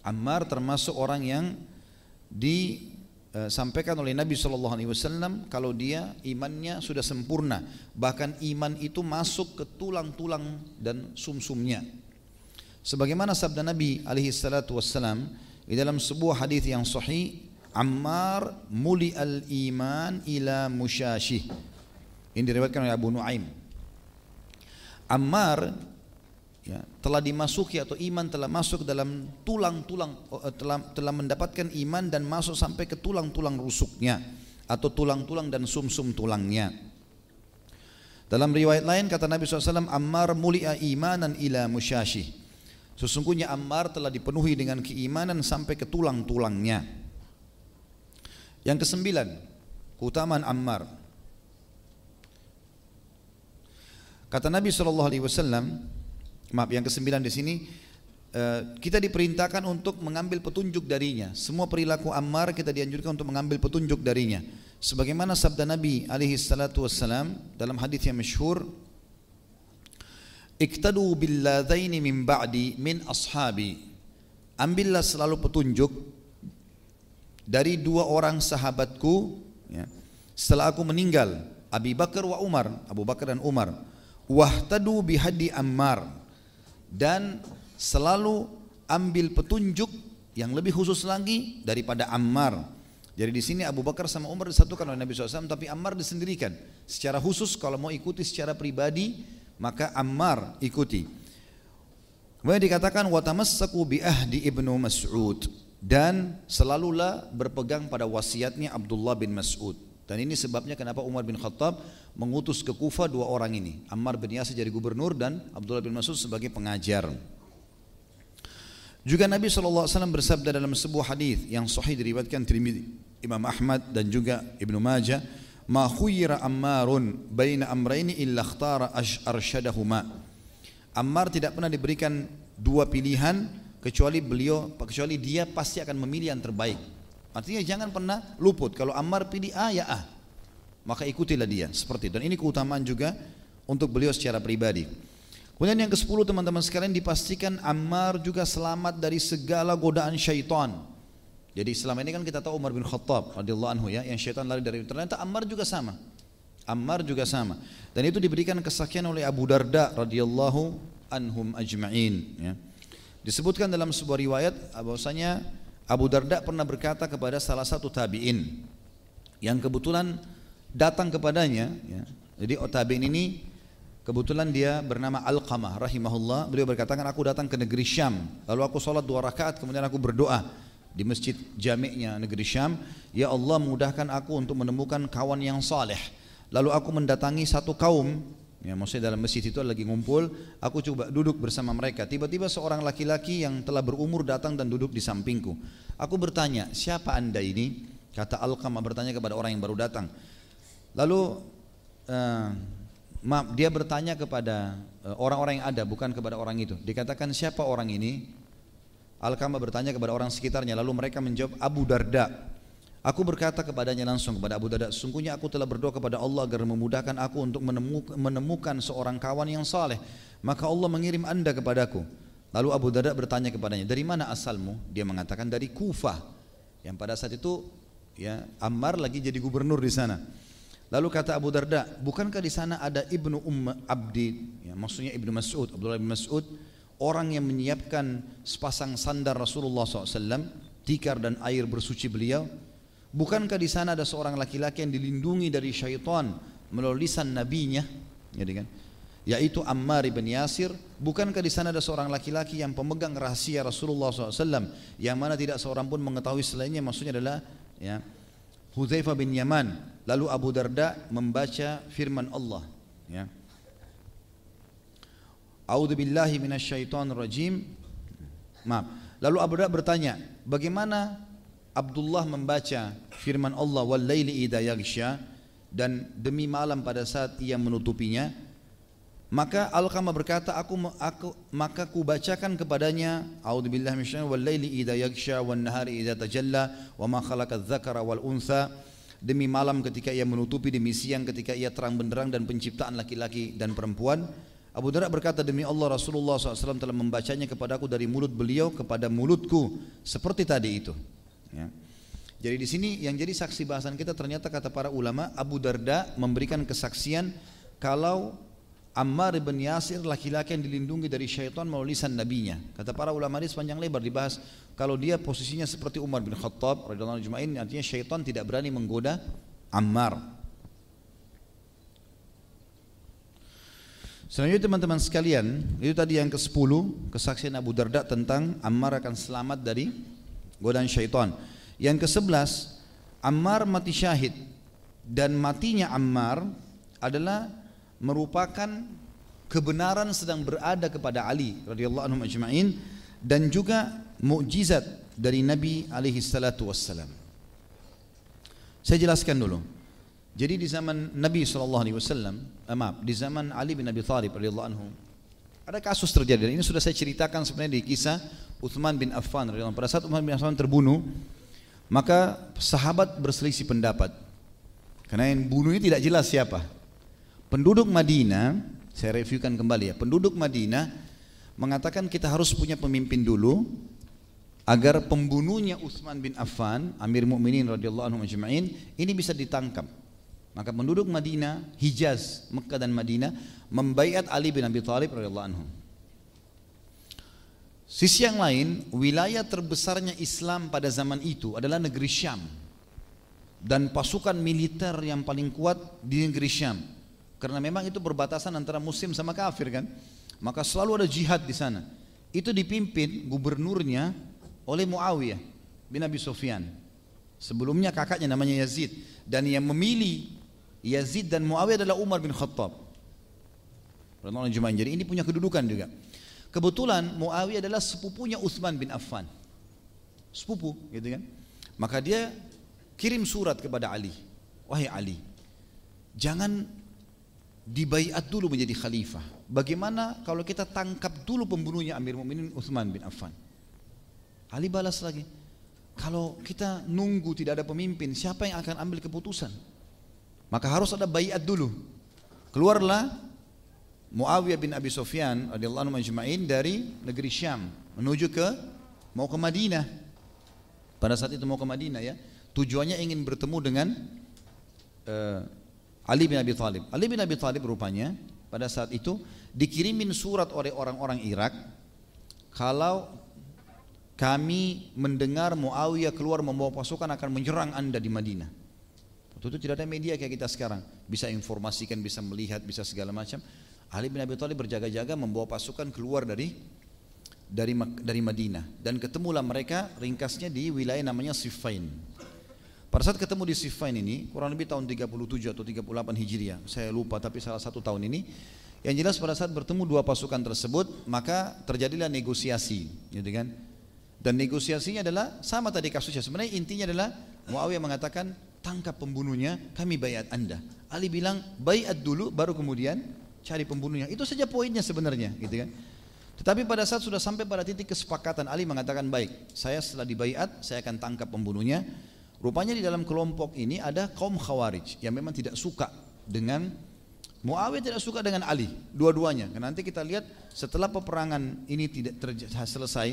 [0.00, 1.44] Ammar termasuk orang yang
[2.32, 7.60] disampaikan oleh Nabi Shallallahu Alaihi Wasallam kalau dia imannya sudah sempurna.
[7.92, 11.84] Bahkan iman itu masuk ke tulang-tulang dan sumsumnya.
[12.80, 14.32] Sebagaimana sabda Nabi alaihi
[15.64, 21.48] di dalam sebuah hadis yang sahih Ammar muli al iman ila musyashih.
[22.36, 23.63] Ini diriwayatkan oleh Abu Nuaim
[25.08, 25.72] Ammar
[26.64, 32.24] ya, telah dimasuki atau iman telah masuk dalam tulang-tulang eh, telah, telah mendapatkan iman dan
[32.24, 34.20] masuk sampai ke tulang-tulang rusuknya
[34.64, 36.72] atau tulang-tulang dan sumsum -sum tulangnya.
[38.24, 42.32] Dalam riwayat lain kata Nabi SAW, Ammar mulia imanan ila musyashi.
[42.96, 46.82] Sesungguhnya Ammar telah dipenuhi dengan keimanan sampai ke tulang-tulangnya.
[48.64, 49.28] Yang kesembilan,
[50.00, 51.03] keutamaan Ammar.
[54.34, 55.06] Kata Nabi SAW,
[56.50, 57.54] maaf yang kesembilan di sini
[58.34, 61.30] eh, kita diperintahkan untuk mengambil petunjuk darinya.
[61.38, 64.42] Semua perilaku Ammar kita dianjurkan untuk mengambil petunjuk darinya.
[64.82, 68.66] Sebagaimana sabda Nabi alaihi salatu wassalam dalam hadis yang masyhur
[70.58, 73.86] Iktadu billadaini min ba'di min ashabi.
[74.58, 75.94] Ambillah selalu petunjuk
[77.46, 79.38] dari dua orang sahabatku
[79.70, 79.86] ya,
[80.34, 81.38] setelah aku meninggal
[81.70, 83.93] Abi Bakar wa Umar Abu Bakar dan Umar
[84.30, 86.04] wahtadu bihadi Ammar.
[86.88, 87.42] Dan
[87.74, 88.46] selalu
[88.86, 89.90] ambil petunjuk
[90.38, 92.62] yang lebih khusus lagi daripada Ammar.
[93.14, 96.50] Jadi di sini Abu Bakar sama Umar disatukan oleh Nabi SAW tapi Ammar disendirikan.
[96.86, 99.22] Secara khusus kalau mau ikuti secara pribadi
[99.58, 101.06] maka Ammar ikuti.
[102.42, 105.46] Kemudian dikatakan watamassaku bi ahdi ibnu Mas'ud.
[105.84, 109.76] Dan selalulah berpegang pada wasiatnya Abdullah bin Mas'ud.
[110.04, 111.80] Dan ini sebabnya kenapa Umar bin Khattab
[112.12, 113.80] mengutus ke Kufa dua orang ini.
[113.88, 117.08] Ammar bin Yasir jadi gubernur dan Abdullah bin Mas'ud sebagai pengajar.
[119.04, 122.84] Juga Nabi SAW bersabda dalam sebuah hadis yang sahih diriwayatkan Tirmidzi,
[123.20, 125.20] Imam Ahmad dan juga Ibnu Majah,
[125.68, 128.92] "Ma khuyira Ammarun baina amrayni illa ikhtara
[129.28, 130.08] arsyadahuma."
[130.96, 132.24] Ammar tidak pernah diberikan
[132.56, 133.44] dua pilihan
[133.84, 136.93] kecuali beliau kecuali dia pasti akan memilih yang terbaik.
[137.34, 140.00] Artinya jangan pernah luput kalau Ammar pilih A ya A.
[140.86, 142.14] Maka ikutilah dia seperti itu.
[142.22, 143.10] Dan ini keutamaan juga
[143.66, 144.86] untuk beliau secara pribadi.
[145.58, 150.70] Kemudian yang ke-10 teman-teman sekalian dipastikan Ammar juga selamat dari segala godaan syaitan.
[151.54, 154.58] Jadi selama ini kan kita tahu Umar bin Khattab radhiyallahu anhu ya, yang syaitan lari
[154.58, 155.94] dari ternyata Ammar juga sama.
[156.66, 157.58] Ammar juga sama.
[157.94, 160.74] Dan itu diberikan kesaksian oleh Abu Darda radhiyallahu
[161.10, 162.52] anhum ajma'in ya.
[163.22, 165.40] Disebutkan dalam sebuah riwayat bahwasanya
[165.84, 168.64] Abu Darda pernah berkata kepada salah satu tabi'in
[169.44, 170.16] yang kebetulan
[170.72, 172.02] datang kepadanya ya.
[172.40, 173.44] Jadi oh, tabi'in ini
[174.02, 176.48] kebetulan dia bernama Al-Qamah rahimahullah.
[176.48, 178.16] Beliau berkata aku datang ke negeri Syam.
[178.48, 180.40] Lalu aku sholat dua rakaat kemudian aku berdoa
[180.96, 182.80] di masjid jami'nya negeri Syam.
[183.12, 186.00] Ya Allah mudahkan aku untuk menemukan kawan yang saleh.
[186.48, 188.24] Lalu aku mendatangi satu kaum
[188.64, 192.08] Ya, maksudnya dalam masjid itu lagi ngumpul, aku coba duduk bersama mereka.
[192.08, 195.52] Tiba-tiba seorang laki-laki yang telah berumur datang dan duduk di sampingku.
[196.00, 197.84] Aku bertanya, siapa anda ini?
[198.16, 200.08] Kata Alqamah bertanya kepada orang yang baru datang.
[200.96, 201.44] Lalu
[202.08, 202.48] uh,
[203.20, 206.72] maaf, dia bertanya kepada eh, orang-orang yang ada, bukan kepada orang itu.
[206.80, 208.24] Dikatakan siapa orang ini?
[209.20, 210.72] Alqamah bertanya kepada orang sekitarnya.
[210.72, 212.53] Lalu mereka menjawab Abu Darda.
[213.04, 217.20] Aku berkata kepadanya langsung kepada Abu Darda, sungguhnya aku telah berdoa kepada Allah agar memudahkan
[217.20, 217.60] aku untuk
[218.16, 220.00] menemukan seorang kawan yang saleh.
[220.40, 222.00] Maka Allah mengirim anda kepadaku.
[222.48, 224.80] Lalu Abu Darda bertanya kepadanya, dari mana asalmu?
[224.88, 226.16] Dia mengatakan dari Kufah.
[226.80, 227.68] Yang pada saat itu
[228.16, 230.16] ya Ammar lagi jadi gubernur di sana.
[230.88, 234.28] Lalu kata Abu Darda, bukankah di sana ada ibnu Umm Abdi,
[234.64, 236.44] ya, maksudnya ibnu Mas'ud, Abdullah bin Mas'ud,
[237.04, 240.48] orang yang menyiapkan sepasang sandar Rasulullah SAW,
[240.88, 242.46] tikar dan air bersuci beliau,
[243.14, 246.34] Bukankah di sana ada seorang laki-laki yang dilindungi dari syaitan
[246.74, 247.86] melalui lisan nabinya?
[248.34, 248.66] Jadi kan?
[249.22, 250.74] Yaitu Ammar bin Yasir.
[250.98, 254.66] Bukankah di sana ada seorang laki-laki yang pemegang rahasia Rasulullah SAW
[254.98, 256.82] yang mana tidak seorang pun mengetahui selainnya?
[256.82, 257.38] Maksudnya adalah
[257.78, 258.02] ya,
[259.14, 259.94] bin Yaman.
[260.10, 262.66] Lalu Abu Darda membaca firman Allah.
[263.06, 263.30] Ya.
[265.70, 266.36] A'udzu billahi
[267.14, 267.62] rajim.
[268.66, 268.84] Maaf.
[269.22, 271.22] Lalu Abu Darda bertanya, bagaimana
[271.74, 275.18] Abdullah membaca firman Allah walaili idza yaghsha
[275.74, 278.30] dan demi malam pada saat ia menutupinya
[279.34, 285.66] maka Al-Qamah berkata aku, aku maka ku bacakan kepadanya a'udzubillahi minasyaitonir walaili idza yaghsha wan
[285.66, 288.70] nahari idza tajalla wa ma khalaqadz dzakara wal untha
[289.18, 293.74] demi malam ketika ia menutupi demi siang ketika ia terang benderang dan penciptaan laki-laki dan
[293.74, 294.22] perempuan
[294.70, 299.82] Abu Darda berkata demi Allah Rasulullah SAW telah membacanya kepadaku dari mulut beliau kepada mulutku
[300.06, 300.94] seperti tadi itu
[301.54, 301.70] Ya.
[302.44, 306.60] Jadi di sini yang jadi saksi bahasan kita ternyata kata para ulama Abu Darda memberikan
[306.66, 307.32] kesaksian
[307.80, 308.36] kalau
[308.94, 312.60] Ammar bin Yasir laki-laki yang dilindungi dari syaitan melalui lisan nabinya.
[312.78, 314.38] Kata para ulama ini sepanjang lebar dibahas
[314.78, 319.18] kalau dia posisinya seperti Umar bin Khattab radhiyallahu anhu artinya syaitan tidak berani menggoda
[319.74, 320.34] Ammar.
[324.30, 326.70] Selanjutnya teman-teman sekalian, itu tadi yang ke-10
[327.14, 329.94] kesaksian Abu Darda tentang Ammar akan selamat dari
[330.62, 331.34] godaan syaitan.
[331.78, 332.74] Yang ke-11,
[333.24, 334.36] Ammar mati syahid
[335.04, 336.44] dan matinya Ammar
[337.00, 337.48] adalah
[338.00, 338.68] merupakan
[339.48, 342.76] kebenaran sedang berada kepada Ali radhiyallahu anhu ajma'in
[343.24, 344.84] dan juga mukjizat
[345.16, 347.08] dari Nabi alaihi salatu wassalam.
[348.84, 349.64] Saya jelaskan dulu.
[350.34, 352.34] Jadi di zaman Nabi sallallahu alaihi wasallam,
[352.66, 354.86] eh, maaf, di zaman Ali bin Abi Thalib radhiyallahu anhu
[355.64, 356.48] ada kasus terjadi.
[356.48, 358.20] Dan ini sudah saya ceritakan sebenarnya di kisah
[358.60, 361.04] Uthman bin Affan pada saat Uthman bin Affan terbunuh
[361.92, 364.08] maka sahabat berselisih pendapat
[365.04, 366.64] karena yang bunuh ini tidak jelas siapa
[367.52, 369.94] penduduk Madinah Saya reviewkan kembali ya.
[369.98, 370.86] Penduduk Madinah
[371.58, 373.66] mengatakan kita harus punya pemimpin dulu
[374.62, 379.82] agar pembunuhnya Utsman bin Affan, Amir Mukminin radhiyallahu anhu ini bisa ditangkap.
[380.54, 383.34] Maka penduduk Madinah, Hijaz, Mekah dan Madinah
[383.74, 385.64] membaiat Ali bin Abi Thalib radhiyallahu anhu.
[387.90, 392.38] Sisi yang lain, wilayah terbesarnya Islam pada zaman itu adalah negeri Syam.
[393.64, 396.78] Dan pasukan militer yang paling kuat di negeri Syam.
[397.42, 399.84] Karena memang itu berbatasan antara muslim sama kafir kan.
[400.38, 401.82] Maka selalu ada jihad di sana.
[402.30, 404.14] Itu dipimpin gubernurnya
[404.66, 405.40] oleh Muawiyah
[405.90, 406.66] bin Abi Sufyan.
[407.42, 408.90] Sebelumnya kakaknya namanya Yazid
[409.28, 410.43] dan yang memilih
[410.84, 412.76] Yazid dan Muawiyah adalah Umar bin Khattab.
[414.20, 415.88] Jadi ini punya kedudukan juga.
[416.52, 419.24] Kebetulan Muawiyah adalah sepupunya Utsman bin Affan.
[420.28, 421.22] Sepupu, gitu kan?
[421.80, 422.28] Maka dia
[423.00, 424.12] kirim surat kepada Ali.
[424.64, 425.18] Wahai Ali,
[426.16, 426.64] jangan
[427.64, 429.24] dibaiat dulu menjadi khalifah.
[429.44, 433.32] Bagaimana kalau kita tangkap dulu pembunuhnya Amir Mu'minin Uthman bin Affan?
[434.48, 435.24] Ali balas lagi,
[436.00, 439.52] kalau kita nunggu tidak ada pemimpin, siapa yang akan ambil keputusan?
[440.54, 441.74] Maka harus ada baiat dulu.
[442.54, 443.10] Keluarlah
[444.14, 447.66] Muawiyah bin Abi Sufyan radhiyallahu anhu majma'in dari negeri Syam
[447.98, 448.46] menuju ke
[449.18, 449.82] mau ke Madinah.
[451.02, 452.14] Pada saat itu mau ke Madinah ya.
[452.54, 453.98] Tujuannya ingin bertemu dengan
[455.10, 455.42] uh,
[456.06, 456.86] Ali bin Abi Thalib.
[456.94, 458.14] Ali bin Abi Thalib rupanya
[458.46, 459.18] pada saat itu
[459.50, 461.50] dikirimin surat oleh orang-orang Irak
[462.54, 463.10] kalau
[464.14, 468.63] kami mendengar Muawiyah keluar membawa pasukan akan menyerang anda di Madinah.
[469.44, 470.80] Waktu itu tidak ada media kayak kita sekarang.
[471.04, 473.36] Bisa informasikan, bisa melihat, bisa segala macam.
[473.92, 476.56] Ali bin Abi Thalib berjaga-jaga membawa pasukan keluar dari
[477.44, 481.92] dari dari Madinah dan ketemulah mereka ringkasnya di wilayah namanya Siffin.
[482.88, 485.12] Pada saat ketemu di Siffin ini, kurang lebih tahun 37
[485.52, 485.92] atau 38
[486.24, 488.24] Hijriah, saya lupa tapi salah satu tahun ini,
[488.80, 493.52] yang jelas pada saat bertemu dua pasukan tersebut, maka terjadilah negosiasi, gitu kan?
[494.24, 496.24] Dan negosiasinya adalah sama tadi kasusnya.
[496.24, 497.12] Sebenarnya intinya adalah
[497.44, 498.32] Muawiyah mengatakan
[498.64, 500.56] tangkap pembunuhnya, kami bayat anda.
[500.88, 503.04] Ali bilang bayat dulu, baru kemudian
[503.44, 504.08] cari pembunuhnya.
[504.08, 505.68] Itu saja poinnya sebenarnya, gitu kan?
[506.40, 510.80] Tetapi pada saat sudah sampai pada titik kesepakatan, Ali mengatakan baik, saya setelah dibayat, saya
[510.80, 511.84] akan tangkap pembunuhnya.
[512.40, 515.88] Rupanya di dalam kelompok ini ada kaum khawarij yang memang tidak suka
[516.24, 516.72] dengan
[517.44, 519.52] Muawiyah tidak suka dengan Ali, dua-duanya.
[519.60, 522.16] Nanti kita lihat setelah peperangan ini tidak
[522.48, 523.12] selesai,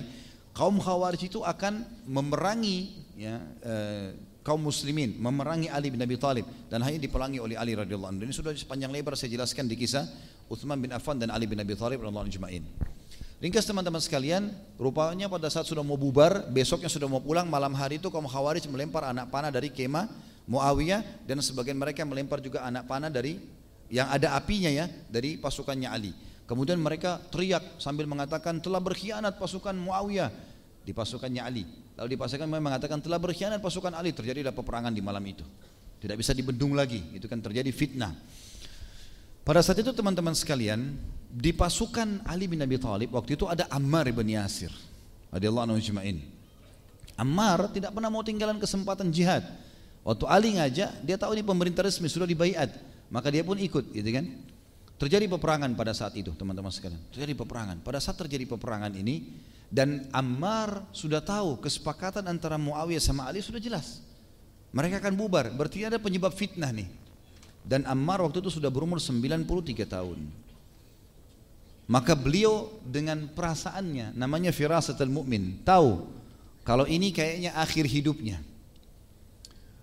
[0.55, 6.81] kaum khawarij itu akan memerangi ya, eh, kaum muslimin, memerangi Ali bin Abi Thalib dan
[6.81, 8.21] hanya diperangi oleh Ali radhiyallahu anhu.
[8.25, 10.05] Ini sudah sepanjang lebar saya jelaskan di kisah
[10.49, 12.65] Uthman bin Affan dan Ali bin Abi Thalib radhiyallahu anhu
[13.41, 17.97] Ringkas teman-teman sekalian, rupanya pada saat sudah mau bubar, besoknya sudah mau pulang, malam hari
[17.97, 20.05] itu kaum Khawarij melempar anak panah dari kemah
[20.45, 23.41] Muawiyah dan sebagian mereka melempar juga anak panah dari
[23.89, 26.13] yang ada apinya ya dari pasukannya Ali.
[26.45, 30.29] Kemudian mereka teriak sambil mengatakan telah berkhianat pasukan Muawiyah
[30.81, 31.63] di pasukannya Ali.
[31.97, 34.11] Lalu di pasukan mereka mengatakan telah berkhianat pasukan Ali.
[34.11, 35.45] Terjadilah peperangan di malam itu.
[36.01, 37.01] Tidak bisa dibendung lagi.
[37.13, 38.13] Itu kan terjadi fitnah.
[39.41, 40.97] Pada saat itu teman-teman sekalian,
[41.31, 44.69] di pasukan Ali bin Abi Thalib waktu itu ada Ammar bin Yasir
[45.31, 46.21] radhiyallahu anhu jema'in.
[47.17, 49.41] Ammar tidak pernah mau tinggalan kesempatan jihad.
[50.01, 52.73] Waktu Ali ngajak, dia tahu ini pemerintah resmi sudah dibaiat,
[53.13, 54.25] maka dia pun ikut, gitu kan?
[55.01, 57.01] Terjadi peperangan pada saat itu, teman-teman sekalian.
[57.09, 57.81] Terjadi peperangan.
[57.81, 59.33] Pada saat terjadi peperangan ini,
[59.65, 64.05] dan Ammar sudah tahu kesepakatan antara Muawiyah sama Ali sudah jelas.
[64.69, 66.85] Mereka akan bubar, berarti ada penyebab fitnah nih.
[67.65, 69.41] Dan Ammar waktu itu sudah berumur 93
[69.89, 70.21] tahun.
[71.89, 76.13] Maka beliau dengan perasaannya namanya firasatul mu'min, tahu
[76.61, 78.37] kalau ini kayaknya akhir hidupnya.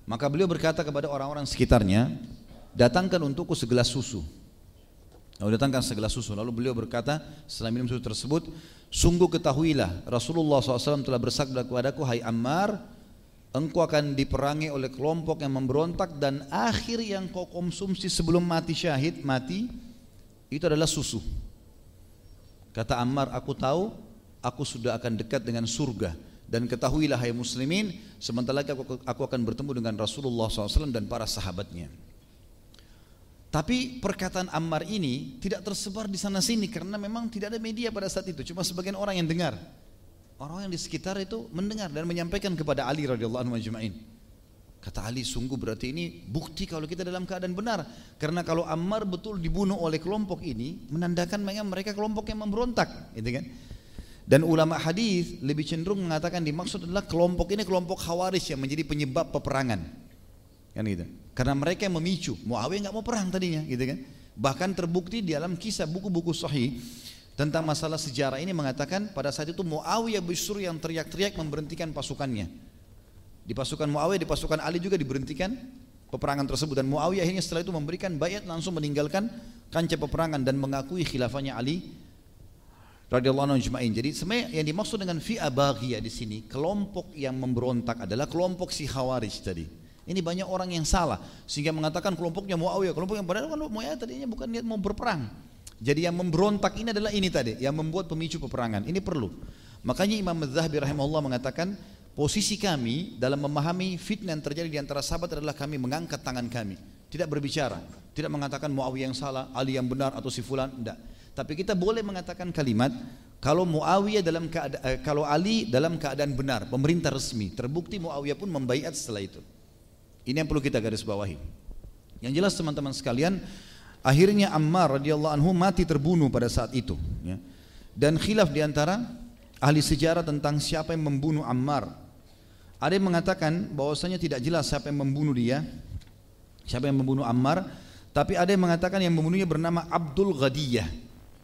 [0.07, 2.07] Maka beliau berkata kepada orang-orang sekitarnya,
[2.71, 4.38] datangkan untukku segelas susu.
[5.39, 6.34] Lalu datangkan segelas susu.
[6.34, 8.43] Lalu beliau berkata setelah minum susu tersebut,
[8.91, 12.82] sungguh ketahuilah Rasulullah SAW telah bersabda kepadaku, Hai Ammar,
[13.55, 19.22] engkau akan diperangi oleh kelompok yang memberontak dan akhir yang kau konsumsi sebelum mati syahid
[19.22, 19.70] mati
[20.51, 21.22] itu adalah susu.
[22.74, 23.95] Kata Ammar, aku tahu
[24.43, 26.18] aku sudah akan dekat dengan surga
[26.49, 31.28] dan ketahuilah hai muslimin sementara lagi aku, aku akan bertemu dengan Rasulullah SAW dan para
[31.28, 32.07] sahabatnya.
[33.49, 38.05] Tapi perkataan Ammar ini tidak tersebar di sana sini karena memang tidak ada media pada
[38.05, 39.57] saat itu, cuma sebagian orang yang dengar.
[40.36, 43.94] Orang yang di sekitar itu mendengar dan menyampaikan kepada Ali radhiyallahu anhu majma'in.
[44.78, 47.82] Kata Ali, sungguh berarti ini bukti kalau kita dalam keadaan benar.
[48.14, 53.44] Karena kalau Ammar betul dibunuh oleh kelompok ini, menandakan mereka kelompok yang memberontak, gitu kan?
[54.28, 59.32] Dan ulama hadis lebih cenderung mengatakan dimaksud adalah kelompok ini kelompok khawarij yang menjadi penyebab
[59.32, 59.80] peperangan.
[60.76, 61.09] Kan gitu.
[61.39, 62.34] Karena mereka yang memicu.
[62.43, 64.03] Muawiyah nggak mau perang tadinya, gitu kan?
[64.34, 66.82] Bahkan terbukti di dalam kisah buku-buku sahih
[67.39, 72.51] tentang masalah sejarah ini mengatakan pada saat itu Muawiyah Bisur yang teriak-teriak memberhentikan pasukannya.
[73.47, 75.55] Di pasukan Muawiyah, di pasukan Ali juga diberhentikan
[76.11, 79.30] peperangan tersebut dan Muawiyah akhirnya setelah itu memberikan bayat langsung meninggalkan
[79.70, 81.86] kancah peperangan dan mengakui khilafahnya Ali
[83.14, 83.95] radhiyallahu anhu ajma'in.
[83.95, 88.91] Jadi sebenarnya yang dimaksud dengan fi'ah baghiyah di sini kelompok yang memberontak adalah kelompok si
[88.91, 89.78] Khawarij tadi.
[90.09, 94.24] Ini banyak orang yang salah sehingga mengatakan kelompoknya Muawiyah, kelompok yang padahal kan Muawiyah tadinya
[94.24, 95.28] bukan niat mau berperang.
[95.78, 98.88] Jadi yang memberontak ini adalah ini tadi, yang membuat pemicu peperangan.
[98.88, 99.30] Ini perlu.
[99.86, 101.78] Makanya Imam Az-Zahabi rahimahullah mengatakan
[102.18, 106.74] posisi kami dalam memahami fitnah yang terjadi di antara sahabat adalah kami mengangkat tangan kami,
[107.12, 107.78] tidak berbicara,
[108.11, 110.98] tidak mengatakan Muawiyah yang salah, Ali yang benar atau si fulan, tidak.
[111.36, 112.90] Tapi kita boleh mengatakan kalimat
[113.38, 118.98] kalau Muawiyah dalam eh, kalau Ali dalam keadaan benar, pemerintah resmi, terbukti Muawiyah pun membaiat
[118.98, 119.38] setelah itu.
[120.29, 121.41] Ini yang perlu kita garis bawahi.
[122.20, 123.41] Yang jelas teman-teman sekalian,
[124.05, 127.01] akhirnya Ammar radhiyallahu anhu mati terbunuh pada saat itu.
[127.24, 127.41] Ya.
[127.97, 129.01] Dan khilaf di antara
[129.57, 131.89] ahli sejarah tentang siapa yang membunuh Ammar.
[132.76, 135.64] Ada yang mengatakan bahwasanya tidak jelas siapa yang membunuh dia,
[136.68, 137.64] siapa yang membunuh Ammar.
[138.12, 140.89] Tapi ada yang mengatakan yang membunuhnya bernama Abdul Ghadiyah.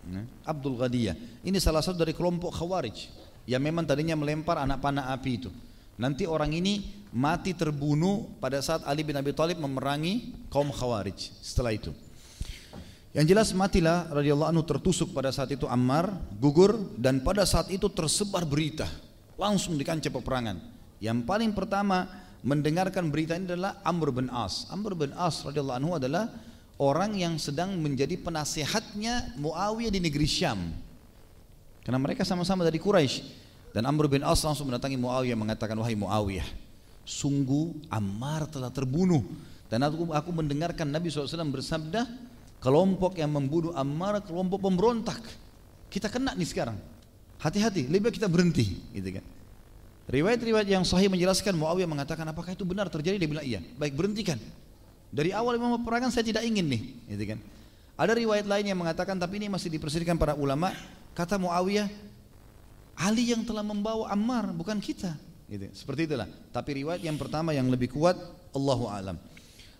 [0.04, 0.22] Ya.
[0.44, 1.16] Abdul Ghadiyah.
[1.40, 3.08] Ini salah satu dari kelompok Khawarij
[3.48, 5.50] yang memang tadinya melempar anak panah api itu.
[5.94, 11.70] Nanti orang ini mati terbunuh pada saat Ali bin Abi Thalib memerangi kaum Khawarij setelah
[11.70, 11.94] itu.
[13.14, 17.86] Yang jelas matilah radhiyallahu anhu tertusuk pada saat itu Ammar gugur dan pada saat itu
[17.86, 18.90] tersebar berita
[19.38, 20.58] langsung di kancah peperangan.
[20.98, 22.10] Yang paling pertama
[22.42, 24.66] mendengarkan berita ini adalah Amr bin As.
[24.66, 26.26] Amr bin As radhiyallahu anhu adalah
[26.82, 30.74] orang yang sedang menjadi penasehatnya Muawiyah di negeri Syam.
[31.86, 33.43] Karena mereka sama-sama dari Quraisy.
[33.74, 36.46] Dan Amr bin As langsung mendatangi Muawiyah mengatakan wahai Muawiyah,
[37.02, 39.26] sungguh Ammar telah terbunuh.
[39.66, 42.06] Dan aku, aku mendengarkan Nabi SAW bersabda,
[42.62, 45.18] kelompok yang membunuh Ammar kelompok pemberontak.
[45.90, 46.78] Kita kena nih sekarang.
[47.42, 49.24] Hati-hati, lebih baik kita berhenti, gitu kan.
[50.06, 53.58] Riwayat-riwayat yang sahih menjelaskan Muawiyah mengatakan apakah itu benar terjadi dia bilang iya.
[53.74, 54.38] Baik berhentikan.
[55.10, 57.38] Dari awal memang peperangan saya tidak ingin nih, gitu kan.
[57.98, 60.70] Ada riwayat lain yang mengatakan tapi ini masih diperselisihkan para ulama.
[61.14, 61.90] Kata Muawiyah,
[62.94, 65.14] Ali yang telah membawa Ammar bukan kita.
[65.44, 65.68] Gitu.
[65.76, 66.26] seperti itulah.
[66.50, 68.16] Tapi riwayat yang pertama yang lebih kuat
[68.56, 69.20] Allahu alam.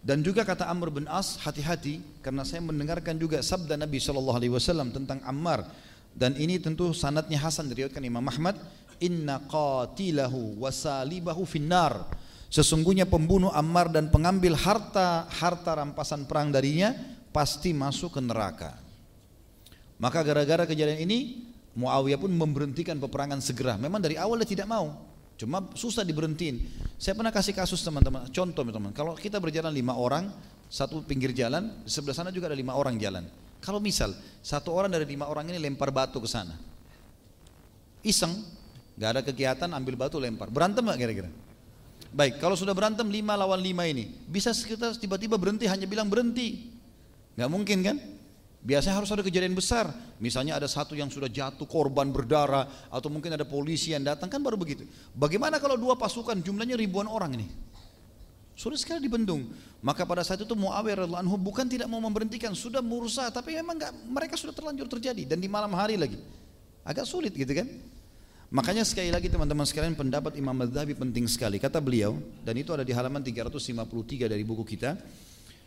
[0.05, 4.53] Dan juga kata Amr bin As hati-hati karena saya mendengarkan juga sabda Nabi Shallallahu Alaihi
[4.53, 5.65] Wasallam tentang Ammar.
[6.13, 8.61] Dan ini tentu sanatnya Hasan diriwayatkan Imam Ahmad.
[9.01, 12.13] Inna qatilahu wasalibahu finnar.
[12.53, 16.93] Sesungguhnya pembunuh Ammar dan pengambil harta harta rampasan perang darinya
[17.33, 18.77] pasti masuk ke neraka.
[19.97, 23.75] Maka gara-gara kejadian ini Muawiyah pun memberhentikan peperangan segera.
[23.75, 24.95] Memang dari awal dia tidak mau.
[25.35, 26.63] Cuma susah diberhentiin.
[26.95, 28.31] Saya pernah kasih kasus teman-teman.
[28.31, 28.95] Contoh teman-teman.
[28.95, 30.31] Kalau kita berjalan lima orang,
[30.71, 33.27] satu pinggir jalan, di sebelah sana juga ada lima orang jalan.
[33.59, 34.15] Kalau misal
[34.45, 36.55] satu orang dari lima orang ini lempar batu ke sana,
[38.05, 38.45] iseng,
[38.95, 40.53] gak ada kegiatan, ambil batu lempar.
[40.53, 41.31] Berantem gak kira-kira?
[42.15, 46.71] Baik, kalau sudah berantem lima lawan lima ini, bisa kita tiba-tiba berhenti hanya bilang berhenti.
[47.35, 47.97] Gak mungkin kan?
[48.65, 49.93] Biasanya harus ada kejadian besar.
[50.17, 54.41] Misalnya ada satu yang sudah jatuh korban berdarah atau mungkin ada polisi yang datang kan
[54.41, 54.89] baru begitu.
[55.13, 57.47] Bagaimana kalau dua pasukan jumlahnya ribuan orang ini?
[58.57, 59.53] Sudah sekali dibendung.
[59.85, 63.77] Maka pada saat itu Muawiyah radhiallahu anhu bukan tidak mau memberhentikan, sudah berusaha tapi memang
[63.77, 66.17] enggak, mereka sudah terlanjur terjadi dan di malam hari lagi.
[66.89, 67.69] Agak sulit gitu kan?
[68.49, 71.61] Makanya sekali lagi teman-teman sekalian pendapat Imam Madzhabi penting sekali.
[71.61, 74.97] Kata beliau dan itu ada di halaman 353 dari buku kita.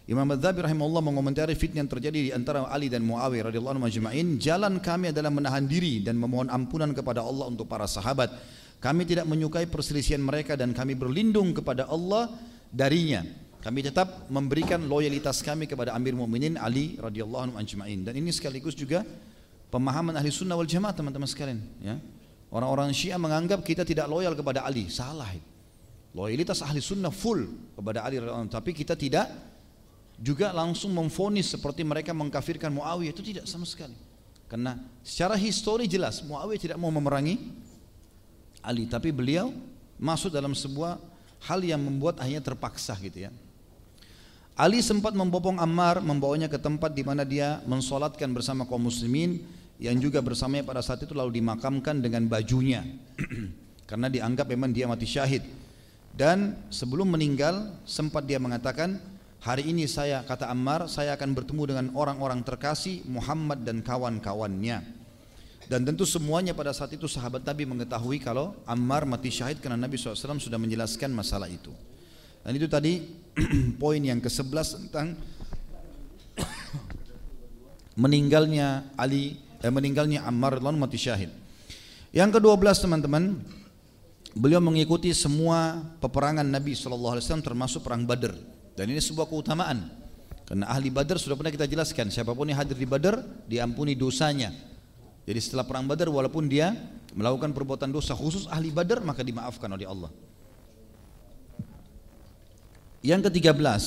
[0.08, 4.40] Imam Adzhabi rahimahullah mengomentari fitnah yang terjadi di antara Ali dan Muawiyah radhiyallahu anhu majma'in,
[4.40, 8.32] jalan kami adalah menahan diri dan memohon ampunan kepada Allah untuk para sahabat.
[8.80, 12.32] Kami tidak menyukai perselisihan mereka dan kami berlindung kepada Allah
[12.72, 13.20] darinya.
[13.60, 18.08] Kami tetap memberikan loyalitas kami kepada Amir Mu'minin Ali radhiyallahu anhu ajma'in.
[18.08, 19.04] Dan ini sekaligus juga
[19.68, 21.60] pemahaman ahli sunnah wal jamaah teman-teman sekalian.
[21.84, 22.00] Ya.
[22.48, 24.88] Orang-orang Syiah menganggap kita tidak loyal kepada Ali.
[24.88, 25.36] Salah.
[26.16, 27.44] Loyalitas ahli sunnah full
[27.76, 28.56] kepada Ali radhiyallahu anhu.
[28.56, 29.57] Tapi kita tidak
[30.18, 33.94] juga langsung memfonis seperti mereka mengkafirkan Muawiyah itu tidak sama sekali.
[34.50, 37.38] Karena secara histori jelas Muawiyah tidak mau memerangi
[38.66, 39.54] Ali, tapi beliau
[39.96, 41.00] masuk dalam sebuah
[41.46, 43.32] hal yang membuat akhirnya terpaksa gitu ya.
[44.58, 49.46] Ali sempat membopong Ammar, membawanya ke tempat di mana dia mensolatkan bersama kaum muslimin
[49.78, 52.82] yang juga bersamanya pada saat itu lalu dimakamkan dengan bajunya
[53.90, 55.46] karena dianggap memang dia mati syahid.
[56.18, 58.98] Dan sebelum meninggal sempat dia mengatakan,
[59.48, 64.84] Hari ini saya kata Ammar, saya akan bertemu dengan orang-orang terkasih Muhammad dan kawan-kawannya.
[65.72, 69.96] Dan tentu semuanya pada saat itu sahabat Nabi mengetahui kalau Ammar mati syahid karena Nabi
[69.96, 71.72] SAW sudah menjelaskan masalah itu.
[72.44, 73.08] Dan itu tadi
[73.80, 75.16] poin yang ke-11 tentang
[78.04, 81.32] meninggalnya Ali eh, meninggalnya Ammar radhiyallahu mati syahid.
[82.12, 83.40] Yang ke-12 teman-teman,
[84.36, 89.90] beliau mengikuti semua peperangan Nabi SAW termasuk perang Badr dan ini sebuah keutamaan.
[90.46, 93.20] Karena ahli Badr sudah pernah kita jelaskan siapa pun yang hadir di Badr
[93.50, 94.54] diampuni dosanya.
[95.28, 96.72] Jadi setelah perang Badr walaupun dia
[97.12, 100.14] melakukan perbuatan dosa khusus ahli Badr maka dimaafkan oleh Allah.
[103.04, 103.84] Yang ke-13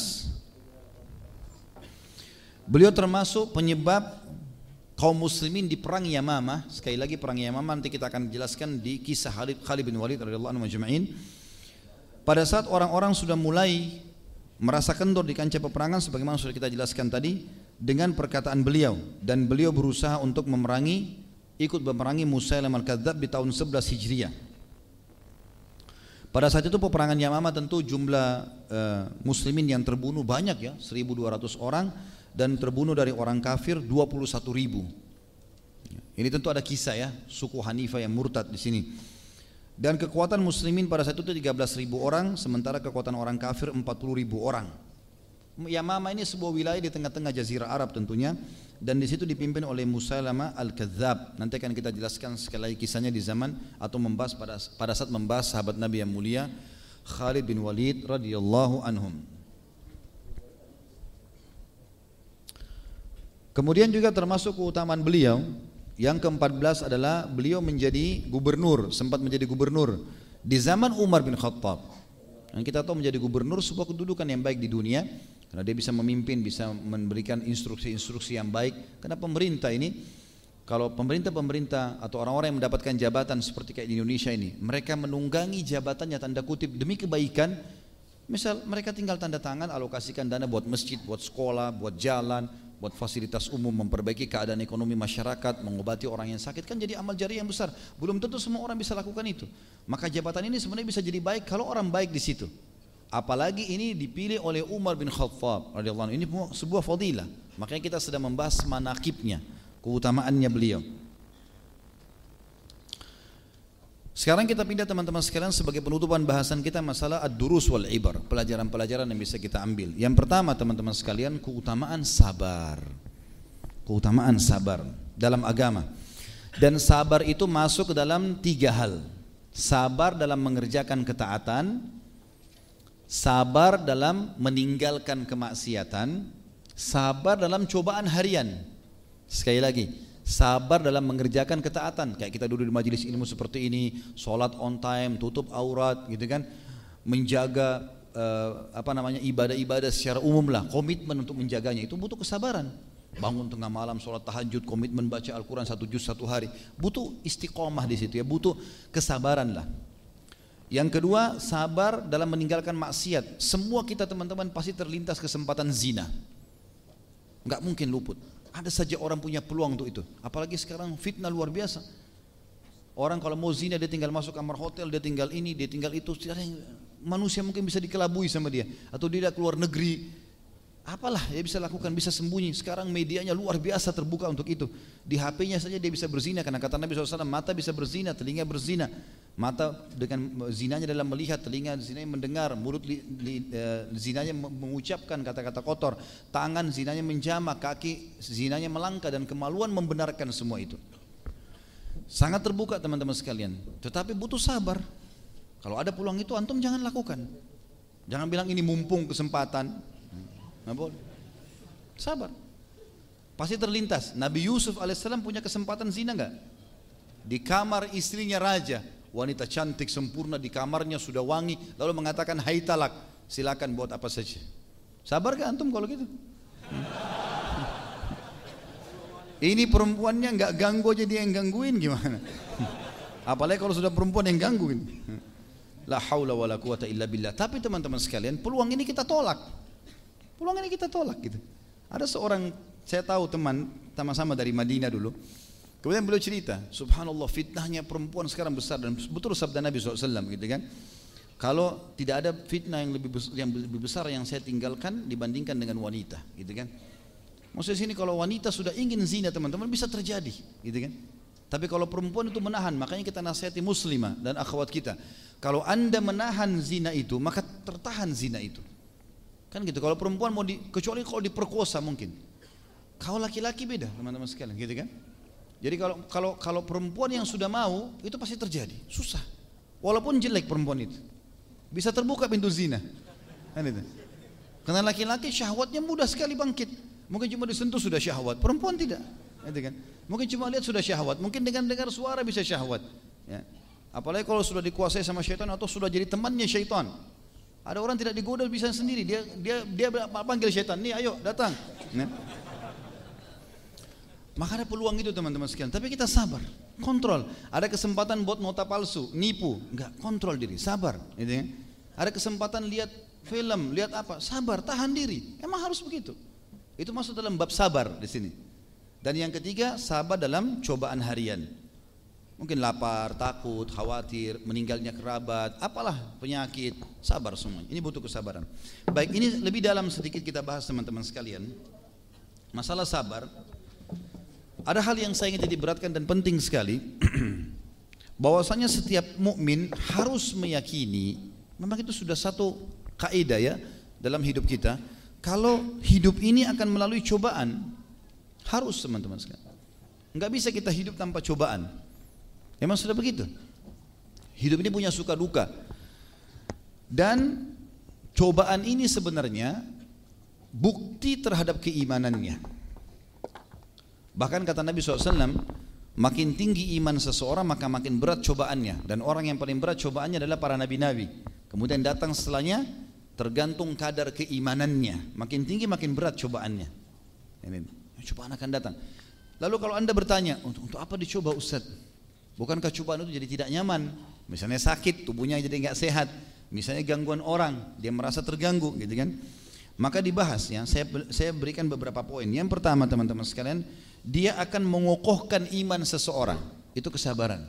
[2.68, 4.20] beliau termasuk penyebab
[5.01, 6.68] kaum muslimin di perang Yamamah.
[6.68, 10.53] Sekali lagi perang Yamamah nanti kita akan jelaskan di kisah Khalid, Khalid bin Walid radhiyallahu
[10.53, 11.09] anhu majma'in.
[12.20, 14.05] Pada saat orang-orang sudah mulai
[14.61, 17.48] merasa kendor di kancah peperangan sebagaimana sudah kita jelaskan tadi
[17.80, 21.16] dengan perkataan beliau dan beliau berusaha untuk memerangi
[21.56, 24.32] ikut memerangi Musailam al-Kadzab di tahun 11 Hijriah
[26.30, 31.90] pada saat itu peperangan Yamamah tentu jumlah uh, muslimin yang terbunuh banyak ya 1200 orang
[32.30, 34.86] dan terbunuh dari orang kafir 21 ribu.
[36.14, 38.80] Ini tentu ada kisah ya, suku Hanifah yang murtad di sini.
[39.80, 43.80] Dan kekuatan muslimin pada saat itu 13 ribu orang, sementara kekuatan orang kafir 40
[44.12, 44.68] ribu orang.
[45.56, 48.36] Yamama ini sebuah wilayah di tengah-tengah jazirah Arab tentunya
[48.76, 51.40] dan di situ dipimpin oleh Musailama al-Kadzab.
[51.40, 55.52] Nanti akan kita jelaskan sekali lagi kisahnya di zaman atau membahas pada pada saat membahas
[55.52, 56.48] sahabat Nabi yang mulia
[57.04, 59.16] Khalid bin Walid radhiyallahu anhum.
[63.56, 65.40] Kemudian juga termasuk keutamaan beliau
[66.01, 70.01] yang ke-14 adalah beliau menjadi gubernur, sempat menjadi gubernur
[70.40, 71.92] di zaman Umar bin Khattab.
[72.57, 75.05] Yang kita tahu menjadi gubernur sebuah kedudukan yang baik di dunia
[75.53, 79.05] karena dia bisa memimpin, bisa memberikan instruksi-instruksi yang baik.
[79.05, 79.92] Karena pemerintah ini
[80.64, 86.16] kalau pemerintah-pemerintah atau orang-orang yang mendapatkan jabatan seperti kayak di Indonesia ini, mereka menunggangi jabatannya
[86.16, 87.53] tanda kutip demi kebaikan.
[88.24, 92.48] Misal mereka tinggal tanda tangan alokasikan dana buat masjid, buat sekolah, buat jalan,
[92.80, 97.36] buat fasilitas umum, memperbaiki keadaan ekonomi masyarakat, mengobati orang yang sakit kan jadi amal jari
[97.36, 97.68] yang besar.
[98.00, 99.44] Belum tentu semua orang bisa lakukan itu.
[99.84, 102.48] Maka jabatan ini sebenarnya bisa jadi baik kalau orang baik di situ.
[103.12, 106.24] Apalagi ini dipilih oleh Umar bin Khattab radhiyallahu Ini
[106.56, 107.28] sebuah fadilah.
[107.60, 109.44] Makanya kita sedang membahas manakibnya,
[109.84, 110.80] keutamaannya beliau.
[114.20, 119.16] Sekarang kita pindah teman-teman sekalian sebagai penutupan bahasan kita masalah ad-durus wal ibar, pelajaran-pelajaran yang
[119.16, 119.96] bisa kita ambil.
[119.96, 122.84] Yang pertama teman-teman sekalian keutamaan sabar.
[123.88, 124.84] Keutamaan sabar
[125.16, 125.88] dalam agama.
[126.60, 129.00] Dan sabar itu masuk ke dalam tiga hal.
[129.56, 131.80] Sabar dalam mengerjakan ketaatan,
[133.08, 136.28] sabar dalam meninggalkan kemaksiatan,
[136.76, 138.68] sabar dalam cobaan harian.
[139.24, 142.14] Sekali lagi, sabar dalam mengerjakan ketaatan.
[142.14, 146.46] Kayak kita duduk di majelis ilmu seperti ini sholat on time tutup aurat gitu kan.
[147.02, 151.82] Menjaga uh, apa namanya ibadah-ibadah secara umum lah komitmen untuk menjaganya.
[151.82, 152.70] Itu butuh kesabaran.
[153.18, 156.46] Bangun tengah malam sholat tahajud komitmen baca Al-Quran satu juz satu hari.
[156.78, 158.54] Butuh istiqomah di situ ya butuh
[158.94, 159.66] kesabaran lah.
[160.70, 163.42] Yang kedua sabar dalam meninggalkan maksiat.
[163.42, 166.06] Semua kita teman-teman pasti terlintas kesempatan zina.
[167.42, 168.14] Nggak mungkin luput
[168.51, 170.03] ada saja orang punya peluang untuk itu.
[170.20, 171.82] Apalagi sekarang fitnah luar biasa.
[172.98, 176.12] Orang kalau mau zina dia tinggal masuk kamar hotel, dia tinggal ini, dia tinggal itu.
[177.01, 178.68] Manusia mungkin bisa dikelabui sama dia.
[178.92, 180.19] Atau dia keluar negeri.
[180.80, 182.57] Apalah dia bisa lakukan, bisa sembunyi.
[182.57, 184.66] Sekarang medianya luar biasa terbuka untuk itu.
[185.04, 186.40] Di HP-nya saja dia bisa berzina.
[186.40, 188.88] Karena kata Nabi SAW, mata bisa berzina, telinga berzina.
[189.38, 195.64] Mata dengan zinanya dalam melihat, telinga zinanya mendengar, mulut li, li, uh, zinanya mengucapkan kata-kata
[195.64, 195.94] kotor,
[196.34, 200.76] tangan zinanya menjamah, kaki zinanya melangkah dan kemaluan membenarkan semua itu.
[202.11, 204.82] Sangat terbuka teman-teman sekalian, tetapi butuh sabar.
[205.62, 207.24] Kalau ada peluang itu antum jangan lakukan.
[208.11, 209.78] Jangan bilang ini mumpung kesempatan.
[210.64, 210.99] Nggak boleh.
[211.96, 212.30] Sabar.
[213.37, 214.12] Pasti terlintas.
[214.16, 216.32] Nabi Yusuf alaihissalam punya kesempatan zina nggak?
[217.24, 218.80] Di kamar istrinya raja,
[219.12, 221.57] wanita cantik sempurna di kamarnya sudah wangi.
[221.76, 222.92] Lalu mengatakan hai talak
[223.28, 224.41] silakan buat apa saja.
[225.00, 226.04] Sabar gak antum kalau gitu?
[229.41, 232.20] Ini perempuannya nggak ganggu aja dia yang gangguin gimana?
[233.24, 234.84] Apalagi kalau sudah perempuan yang gangguin.
[235.88, 237.32] La haula wala quwata illa billah.
[237.32, 239.41] Tapi teman-teman sekalian peluang ini kita tolak
[240.41, 241.37] peluang ini kita tolak gitu
[241.92, 242.49] ada seorang
[242.88, 245.12] saya tahu teman sama-sama dari Madinah dulu
[245.80, 250.61] Kemudian beliau cerita, subhanallah fitnahnya perempuan sekarang besar dan betul sabda Nabi SAW gitu kan.
[251.41, 255.80] Kalau tidak ada fitnah yang lebih besar, yang lebih besar yang saya tinggalkan dibandingkan dengan
[255.80, 256.68] wanita, gitu kan.
[257.57, 260.92] Maksudnya sini kalau wanita sudah ingin zina teman-teman bisa terjadi, gitu kan.
[261.49, 265.00] Tapi kalau perempuan itu menahan, makanya kita nasihati muslimah dan akhwat kita.
[265.41, 268.61] Kalau anda menahan zina itu, maka tertahan zina itu.
[269.50, 269.82] Kan gitu.
[269.82, 272.14] Kalau perempuan mau di, kecuali kalau diperkosa mungkin.
[273.02, 274.88] Kalau laki-laki beda teman-teman sekalian, gitu kan?
[275.60, 279.20] Jadi kalau kalau kalau perempuan yang sudah mau itu pasti terjadi, susah.
[279.80, 280.96] Walaupun jelek perempuan itu,
[281.72, 282.78] bisa terbuka pintu zina.
[283.56, 283.82] Kan itu.
[284.64, 286.68] Karena laki-laki syahwatnya mudah sekali bangkit.
[287.10, 289.02] Mungkin cuma disentuh sudah syahwat, perempuan tidak.
[289.48, 289.74] Gitu kan?
[290.06, 292.84] Mungkin cuma lihat sudah syahwat, mungkin dengan dengar suara bisa syahwat.
[293.26, 293.42] Ya.
[293.90, 296.86] Apalagi kalau sudah dikuasai sama syaitan atau sudah jadi temannya syaitan.
[297.61, 301.53] Ada orang tidak digoda bisa sendiri, dia dia dia panggil syaitan, nih ayo datang.
[301.92, 302.08] Ya.
[304.41, 305.68] Maka ada peluang itu teman-teman sekalian.
[305.68, 306.41] Tapi kita sabar,
[306.80, 307.28] kontrol.
[307.53, 310.96] Ada kesempatan buat nota palsu, nipu, enggak kontrol diri, sabar.
[311.20, 311.45] Gitu ya.
[311.92, 312.88] Ada kesempatan lihat
[313.28, 315.37] film, lihat apa, sabar, tahan diri.
[315.45, 316.16] Emang harus begitu.
[316.80, 318.32] Itu masuk dalam bab sabar di sini.
[319.04, 321.45] Dan yang ketiga, sabar dalam cobaan harian.
[322.41, 326.72] Mungkin lapar, takut, khawatir, meninggalnya kerabat, apalah penyakit,
[327.04, 327.61] sabar semua.
[327.68, 328.49] Ini butuh kesabaran.
[328.88, 331.45] Baik, ini lebih dalam sedikit kita bahas teman-teman sekalian.
[332.57, 333.29] Masalah sabar,
[334.64, 336.80] ada hal yang saya ingin jadi beratkan dan penting sekali
[338.22, 342.57] bahwasanya setiap mukmin harus meyakini memang itu sudah satu
[343.00, 343.54] kaidah ya
[344.00, 344.76] dalam hidup kita
[345.25, 347.72] kalau hidup ini akan melalui cobaan
[348.49, 349.57] harus teman-teman sekalian
[350.17, 351.68] nggak bisa kita hidup tanpa cobaan
[352.61, 353.24] memang sudah begitu
[354.37, 355.49] hidup ini punya suka duka
[356.87, 357.50] dan
[358.14, 359.64] cobaan ini sebenarnya
[360.54, 362.61] bukti terhadap keimanannya
[364.20, 365.32] Bahkan kata Nabi SAW,
[365.96, 368.84] makin tinggi iman seseorang maka makin berat cobaannya.
[368.84, 371.07] Dan orang yang paling berat cobaannya adalah para nabi-nabi.
[371.49, 372.66] Kemudian datang setelahnya
[373.14, 375.16] tergantung kadar keimanannya.
[375.16, 376.68] Makin tinggi makin berat cobaannya.
[377.46, 377.58] Ini
[378.12, 378.74] cobaan akan datang.
[379.41, 381.64] Lalu kalau anda bertanya, untuk, apa dicoba Ustaz?
[382.38, 383.90] Bukankah cobaan itu jadi tidak nyaman?
[384.30, 386.08] Misalnya sakit, tubuhnya jadi nggak sehat.
[386.50, 389.14] Misalnya gangguan orang, dia merasa terganggu, gitu kan?
[389.80, 392.28] Maka dibahas ya, saya saya berikan beberapa poin.
[392.28, 393.64] Yang pertama teman-teman sekalian,
[394.04, 396.36] dia akan mengokohkan iman seseorang.
[396.76, 397.48] Itu kesabaran.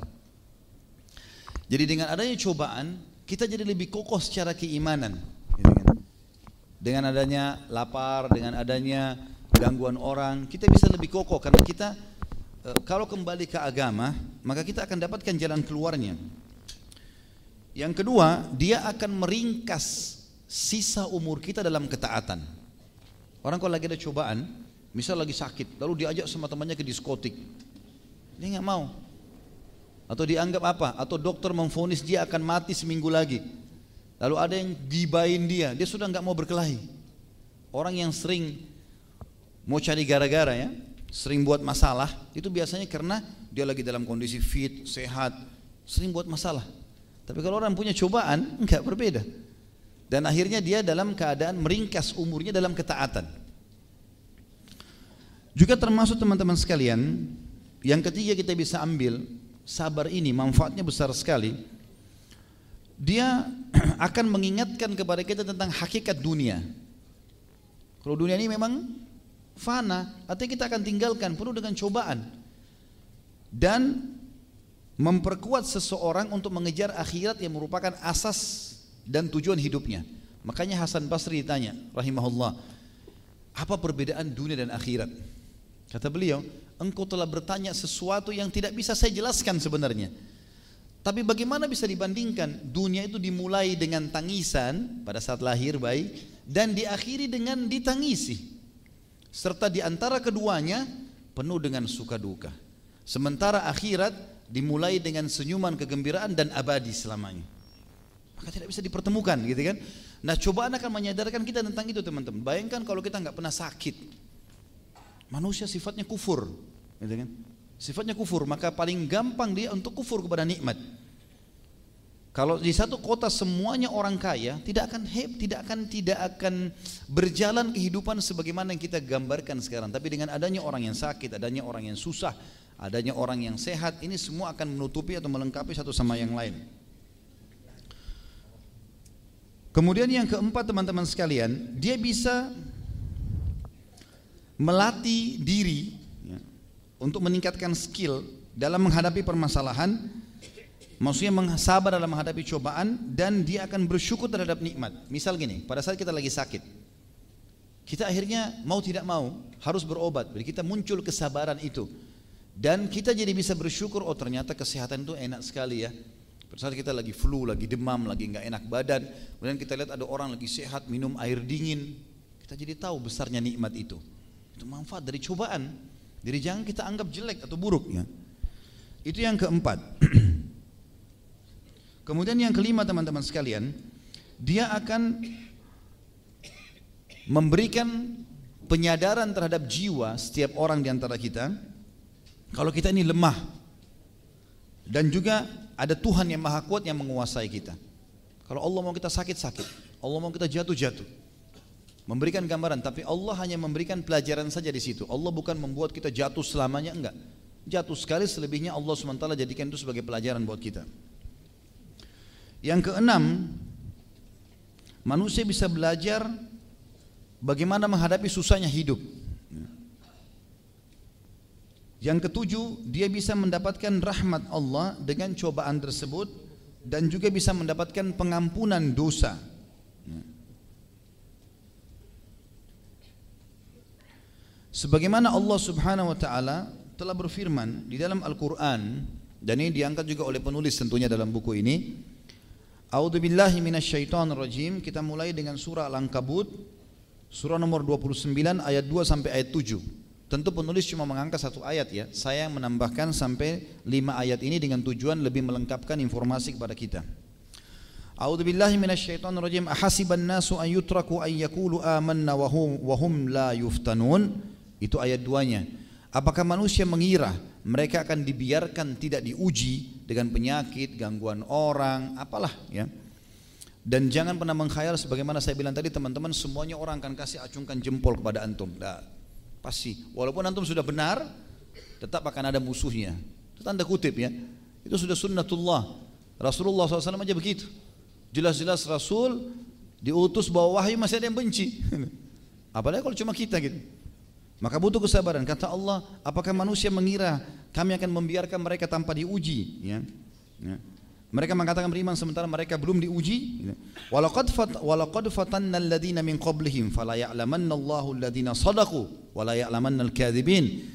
[1.71, 5.19] Jadi dengan adanya cobaan, kita jadi lebih kokoh secara keimanan.
[5.55, 5.97] Gitu kan?
[6.81, 9.15] Dengan adanya lapar, dengan adanya
[9.55, 11.95] gangguan orang, kita bisa lebih kokoh karena kita
[12.85, 14.13] kalau kembali ke agama,
[14.45, 16.13] maka kita akan dapatkan jalan keluarnya.
[17.73, 22.43] Yang kedua, dia akan meringkas sisa umur kita dalam ketaatan.
[23.41, 24.45] Orang kalau lagi ada cobaan,
[24.91, 27.31] Misal lagi sakit, lalu diajak sama temannya ke diskotik.
[28.35, 28.91] Dia nggak mau.
[30.11, 30.89] Atau dianggap apa?
[30.99, 33.39] Atau dokter memfonis dia akan mati seminggu lagi.
[34.19, 36.75] Lalu ada yang gibain dia, dia sudah nggak mau berkelahi.
[37.71, 38.59] Orang yang sering
[39.63, 40.69] mau cari gara-gara ya,
[41.11, 43.19] sering buat masalah, itu biasanya karena
[43.51, 45.35] dia lagi dalam kondisi fit, sehat,
[45.83, 46.63] sering buat masalah.
[47.27, 49.21] Tapi kalau orang punya cobaan, enggak berbeda.
[50.07, 53.27] Dan akhirnya dia dalam keadaan meringkas umurnya dalam ketaatan.
[55.51, 57.27] Juga termasuk teman-teman sekalian,
[57.83, 59.19] yang ketiga kita bisa ambil
[59.67, 61.59] sabar ini manfaatnya besar sekali.
[62.95, 63.51] Dia
[64.07, 66.63] akan mengingatkan kepada kita tentang hakikat dunia.
[67.99, 69.00] Kalau dunia ini memang
[69.61, 72.25] fana, artinya kita akan tinggalkan penuh dengan cobaan.
[73.53, 74.09] Dan
[74.97, 78.73] memperkuat seseorang untuk mengejar akhirat yang merupakan asas
[79.05, 80.01] dan tujuan hidupnya.
[80.41, 82.57] Makanya Hasan Basri ditanya, rahimahullah,
[83.53, 85.09] apa perbedaan dunia dan akhirat?
[85.93, 86.41] Kata beliau,
[86.81, 90.09] engkau telah bertanya sesuatu yang tidak bisa saya jelaskan sebenarnya.
[91.01, 96.13] Tapi bagaimana bisa dibandingkan dunia itu dimulai dengan tangisan pada saat lahir bayi
[96.45, 98.50] dan diakhiri dengan ditangisi.
[99.31, 100.83] Serta di antara keduanya
[101.31, 102.51] penuh dengan suka duka.
[103.07, 104.11] Sementara akhirat
[104.51, 107.43] dimulai dengan senyuman kegembiraan dan abadi selamanya.
[108.35, 109.79] Maka tidak bisa dipertemukan gitu kan.
[110.21, 112.43] Nah cobaan akan menyadarkan kita tentang itu teman-teman.
[112.43, 113.95] Bayangkan kalau kita nggak pernah sakit,
[115.31, 116.51] Manusia sifatnya kufur,
[116.99, 117.29] gitu kan?
[117.79, 120.75] Sifatnya kufur, maka paling gampang dia untuk kufur kepada nikmat.
[122.31, 126.71] Kalau di satu kota semuanya orang kaya, tidak akan heb, tidak akan tidak akan
[127.11, 129.91] berjalan kehidupan sebagaimana yang kita gambarkan sekarang.
[129.91, 132.31] Tapi dengan adanya orang yang sakit, adanya orang yang susah,
[132.79, 136.55] adanya orang yang sehat, ini semua akan menutupi atau melengkapi satu sama yang lain.
[139.75, 142.47] Kemudian yang keempat teman-teman sekalian, dia bisa
[144.55, 146.39] melatih diri ya,
[146.95, 148.23] untuk meningkatkan skill
[148.55, 149.99] dalam menghadapi permasalahan
[151.01, 155.97] maksudnya sabar dalam menghadapi cobaan dan dia akan bersyukur terhadap nikmat misal gini pada saat
[155.97, 156.61] kita lagi sakit
[157.89, 159.33] kita akhirnya mau tidak mau
[159.65, 161.89] harus berobat jadi kita muncul kesabaran itu
[162.53, 165.91] dan kita jadi bisa bersyukur oh ternyata kesehatan itu enak sekali ya
[166.51, 169.07] pada saat kita lagi flu, lagi demam, lagi nggak enak badan,
[169.39, 171.95] kemudian kita lihat ada orang lagi sehat minum air dingin,
[172.43, 173.95] kita jadi tahu besarnya nikmat itu.
[174.59, 175.71] Itu manfaat dari cobaan.
[176.19, 178.03] Jadi jangan kita anggap jelek atau buruk ya.
[179.07, 179.79] Itu yang keempat.
[182.01, 183.71] Kemudian yang kelima teman-teman sekalian,
[184.41, 185.21] dia akan
[187.29, 188.17] memberikan
[188.65, 191.53] penyadaran terhadap jiwa setiap orang di antara kita
[192.51, 193.37] kalau kita ini lemah
[194.87, 195.45] dan juga
[195.79, 197.73] ada Tuhan yang maha kuat yang menguasai kita.
[198.45, 199.67] Kalau Allah mau kita sakit, sakit.
[200.03, 201.07] Allah mau kita jatuh, jatuh.
[202.03, 205.07] Memberikan gambaran, tapi Allah hanya memberikan pelajaran saja di situ.
[205.07, 207.15] Allah bukan membuat kita jatuh selamanya, enggak.
[207.63, 210.83] Jatuh sekali, selebihnya Allah SWT jadikan itu sebagai pelajaran buat kita.
[212.61, 213.49] Yang keenam,
[215.01, 216.29] manusia bisa belajar
[217.41, 219.01] bagaimana menghadapi susahnya hidup.
[222.01, 226.29] Yang ketujuh, dia bisa mendapatkan rahmat Allah dengan cobaan tersebut
[226.81, 229.37] dan juga bisa mendapatkan pengampunan dosa.
[234.71, 236.57] Sebagaimana Allah Subhanahu wa taala
[236.97, 239.03] telah berfirman di dalam Al-Qur'an
[239.37, 241.75] dan ini diangkat juga oleh penulis tentunya dalam buku ini.
[242.91, 244.83] A'udzu billahi minasyaitonir rajim.
[244.83, 246.51] Kita mulai dengan surah Al-Ankabut
[247.31, 249.79] surah nomor 29 ayat 2 sampai ayat 7.
[250.27, 252.11] Tentu penulis cuma mengangkat satu ayat ya.
[252.11, 256.99] Saya menambahkan sampai lima ayat ini dengan tujuan lebih melengkapkan informasi kepada kita.
[258.19, 259.71] A'udzu billahi minasyaitonir rajim.
[259.71, 262.51] Ahasiban nasu an yutraku an yaqulu amanna wa
[262.99, 264.35] hum la yuftanun.
[264.83, 265.63] Itu ayat duanya.
[266.11, 267.31] Apakah manusia mengira
[267.67, 272.89] mereka akan dibiarkan tidak diuji dengan penyakit, gangguan orang, apalah ya.
[273.81, 278.13] Dan jangan pernah mengkhayal sebagaimana saya bilang tadi teman-teman semuanya orang akan kasih acungkan jempol
[278.13, 278.69] kepada antum.
[278.77, 279.01] Nah,
[279.61, 279.93] Pasti.
[280.17, 281.21] Walaupun antum sudah benar,
[282.01, 283.13] tetap akan ada musuhnya.
[283.53, 284.33] Itu tanda kutip ya.
[284.81, 285.85] Itu sudah sunnatullah.
[286.41, 287.69] Rasulullah SAW aja begitu.
[288.33, 289.53] Jelas-jelas Rasul
[290.01, 291.85] diutus bawa wahyu masih ada yang benci.
[292.77, 293.77] Apalagi kalau cuma kita gitu.
[294.61, 295.41] Maka butuh kesabaran.
[295.41, 297.41] Kata Allah, apakah manusia mengira
[297.73, 299.81] kami akan membiarkan mereka tanpa diuji?
[299.81, 299.99] Ya.
[300.61, 300.77] ya.
[301.33, 303.65] Mereka mengatakan beriman sementara mereka belum diuji.
[304.13, 310.05] Walaqad fat walaqad fatanna alladziina min qablihim fala ya'lamanna Allahu alladziina shadaqu wa la ya'lamanna
[310.05, 310.91] al-kadzibin.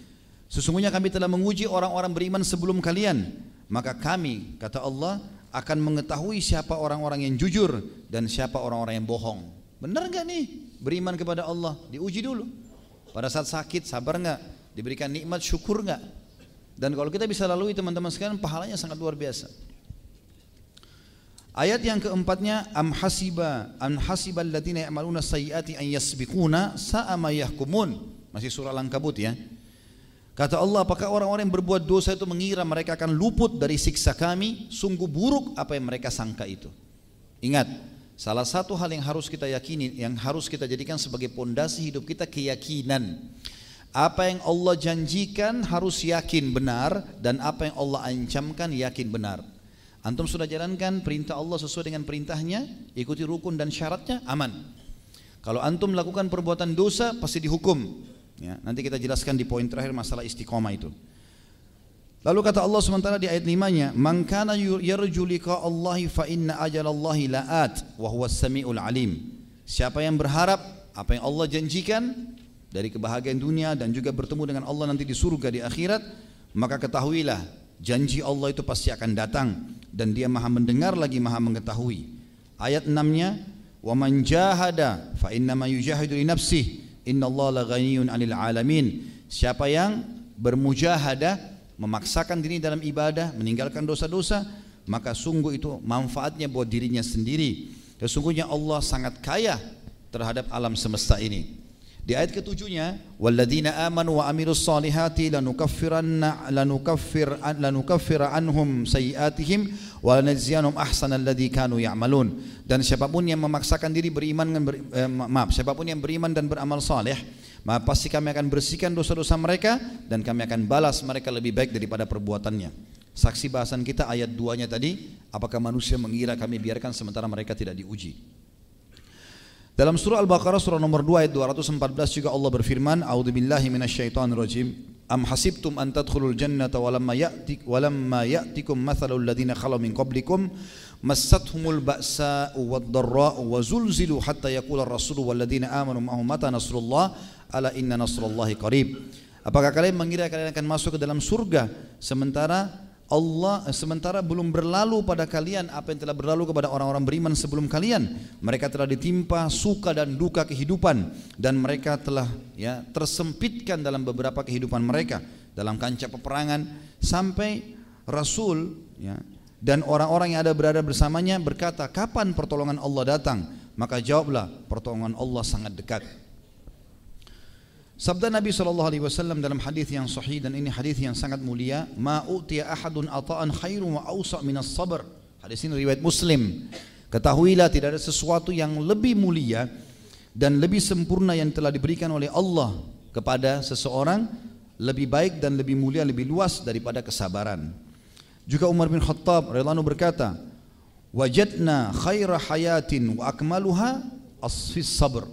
[0.46, 3.34] Sesungguhnya kami telah menguji orang-orang beriman sebelum kalian,
[3.66, 5.18] maka kami kata Allah
[5.50, 7.82] akan mengetahui siapa orang-orang yang jujur
[8.12, 9.40] dan siapa orang-orang yang bohong.
[9.80, 10.44] Benar enggak nih
[10.84, 11.80] beriman kepada Allah?
[11.88, 12.44] Diuji dulu.
[13.10, 14.40] Pada saat sakit sabar enggak?
[14.72, 16.02] Diberikan nikmat syukur enggak?
[16.76, 19.48] Dan kalau kita bisa lalui teman-teman sekalian pahalanya sangat luar biasa.
[21.56, 27.96] Ayat yang keempatnya am hasiba am hasibal ladzina ya'maluna sayyiati an yasbiquna sa'a ma yahkumun.
[28.36, 29.32] Masih surah Al-Ankabut ya.
[30.36, 34.68] Kata Allah, apakah orang-orang yang berbuat dosa itu mengira mereka akan luput dari siksa kami?
[34.68, 36.68] Sungguh buruk apa yang mereka sangka itu.
[37.40, 37.64] Ingat,
[38.16, 42.24] salah satu hal yang harus kita yakini, yang harus kita jadikan sebagai pondasi hidup kita
[42.24, 43.20] keyakinan.
[43.96, 49.40] Apa yang Allah janjikan harus yakin benar dan apa yang Allah ancamkan yakin benar.
[50.04, 52.62] Antum sudah jalankan perintah Allah sesuai dengan perintahnya,
[52.94, 54.52] ikuti rukun dan syaratnya, aman.
[55.42, 58.06] Kalau antum melakukan perbuatan dosa, pasti dihukum.
[58.36, 60.92] Ya, nanti kita jelaskan di poin terakhir masalah istiqomah itu.
[62.26, 65.62] Lalu kata Allah sementara di ayat 5-nya, "Man kana yarju liqa
[66.10, 69.14] fa inna ajalallahi la'at wa huwas samiul alim."
[69.62, 72.34] Siapa yang berharap apa yang Allah janjikan
[72.74, 76.02] dari kebahagiaan dunia dan juga bertemu dengan Allah nanti di surga di akhirat,
[76.58, 77.46] maka ketahuilah
[77.78, 82.10] janji Allah itu pasti akan datang dan dia maha mendengar lagi maha mengetahui.
[82.58, 83.38] Ayat 6-nya,
[83.86, 90.02] "Wa man jahada fa innama yujahidu li nafsihi, innallaha laghaniyun 'anil 'alamin." Siapa yang
[90.34, 94.44] bermujahadah, memaksakan diri dalam ibadah, meninggalkan dosa-dosa,
[94.88, 97.72] maka sungguh itu manfaatnya buat dirinya sendiri.
[98.00, 99.56] Sesungguhnya Allah sangat kaya
[100.12, 101.66] terhadap alam semesta ini.
[102.06, 109.74] Di ayat ketujuhnya, "Walladzina amanu wa amilus salihati lanukaffiranna lanukaffir lanukaffir anhum sayiatihim
[110.06, 114.78] wa lanajziyanhum ahsanal ladzi kanu ya'malun." Dan siapa pun yang memaksakan diri beriman dan ber,
[114.78, 117.18] eh, maaf, siapa pun yang beriman dan beramal saleh,
[117.66, 122.06] maka pasti kami akan bersihkan dosa-dosa mereka dan kami akan balas mereka lebih baik daripada
[122.06, 122.70] perbuatannya.
[123.10, 128.14] Saksi bahasan kita ayat 2-nya tadi, apakah manusia mengira kami biarkan sementara mereka tidak diuji?
[129.74, 134.94] Dalam surah Al-Baqarah surah nomor 2 ayat 214 juga Allah berfirman, "A'udzubillahi minasyaitonirrajim.
[135.10, 140.50] Am hasibtum an tadkhulul jannata walamma ya'tik walamma ya'tikum mathalul ladzina khalu min qablikum
[140.98, 147.14] massathumul ba'sa'u wad-dharra'u wa zulzilu hatta yaqula ar-rasulu wal ladzina amanu ma'ahu mata nasrullah
[147.56, 149.00] ala inna nasrullahi qarib."
[149.46, 151.70] Apakah kalian mengira kalian akan masuk ke dalam surga
[152.02, 157.70] sementara Allah sementara belum berlalu pada kalian apa yang telah berlalu kepada orang-orang beriman sebelum
[157.70, 158.18] kalian.
[158.42, 162.26] Mereka telah ditimpa suka dan duka kehidupan dan mereka telah
[162.58, 165.22] ya tersempitkan dalam beberapa kehidupan mereka
[165.54, 166.66] dalam kancah peperangan
[166.98, 167.78] sampai
[168.10, 169.14] Rasul ya
[169.62, 173.38] dan orang-orang yang ada berada bersamanya berkata, "Kapan pertolongan Allah datang?"
[173.78, 176.02] Maka jawablah, "Pertolongan Allah sangat dekat."
[177.96, 181.88] Sabda Nabi sallallahu alaihi wasallam dalam hadis yang sahih dan ini hadis yang sangat mulia,
[181.96, 185.00] "Ma utiya ahadun ata'an khairu wa awsa' min as-sabr."
[185.40, 186.68] Hadis ini riwayat Muslim.
[187.08, 189.64] Ketahuilah tidak ada sesuatu yang lebih mulia
[190.36, 192.76] dan lebih sempurna yang telah diberikan oleh Allah
[193.16, 194.28] kepada seseorang
[194.76, 197.72] lebih baik dan lebih mulia lebih luas daripada kesabaran.
[198.44, 200.36] Juga Umar bin Khattab radhiyallahu berkata,
[201.16, 204.04] "Wajadna khaira hayatin wa akmaluha
[204.44, 205.24] asfis sabr."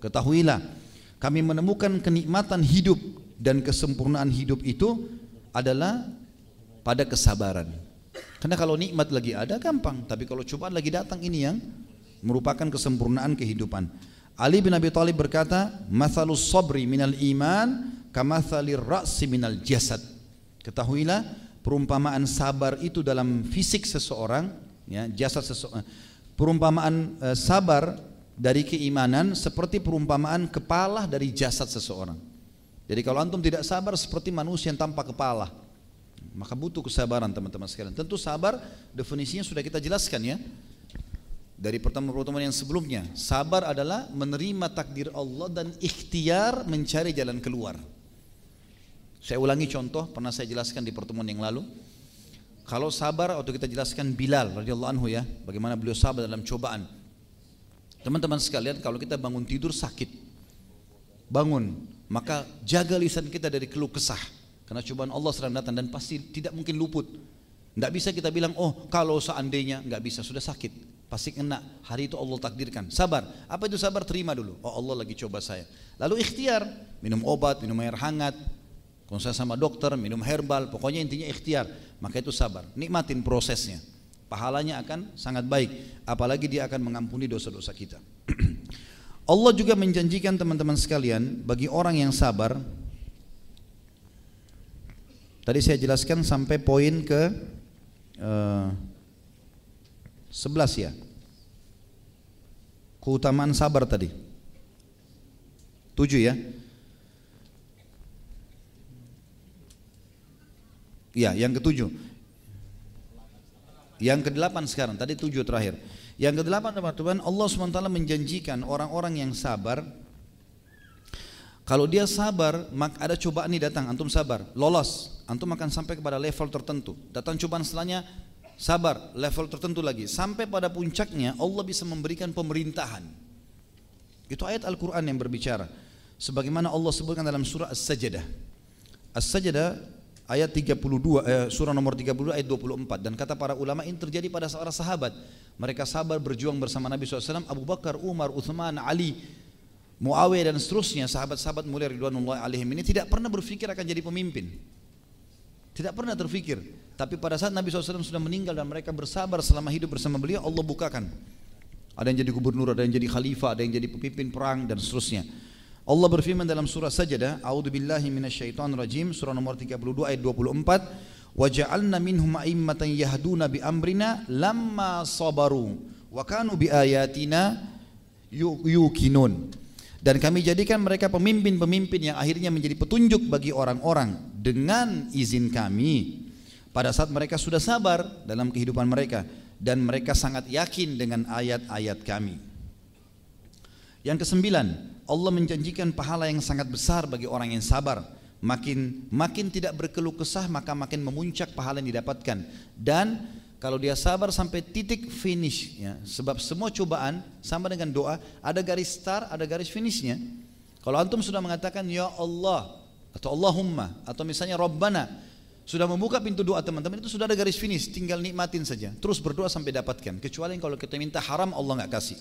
[0.00, 0.75] Ketahuilah
[1.16, 3.00] kami menemukan kenikmatan hidup
[3.36, 5.08] dan kesempurnaan hidup itu
[5.52, 6.04] adalah
[6.84, 7.72] pada kesabaran.
[8.40, 11.56] Karena kalau nikmat lagi ada gampang, tapi kalau cobaan lagi datang ini yang
[12.24, 13.88] merupakan kesempurnaan kehidupan.
[14.36, 20.00] Ali bin Abi Thalib berkata, "Mathalus sabri minal iman kamathalir ra'si minal jasad."
[20.60, 21.24] Ketahuilah
[21.64, 24.52] perumpamaan sabar itu dalam fisik seseorang,
[24.84, 25.82] ya, jasad seseorang.
[26.36, 27.96] Perumpamaan e, sabar
[28.36, 32.20] dari keimanan seperti perumpamaan kepala dari jasad seseorang.
[32.86, 35.50] Jadi kalau antum tidak sabar seperti manusia yang tanpa kepala,
[36.36, 37.96] maka butuh kesabaran teman-teman sekalian.
[37.96, 38.60] Tentu sabar
[38.92, 40.36] definisinya sudah kita jelaskan ya.
[41.56, 47.80] Dari pertemuan-pertemuan yang sebelumnya, sabar adalah menerima takdir Allah dan ikhtiar mencari jalan keluar.
[49.24, 51.64] Saya ulangi contoh, pernah saya jelaskan di pertemuan yang lalu.
[52.68, 56.84] Kalau sabar waktu kita jelaskan Bilal radhiyallahu anhu ya, bagaimana beliau sabar dalam cobaan.
[58.06, 60.06] Teman-teman sekalian, kalau kita bangun tidur sakit,
[61.26, 61.74] bangun,
[62.06, 64.22] maka jaga lisan kita dari keluh kesah.
[64.62, 67.02] Karena cobaan Allah sedang datang dan pasti tidak mungkin luput.
[67.74, 70.70] Tidak bisa kita bilang, oh kalau seandainya, nggak bisa, sudah sakit.
[71.10, 72.94] Pasti kena, hari itu Allah takdirkan.
[72.94, 74.06] Sabar, apa itu sabar?
[74.06, 74.54] Terima dulu.
[74.62, 75.66] Oh Allah lagi coba saya.
[75.98, 76.62] Lalu ikhtiar,
[77.02, 78.38] minum obat, minum air hangat,
[79.18, 81.66] saya sama dokter, minum herbal, pokoknya intinya ikhtiar.
[81.98, 83.82] Maka itu sabar, nikmatin prosesnya
[84.26, 85.70] pahalanya akan sangat baik
[86.06, 87.98] apalagi dia akan mengampuni dosa-dosa kita.
[89.32, 92.58] Allah juga menjanjikan teman-teman sekalian bagi orang yang sabar
[95.42, 97.22] tadi saya jelaskan sampai poin ke
[98.22, 98.94] uh, eh,
[100.36, 100.92] 11 ya.
[103.00, 104.10] Keutamaan sabar tadi.
[105.96, 106.34] 7 ya.
[111.16, 111.88] Ya, yang ketujuh.
[113.96, 115.80] Yang kedelapan sekarang, tadi tujuh terakhir.
[116.16, 119.84] Yang kedelapan teman-teman, Allah SWT menjanjikan orang-orang yang sabar.
[121.66, 126.16] Kalau dia sabar, maka ada cobaan ini datang, antum sabar, lolos, antum akan sampai kepada
[126.16, 126.94] level tertentu.
[127.10, 128.06] Datang cobaan setelahnya,
[128.54, 130.06] sabar, level tertentu lagi.
[130.06, 133.02] Sampai pada puncaknya, Allah bisa memberikan pemerintahan.
[134.30, 135.66] Itu ayat Al-Quran yang berbicara.
[136.16, 138.24] Sebagaimana Allah sebutkan dalam surah As-Sajdah.
[139.12, 139.95] As-Sajdah
[140.26, 140.74] ayat 32
[141.22, 145.14] eh, surah nomor 32 ayat 24 dan kata para ulama ini terjadi pada seorang sahabat
[145.56, 149.16] mereka sabar berjuang bersama Nabi SAW Abu Bakar, Umar, Uthman, Ali
[149.96, 154.52] Muawiyah dan seterusnya sahabat-sahabat mulia ridwanullah alaihim ini tidak pernah berpikir akan jadi pemimpin.
[155.72, 156.60] Tidak pernah terpikir.
[156.96, 160.64] Tapi pada saat Nabi SAW sudah meninggal dan mereka bersabar selama hidup bersama beliau Allah
[160.64, 161.08] bukakan.
[161.96, 165.24] Ada yang jadi gubernur, ada yang jadi khalifah, ada yang jadi pemimpin perang dan seterusnya
[165.86, 170.82] Allah berfirman dalam surah Sajadah, A'udzu billahi minasyaitonir rajim, surah nomor 32 ayat 24,
[171.30, 175.78] "Wa ja'alna minhum a'immatan yahduna bi amrina lamma sabaru
[176.10, 177.62] wa kanu bi ayatina
[178.34, 179.54] yuqinun."
[180.02, 186.26] Dan kami jadikan mereka pemimpin-pemimpin yang akhirnya menjadi petunjuk bagi orang-orang dengan izin kami
[186.74, 189.22] pada saat mereka sudah sabar dalam kehidupan mereka
[189.62, 192.42] dan mereka sangat yakin dengan ayat-ayat kami.
[194.02, 198.02] Yang kesembilan, Allah menjanjikan pahala yang sangat besar bagi orang yang sabar.
[198.42, 202.42] Makin makin tidak berkeluh kesah maka makin memuncak pahala yang didapatkan.
[202.74, 203.22] Dan
[203.56, 208.92] kalau dia sabar sampai titik finish ya, sebab semua cobaan sama dengan doa ada garis
[208.98, 210.20] start, ada garis finishnya.
[210.84, 215.08] Kalau antum sudah mengatakan ya Allah atau Allahumma atau misalnya Rabbana
[215.66, 219.50] sudah membuka pintu doa teman-teman itu sudah ada garis finish tinggal nikmatin saja terus berdoa
[219.50, 222.20] sampai dapatkan kecuali kalau kita minta haram Allah nggak kasih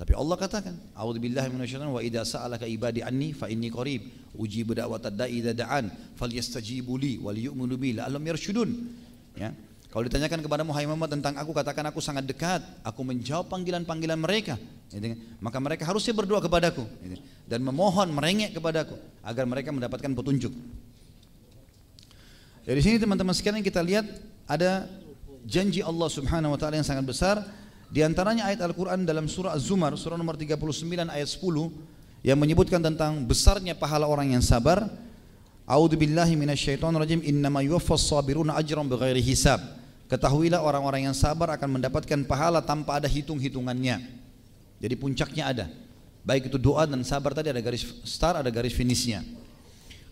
[0.00, 5.12] tapi Allah katakan, "A'udzubillahi minasyaitonir wa idza sa'alaka ibadi anni fa inni qarib, ujibu da'watad
[5.12, 8.96] da'i idza da'an, falyastajibu li wal yu'minu bi yarshudun."
[9.36, 9.52] Ya.
[9.92, 14.56] Kalau ditanyakan kepada Muhammad tentang aku, katakan aku sangat dekat, aku menjawab panggilan-panggilan mereka.
[14.88, 15.20] Kan?
[15.36, 16.86] Maka mereka harusnya berdoa kepadaku
[17.44, 20.54] dan memohon merengek kepadaku agar mereka mendapatkan petunjuk.
[22.64, 24.06] Dari sini teman-teman sekalian kita lihat
[24.48, 24.88] ada
[25.44, 27.42] janji Allah Subhanahu wa taala yang sangat besar
[27.90, 33.18] di antaranya ayat Al-Qur'an dalam surah Az-Zumar surah nomor 39 ayat 10 yang menyebutkan tentang
[33.26, 34.86] besarnya pahala orang yang sabar.
[35.66, 37.20] A'udzu billahi minasyaitonir rajim.
[37.26, 39.58] Innama yuwaffas sabiruna ajran bighairi hisab.
[40.06, 44.02] Ketahuilah orang-orang yang sabar akan mendapatkan pahala tanpa ada hitung-hitungannya.
[44.78, 45.66] Jadi puncaknya ada.
[46.22, 49.22] Baik itu doa dan sabar tadi ada garis start, ada garis finishnya.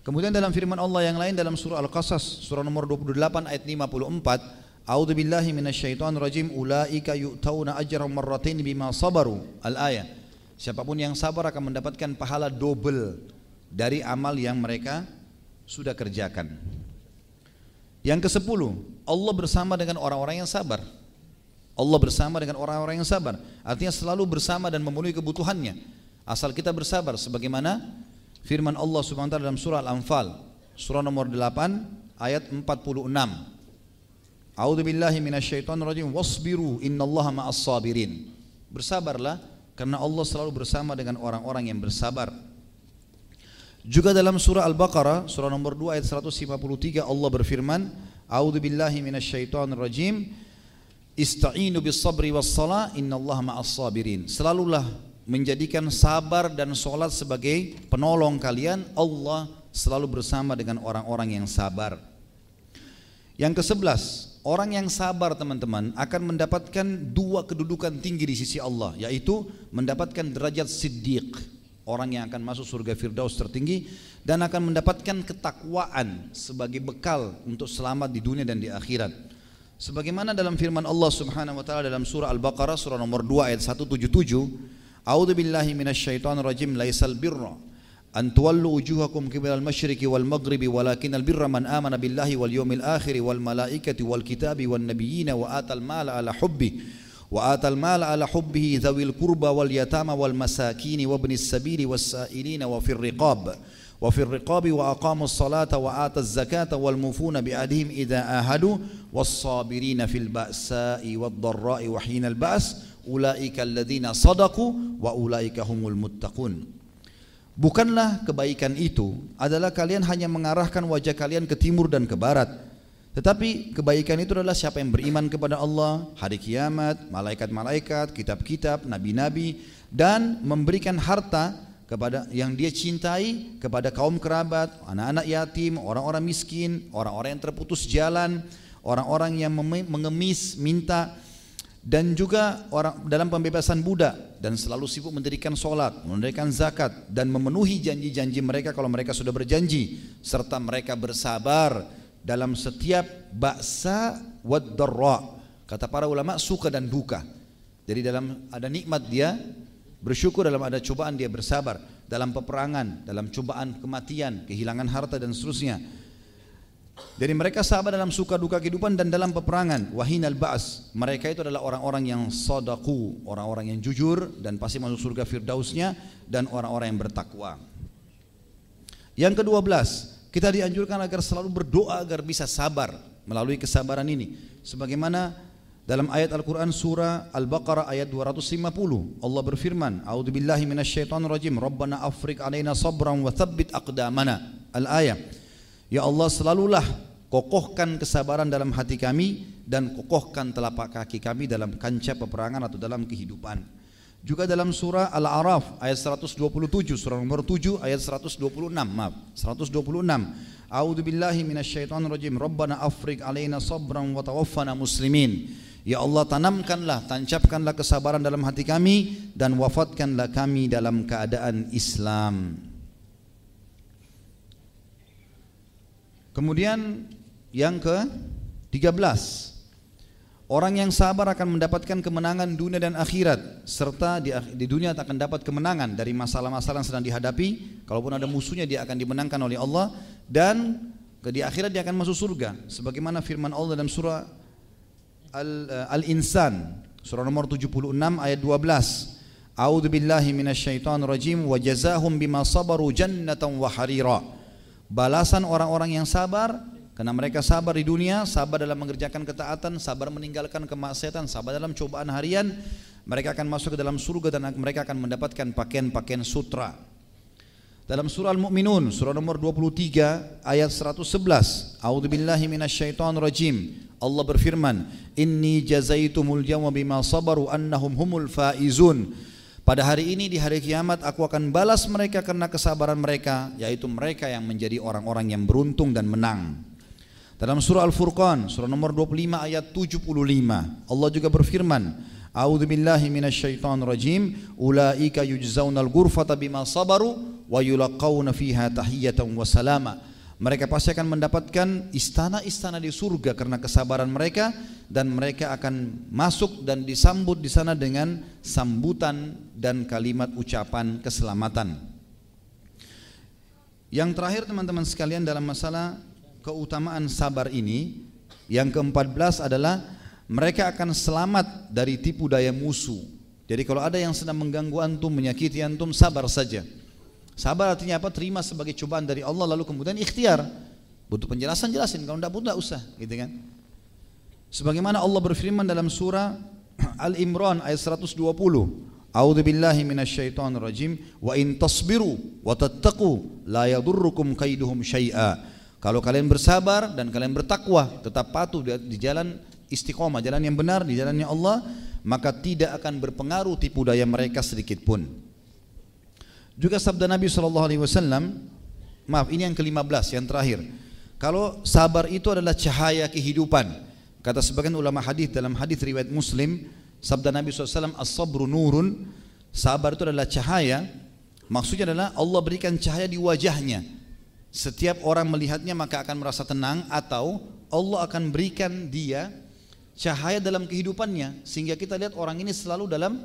[0.03, 5.13] Kemudian dalam firman Allah yang lain dalam surah Al-Qasas surah nomor 28 ayat 54 A'udzu
[5.13, 9.45] billahi minasyaitonir rajim ulaika yu'tauna ajran marratain bima sabaru.
[9.61, 10.09] Al-ayah.
[10.57, 13.21] Siapa pun yang sabar akan mendapatkan pahala double
[13.69, 15.05] dari amal yang mereka
[15.69, 16.57] sudah kerjakan.
[18.01, 18.61] Yang ke-10,
[19.05, 20.81] Allah bersama dengan orang-orang yang sabar.
[21.77, 23.37] Allah bersama dengan orang-orang yang sabar.
[23.61, 25.77] Artinya selalu bersama dan memenuhi kebutuhannya.
[26.25, 27.85] Asal kita bersabar sebagaimana
[28.41, 30.27] firman Allah Subhanahu wa taala dalam surah Al-Anfal,
[30.81, 33.58] surah nomor 8 ayat 46.
[34.59, 38.27] A'udzu billahi minasyaitonir rajim wasbiru innallaha ma'as sabirin.
[38.75, 39.39] Bersabarlah
[39.79, 42.35] karena Allah selalu bersama dengan orang-orang yang bersabar.
[43.87, 47.87] Juga dalam surah Al-Baqarah surah nomor 2 ayat 153 Allah berfirman,
[48.27, 50.35] A'udzu billahi minasyaitonir rajim.
[51.15, 54.27] Ista'inu bis sabri was salah innallaha ma'as sabirin.
[54.27, 54.83] Selalulah
[55.23, 62.01] menjadikan sabar dan solat sebagai penolong kalian, Allah selalu bersama dengan orang-orang yang sabar.
[63.39, 64.03] Yang ke-11,
[64.49, 69.45] Orang yang sabar teman-teman akan mendapatkan dua kedudukan tinggi di sisi Allah yaitu
[69.77, 71.37] mendapatkan derajat siddiq
[71.85, 73.85] orang yang akan masuk surga firdaus tertinggi
[74.25, 79.13] dan akan mendapatkan ketakwaan sebagai bekal untuk selamat di dunia dan di akhirat.
[79.77, 85.05] Sebagaimana dalam firman Allah Subhanahu wa taala dalam surah Al-Baqarah surah nomor 2 ayat 177,
[85.05, 85.77] A'udzu billahi
[86.41, 87.68] rajim laisal birra
[88.17, 94.67] أن تولوا وجوهكم قبل المشرق والمغرب ولكن البر من آمن بالله واليوم الآخر والملائكة والكتاب
[94.67, 96.73] والنبيين وآتى المال على حبه
[97.31, 103.55] وآتى المال على حبه ذوي القربى واليتامى والمساكين وابن السبيل والسائلين وفي الرقاب
[104.01, 108.79] وفي الرقاب وأقاموا الصلاة وآتى الزكاة والموفون بعهدهم إذا آهدوا
[109.13, 112.77] والصابرين في البأساء والضراء وحين البأس
[113.09, 116.78] أولئك الذين صدقوا وأولئك هم المتقون.
[117.59, 122.47] Bukanlah kebaikan itu adalah kalian hanya mengarahkan wajah kalian ke timur dan ke barat.
[123.19, 129.59] Tetapi kebaikan itu adalah siapa yang beriman kepada Allah, hari kiamat, malaikat-malaikat, kitab-kitab, nabi-nabi
[129.91, 131.59] dan memberikan harta
[131.91, 138.39] kepada yang dia cintai kepada kaum kerabat, anak-anak yatim, orang-orang miskin, orang-orang yang terputus jalan,
[138.87, 139.51] orang-orang yang
[139.91, 141.11] mengemis, minta
[141.83, 147.83] dan juga orang dalam pembebasan budak dan selalu sibuk mendirikan solat, mendirikan zakat dan memenuhi
[147.83, 151.87] janji-janji mereka kalau mereka sudah berjanji serta mereka bersabar
[152.23, 154.79] dalam setiap baksa wad
[155.69, 157.21] Kata para ulama suka dan duka.
[157.85, 159.37] Jadi dalam ada nikmat dia
[160.01, 161.77] bersyukur dalam ada cobaan dia bersabar
[162.09, 165.77] dalam peperangan, dalam cobaan kematian, kehilangan harta dan seterusnya.
[167.19, 169.91] Jadi mereka sahabat dalam suka duka kehidupan dan dalam peperangan.
[169.91, 170.95] Wahinal ba'as.
[170.95, 175.99] Mereka itu adalah orang-orang yang sadaku, orang-orang yang jujur dan pasti masuk surga firdausnya
[176.31, 177.59] dan orang-orang yang bertakwa.
[179.19, 182.95] Yang kedua belas, kita dianjurkan agar selalu berdoa agar bisa sabar
[183.27, 184.39] melalui kesabaran ini.
[184.63, 185.35] Sebagaimana
[185.89, 192.45] dalam ayat Al-Quran surah Al-Baqarah ayat 250 Allah berfirman A'udhu billahi minasyaitonir rajim Rabbana afrik
[192.45, 195.17] alaina sabran wa thabbit aqdamana Al-ayat
[195.89, 196.85] Ya Allah selalulah
[197.33, 203.09] kokohkan kesabaran dalam hati kami dan kokohkan telapak kaki kami dalam kancah peperangan atau dalam
[203.09, 203.65] kehidupan.
[204.21, 206.37] Juga dalam surah Al-A'raf ayat 127
[206.93, 209.73] surah nomor 7 ayat 126 maaf 126
[210.69, 212.37] A'udzu billahi minasyaitonir rajim.
[212.37, 215.49] Rabbana afriq alaina sabran wa tawaffana muslimin.
[215.89, 222.68] Ya Allah tanamkanlah tancapkanlah kesabaran dalam hati kami dan wafatkanlah kami dalam keadaan Islam
[226.39, 227.11] Kemudian
[227.51, 228.07] yang ke
[228.71, 228.95] 13
[230.49, 235.45] Orang yang sabar akan mendapatkan kemenangan dunia dan akhirat serta di, di dunia akan dapat
[235.45, 237.85] kemenangan dari masalah-masalah yang sedang dihadapi.
[237.85, 239.93] Kalaupun ada musuhnya dia akan dimenangkan oleh Allah
[240.25, 240.89] dan
[241.21, 242.57] di akhirat dia akan masuk surga.
[242.65, 244.25] Sebagaimana firman Allah dalam surah
[245.37, 249.53] eh, Al-Insan surah nomor 76 ayat 12.
[249.53, 249.89] A'udzu
[250.33, 251.45] minasyaitonir rajim
[252.17, 254.38] bima sabaru jannatan wa harira.
[254.89, 256.65] Balasan orang-orang yang sabar
[256.97, 262.09] karena mereka sabar di dunia, sabar dalam mengerjakan ketaatan, sabar meninggalkan kemaksiatan, sabar dalam cobaan
[262.09, 262.57] harian,
[263.05, 266.73] mereka akan masuk ke dalam surga dan mereka akan mendapatkan pakaian-pakaian sutra.
[267.89, 271.81] Dalam surah Al-Mu'minun, surah nomor 23 ayat 111.
[271.81, 273.57] A'udzubillahi minasyaitonirrajim.
[273.97, 279.13] Allah berfirman, "Inni jazaitumul yawma bima sabaru annahum humul faizun."
[279.69, 284.25] Pada hari ini di hari kiamat aku akan balas mereka karena kesabaran mereka, yaitu mereka
[284.25, 286.65] yang menjadi orang-orang yang beruntung dan menang.
[287.37, 290.09] Dalam surah Al-Furqan, surah nomor 25 ayat 75,
[290.89, 292.01] Allah juga berfirman,
[292.33, 294.41] A'udzu billahi minasyaitonir rajim.
[294.57, 300.01] Ulaika yujzaunal ghurfata bima sabaru wa yulaqauna fiha tahiyatan wa salama.
[300.39, 304.55] Mereka pasti akan mendapatkan istana-istana di surga karena kesabaran mereka
[304.87, 311.75] dan mereka akan masuk dan disambut di sana dengan sambutan dan kalimat ucapan keselamatan.
[313.91, 315.99] Yang terakhir teman-teman sekalian dalam masalah
[316.47, 318.07] keutamaan sabar ini
[318.47, 319.83] yang keempat belas adalah
[320.31, 323.03] mereka akan selamat dari tipu daya musuh.
[323.49, 326.63] Jadi kalau ada yang sedang mengganggu antum, menyakiti antum, sabar saja.
[327.39, 328.11] Sabar artinya apa?
[328.11, 330.43] Terima sebagai cobaan dari Allah lalu kemudian ikhtiar.
[331.07, 333.31] Butuh penjelasan jelasin, kalau tidak butuh usah, gitu kan?
[334.51, 336.35] Sebagaimana Allah berfirman dalam surah
[337.07, 338.19] Al-Imran ayat 120.
[339.15, 345.39] A'udzu billahi minasyaitonir rajim wa in tasbiru wa tattaqu la yadurrukum kaiduhum syai'a.
[345.79, 349.39] Kalau kalian bersabar dan kalian bertakwa, tetap patuh di jalan
[349.71, 351.63] istiqomah, jalan yang benar di jalannya Allah,
[352.03, 355.28] maka tidak akan berpengaruh tipu daya mereka sedikit pun.
[356.59, 358.51] Juga sabda Nabi Wasallam,
[359.07, 360.59] maaf ini yang ke-15 yang terakhir.
[361.23, 363.71] Kalau sabar itu adalah cahaya kehidupan,
[364.27, 366.67] kata sebagian ulama hadis dalam hadis riwayat Muslim,
[366.99, 369.07] sabda Nabi SAW, as-sabru nurun,
[369.55, 370.83] sabar itu adalah cahaya.
[371.47, 373.87] Maksudnya adalah Allah berikan cahaya di wajahnya.
[374.51, 377.39] Setiap orang melihatnya maka akan merasa tenang atau
[377.71, 379.31] Allah akan berikan dia
[379.95, 383.19] cahaya dalam kehidupannya sehingga kita lihat orang ini selalu dalam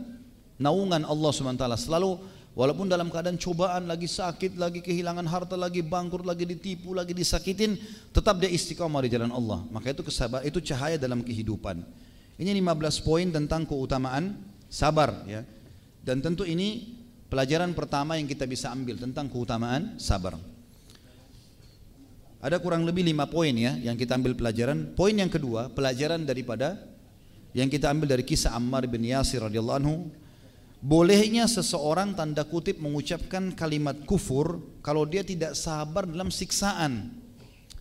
[0.59, 2.19] naungan Allah SWT selalu
[2.53, 7.77] walaupun dalam keadaan cobaan lagi sakit lagi kehilangan harta lagi bangkrut lagi ditipu lagi disakitin
[8.13, 9.65] tetap dia istiqomah di jalan Allah.
[9.69, 11.81] Maka itu kesabar itu cahaya dalam kehidupan.
[12.37, 14.37] Ini 15 poin tentang keutamaan
[14.69, 15.45] sabar ya.
[16.03, 16.97] Dan tentu ini
[17.29, 20.37] pelajaran pertama yang kita bisa ambil tentang keutamaan sabar.
[22.43, 24.91] Ada kurang lebih lima poin ya yang kita ambil pelajaran.
[24.99, 26.75] Poin yang kedua, pelajaran daripada
[27.55, 30.11] yang kita ambil dari kisah Ammar bin Yasir radhiyallahu anhu,
[30.83, 37.23] bolehnya seseorang tanda kutip mengucapkan kalimat kufur kalau dia tidak sabar dalam siksaan.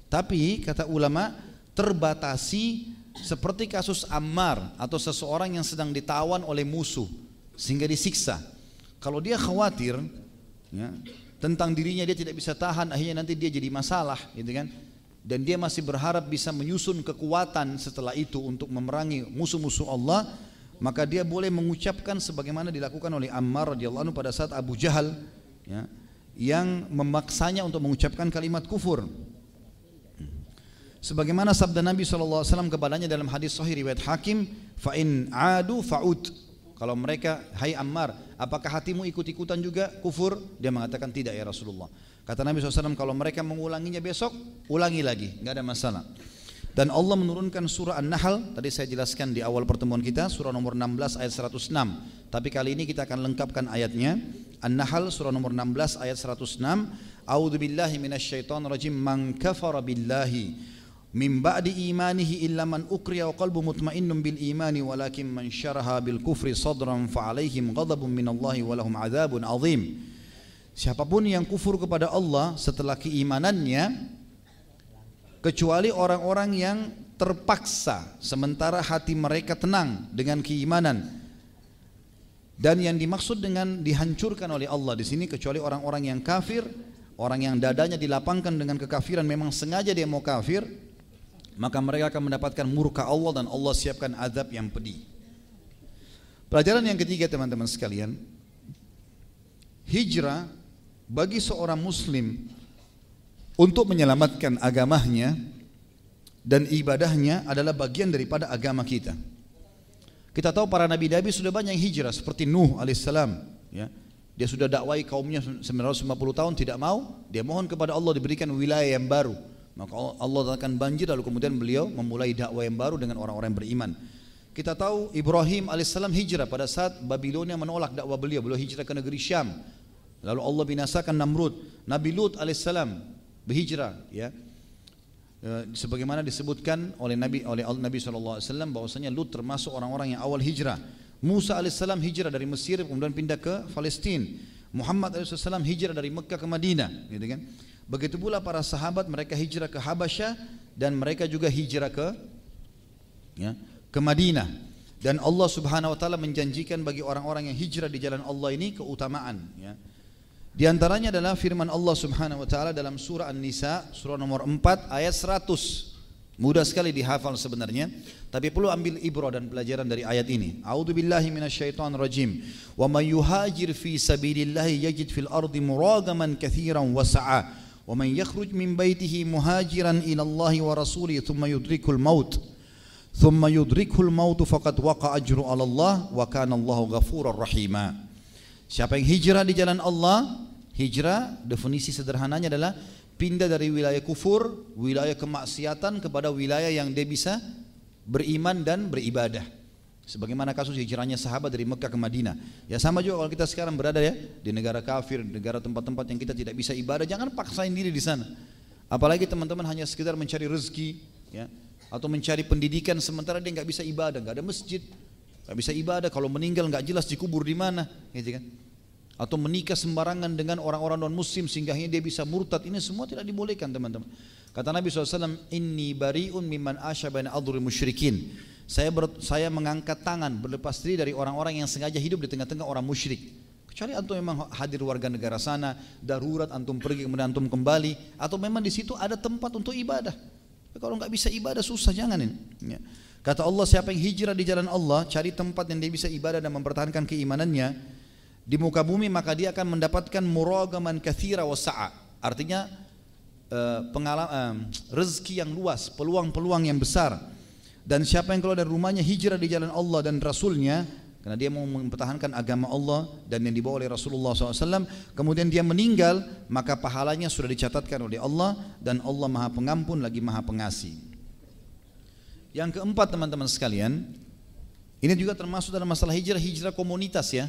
[0.06, 1.34] Tapi kata ulama
[1.74, 7.10] terbatasi seperti kasus Ammar atau seseorang yang sedang ditawan oleh musuh
[7.58, 8.38] sehingga disiksa.
[9.02, 9.98] Kalau dia khawatir
[10.70, 10.94] ya,
[11.42, 14.70] tentang dirinya dia tidak bisa tahan akhirnya nanti dia jadi masalah gitu kan
[15.26, 20.30] dan dia masih berharap bisa menyusun kekuatan setelah itu untuk memerangi musuh-musuh Allah
[20.82, 25.14] maka dia boleh mengucapkan sebagaimana dilakukan oleh Ammar radhiyallahu anhu pada saat Abu Jahal
[25.62, 25.86] ya,
[26.34, 29.06] yang memaksanya untuk mengucapkan kalimat kufur
[30.98, 36.34] sebagaimana sabda Nabi SAW kepadanya dalam hadis sahih riwayat Hakim fa in adu fa'ud
[36.74, 40.34] kalau mereka hai Ammar apakah hatimu ikut-ikutan juga kufur?
[40.58, 41.86] Dia mengatakan tidak ya Rasulullah.
[42.26, 44.34] Kata Nabi SAW kalau mereka mengulanginya besok,
[44.66, 46.02] ulangi lagi, nggak ada masalah.
[46.72, 51.20] Dan Allah menurunkan surah An-Nahl, tadi saya jelaskan di awal pertemuan kita, surah nomor 16
[51.20, 51.68] ayat 106.
[52.32, 54.16] Tapi kali ini kita akan lengkapkan ayatnya.
[54.64, 56.64] An-Nahl surah nomor 16 ayat 106.
[57.28, 58.96] A'udzu billahi minasyaitonir rajim.
[58.96, 60.72] Man kafara billahi
[61.12, 66.24] min ba'di imanihi illa man ukriya wa qalbu mutmainnun bil imani walakin man syaraha bil
[66.24, 70.00] kufri sadran fa alaihim ghadabun minallahi wa lahum adzabun azim
[70.72, 74.08] siapa pun yang kufur kepada Allah setelah keimanannya
[75.42, 76.78] kecuali orang-orang yang
[77.18, 81.02] terpaksa sementara hati mereka tenang dengan keimanan
[82.56, 86.62] dan yang dimaksud dengan dihancurkan oleh Allah di sini kecuali orang-orang yang kafir
[87.18, 90.62] orang yang dadanya dilapangkan dengan kekafiran memang sengaja dia mau kafir
[91.56, 95.04] maka mereka akan mendapatkan murka Allah dan Allah siapkan azab yang pedih.
[96.48, 98.16] Pelajaran yang ketiga teman-teman sekalian,
[99.88, 100.48] hijrah
[101.08, 102.48] bagi seorang muslim
[103.62, 105.38] untuk menyelamatkan agamanya
[106.42, 109.14] dan ibadahnya adalah bagian daripada agama kita.
[110.34, 113.30] Kita tahu para nabi-nabi sudah banyak hijrah seperti Nuh alaihissalam,
[113.70, 113.86] ya.
[114.32, 119.06] Dia sudah dakwai kaumnya 950 tahun tidak mau, dia mohon kepada Allah diberikan wilayah yang
[119.06, 119.36] baru.
[119.76, 123.90] Maka Allah akan banjir lalu kemudian beliau memulai dakwah yang baru dengan orang-orang yang beriman.
[124.56, 128.40] Kita tahu Ibrahim alaihissalam hijrah pada saat Babilonia menolak dakwah beliau.
[128.40, 129.48] Beliau hijrah ke negeri Syam.
[130.24, 131.84] Lalu Allah binasakan Namrud.
[131.88, 133.11] Nabi Lut alaihissalam
[133.46, 133.98] berhijrah.
[134.10, 134.30] Ya.
[135.42, 138.38] E, sebagaimana disebutkan oleh Nabi oleh Nabi SAW
[138.70, 140.78] bahwasanya Lut termasuk orang-orang yang awal hijrah.
[141.22, 144.26] Musa alaihissalam hijrah dari Mesir kemudian pindah ke Palestina.
[144.72, 147.40] Muhammad SAW hijrah dari Mekah ke Madinah, gitu kan?
[147.86, 150.32] Begitu pula para sahabat mereka hijrah ke Habasyah
[150.72, 152.16] dan mereka juga hijrah ke
[153.36, 153.52] ya,
[153.92, 154.48] ke Madinah.
[155.02, 159.44] Dan Allah Subhanahu wa taala menjanjikan bagi orang-orang yang hijrah di jalan Allah ini keutamaan,
[159.60, 159.74] ya.
[160.52, 165.16] Di antaranya adalah firman Allah Subhanahu wa taala dalam surah An-Nisa, surah nomor 4 ayat
[165.16, 165.48] 100.
[166.36, 167.88] Mudah sekali dihafal sebenarnya,
[168.28, 170.60] tapi perlu ambil ibrah dan pelajaran dari ayat ini.
[170.60, 172.44] A'udzu billahi minasyaitonir rajim.
[172.76, 177.48] Wa may yuhajir fi sabilillah yajid fil ardi muragaman katsiran wa sa'a.
[177.88, 182.36] Wa man yakhruj min baitihi muhajiran ila Allah wa rasulihi thumma yudrikul maut.
[183.16, 188.11] Thumma yudrikul maut faqad waqa ajru 'ala Allah wa kana Allahu ghafurar rahima.
[188.72, 192.72] Siapa yang hijrah di jalan Allah, hijrah definisi sederhananya adalah
[193.20, 197.36] pindah dari wilayah kufur, wilayah kemaksiatan kepada wilayah yang dia bisa
[198.08, 199.44] beriman dan beribadah.
[200.08, 202.32] Sebagaimana kasus hijrahnya sahabat dari Mekah ke Madinah.
[202.64, 206.32] Ya sama juga kalau kita sekarang berada ya di negara kafir, negara tempat-tempat yang kita
[206.32, 208.24] tidak bisa ibadah, jangan paksain diri di sana.
[208.88, 210.96] Apalagi teman-teman hanya sekedar mencari rezeki,
[211.28, 211.44] ya,
[211.92, 214.80] atau mencari pendidikan sementara dia nggak bisa ibadah, nggak ada masjid,
[215.44, 216.08] nggak bisa ibadah.
[216.08, 217.84] Kalau meninggal nggak jelas dikubur di mana,
[218.16, 218.61] gitu kan?
[219.22, 222.66] Atau menikah sembarangan dengan orang-orang non muslim sehingga dia bisa murtad.
[222.66, 224.10] Ini semua tidak dibolehkan teman-teman.
[224.50, 228.34] Kata Nabi SAW inni bariun mimman asyabain adhuri musyrikin.
[228.66, 232.82] Saya ber, saya mengangkat tangan berlepas diri dari orang-orang yang sengaja hidup di tengah-tengah orang
[232.82, 233.30] musyrik.
[233.70, 238.60] Kecuali antum memang hadir warga negara sana darurat antum pergi kemudian antum kembali atau memang
[238.60, 240.12] di situ ada tempat untuk ibadah.
[240.76, 242.36] Kalau nggak bisa ibadah susah jangan ini.
[242.64, 242.82] Ya.
[243.22, 246.50] kata Allah siapa yang hijrah di jalan Allah cari tempat yang dia bisa ibadah dan
[246.52, 248.01] mempertahankan keimanannya
[248.42, 251.94] di muka bumi maka dia akan mendapatkan muragaman kathira wa sa'a.
[252.18, 252.66] Artinya
[253.50, 257.18] uh, pengalaman uh, rezeki yang luas, peluang-peluang yang besar.
[257.82, 260.86] Dan siapa yang keluar dari rumahnya hijrah di jalan Allah dan Rasulnya
[261.22, 266.26] karena dia mau mempertahankan agama Allah dan yang dibawa oleh Rasulullah SAW kemudian dia meninggal
[266.50, 270.98] maka pahalanya sudah dicatatkan oleh Allah dan Allah maha pengampun lagi maha pengasih
[272.50, 274.02] yang keempat teman-teman sekalian
[274.98, 277.46] ini juga termasuk dalam masalah hijrah hijrah komunitas ya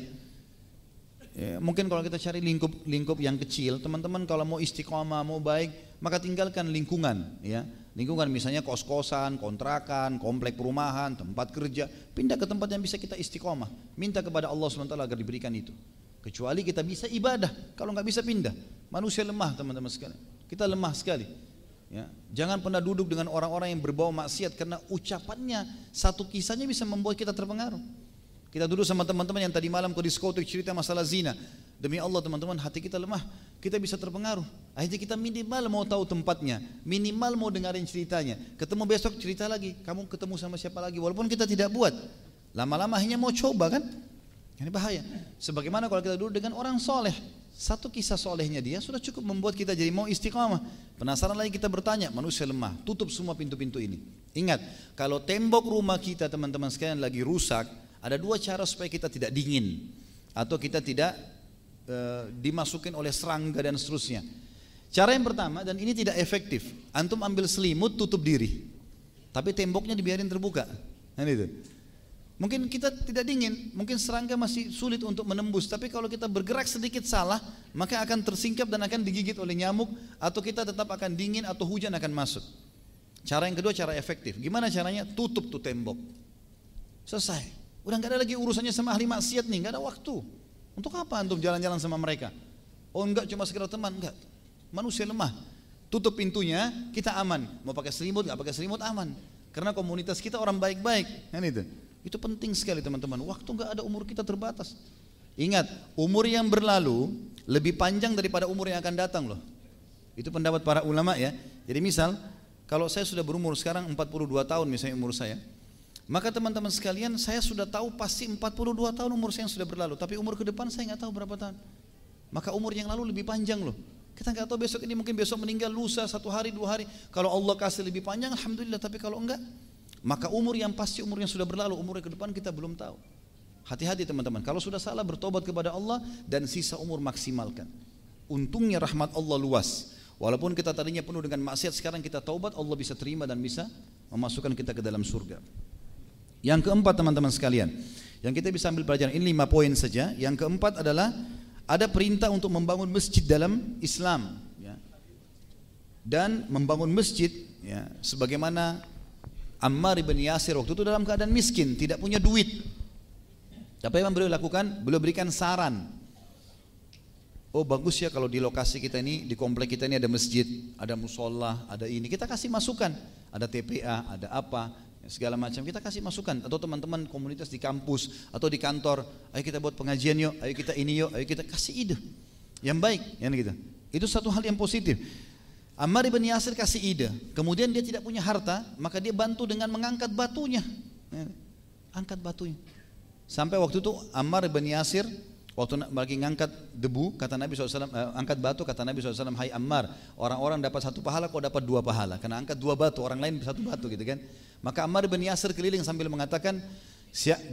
[1.33, 6.21] Ya, mungkin kalau kita cari lingkup-lingkup yang kecil, teman-teman kalau mau istiqomah, mau baik, maka
[6.21, 7.65] tinggalkan lingkungan, ya.
[7.93, 13.69] Lingkungan misalnya kos-kosan, kontrakan, komplek perumahan, tempat kerja, pindah ke tempat yang bisa kita istiqomah.
[13.97, 15.73] Minta kepada Allah SWT agar diberikan itu.
[16.21, 18.53] Kecuali kita bisa ibadah, kalau nggak bisa pindah.
[18.93, 20.17] Manusia lemah teman-teman sekalian.
[20.49, 21.25] Kita lemah sekali.
[21.93, 27.13] Ya, jangan pernah duduk dengan orang-orang yang berbau maksiat karena ucapannya satu kisahnya bisa membuat
[27.13, 27.81] kita terpengaruh.
[28.53, 31.33] Kita duduk sama teman-teman yang tadi malam ke diskotik cerita masalah zina.
[31.81, 33.25] Demi Allah teman-teman hati kita lemah,
[33.57, 34.45] kita bisa terpengaruh.
[34.77, 38.37] Akhirnya kita minimal mau tahu tempatnya, minimal mau dengarin ceritanya.
[38.61, 41.91] Ketemu besok cerita lagi, kamu ketemu sama siapa lagi, walaupun kita tidak buat.
[42.53, 43.83] Lama-lama hanya mau coba kan?
[44.61, 45.01] Ini bahaya.
[45.41, 47.11] Sebagaimana kalau kita duduk dengan orang soleh,
[47.57, 50.61] satu kisah solehnya dia sudah cukup membuat kita jadi mau istiqamah.
[51.01, 53.97] Penasaran lagi kita bertanya, manusia lemah, tutup semua pintu-pintu ini.
[54.37, 54.61] Ingat,
[54.93, 59.79] kalau tembok rumah kita teman-teman sekalian lagi rusak, ada dua cara supaya kita tidak dingin
[60.35, 61.15] atau kita tidak
[61.87, 64.19] e, dimasukin oleh serangga dan seterusnya.
[64.91, 66.67] Cara yang pertama dan ini tidak efektif.
[66.91, 68.67] Antum ambil selimut tutup diri.
[69.31, 70.67] Tapi temboknya dibiarin terbuka.
[71.15, 71.47] Nah itu.
[72.43, 75.63] Mungkin kita tidak dingin, mungkin serangga masih sulit untuk menembus.
[75.71, 77.39] Tapi kalau kita bergerak sedikit salah,
[77.71, 79.87] maka akan tersingkap dan akan digigit oleh nyamuk,
[80.19, 82.43] atau kita tetap akan dingin atau hujan akan masuk.
[83.23, 84.35] Cara yang kedua cara efektif.
[84.41, 85.07] Gimana caranya?
[85.07, 85.95] Tutup tuh tembok.
[87.07, 87.62] Selesai.
[87.83, 90.23] Udah nggak ada lagi urusannya sama ahli maksiat nih, nggak ada waktu.
[90.73, 92.31] Untuk apa antum jalan-jalan sama mereka?
[92.95, 94.15] Oh enggak cuma sekedar teman, enggak.
[94.71, 95.35] Manusia lemah.
[95.91, 97.45] Tutup pintunya, kita aman.
[97.61, 99.13] Mau pakai selimut, nggak pakai selimut aman.
[99.53, 101.61] Karena komunitas kita orang baik-baik, kan itu.
[102.01, 103.21] Itu penting sekali teman-teman.
[103.21, 104.73] Waktu nggak ada umur kita terbatas.
[105.37, 107.13] Ingat, umur yang berlalu
[107.45, 109.39] lebih panjang daripada umur yang akan datang loh.
[110.13, 111.33] Itu pendapat para ulama ya.
[111.65, 112.17] Jadi misal,
[112.69, 115.37] kalau saya sudah berumur sekarang 42 tahun misalnya umur saya,
[116.03, 119.95] maka teman-teman sekalian saya sudah tahu pasti 42 tahun umur saya yang sudah berlalu.
[119.95, 121.55] Tapi umur ke depan saya nggak tahu berapa tahun.
[122.27, 123.75] Maka umur yang lalu lebih panjang loh.
[124.11, 126.85] Kita nggak tahu besok ini mungkin besok meninggal lusa satu hari dua hari.
[127.07, 128.83] Kalau Allah kasih lebih panjang Alhamdulillah.
[128.83, 129.39] Tapi kalau enggak
[130.03, 132.99] Maka umur yang pasti umur yang sudah berlalu Umur ke depan kita belum tahu.
[133.63, 134.43] Hati-hati teman-teman.
[134.43, 137.71] Kalau sudah salah bertobat kepada Allah Dan sisa umur maksimalkan.
[138.27, 139.95] Untungnya rahmat Allah luas.
[140.19, 143.71] Walaupun kita tadinya penuh dengan maksiat Sekarang kita taubat Allah bisa terima dan bisa
[144.11, 145.63] Memasukkan kita ke dalam surga
[146.43, 147.71] yang keempat teman-teman sekalian,
[148.19, 150.11] yang kita bisa ambil pelajaran ini lima poin saja.
[150.19, 151.15] Yang keempat adalah
[151.63, 154.75] ada perintah untuk membangun masjid dalam Islam, ya.
[156.03, 157.31] dan membangun masjid,
[157.63, 158.83] ya, sebagaimana
[159.63, 162.59] Ammar ibn Yasir waktu itu dalam keadaan miskin, tidak punya duit.
[163.79, 164.83] Apa yang beliau lakukan?
[164.83, 165.87] Beliau berikan saran.
[167.55, 170.43] Oh bagus ya kalau di lokasi kita ini, di komplek kita ini ada masjid,
[170.75, 172.11] ada musola, ada ini.
[172.11, 172.91] Kita kasih masukan,
[173.31, 174.71] ada TPA, ada apa,
[175.07, 175.63] segala macam.
[175.63, 179.03] Kita kasih masukan atau teman-teman komunitas di kampus atau di kantor.
[179.35, 181.95] Ayo kita buat pengajian yuk, ayo kita ini yuk, ayo kita kasih ide
[182.63, 183.53] yang baik, yang gitu.
[183.91, 184.95] Itu satu hal yang positif.
[185.75, 187.07] Ammar ibn Yasir kasih ide.
[187.33, 190.61] Kemudian dia tidak punya harta, maka dia bantu dengan mengangkat batunya.
[191.91, 192.57] Angkat batunya.
[193.27, 195.05] Sampai waktu itu Ammar ibn Yasir
[195.53, 199.85] Waktu lagi ngangkat debu, kata Nabi SAW, eh, angkat batu, kata Nabi SAW, Hai Ammar,
[200.17, 202.17] orang-orang dapat satu pahala, kau dapat dua pahala.
[202.17, 204.17] Karena angkat dua batu, orang lain satu batu gitu kan.
[204.65, 206.57] Maka Ammar bin Yasir keliling sambil mengatakan,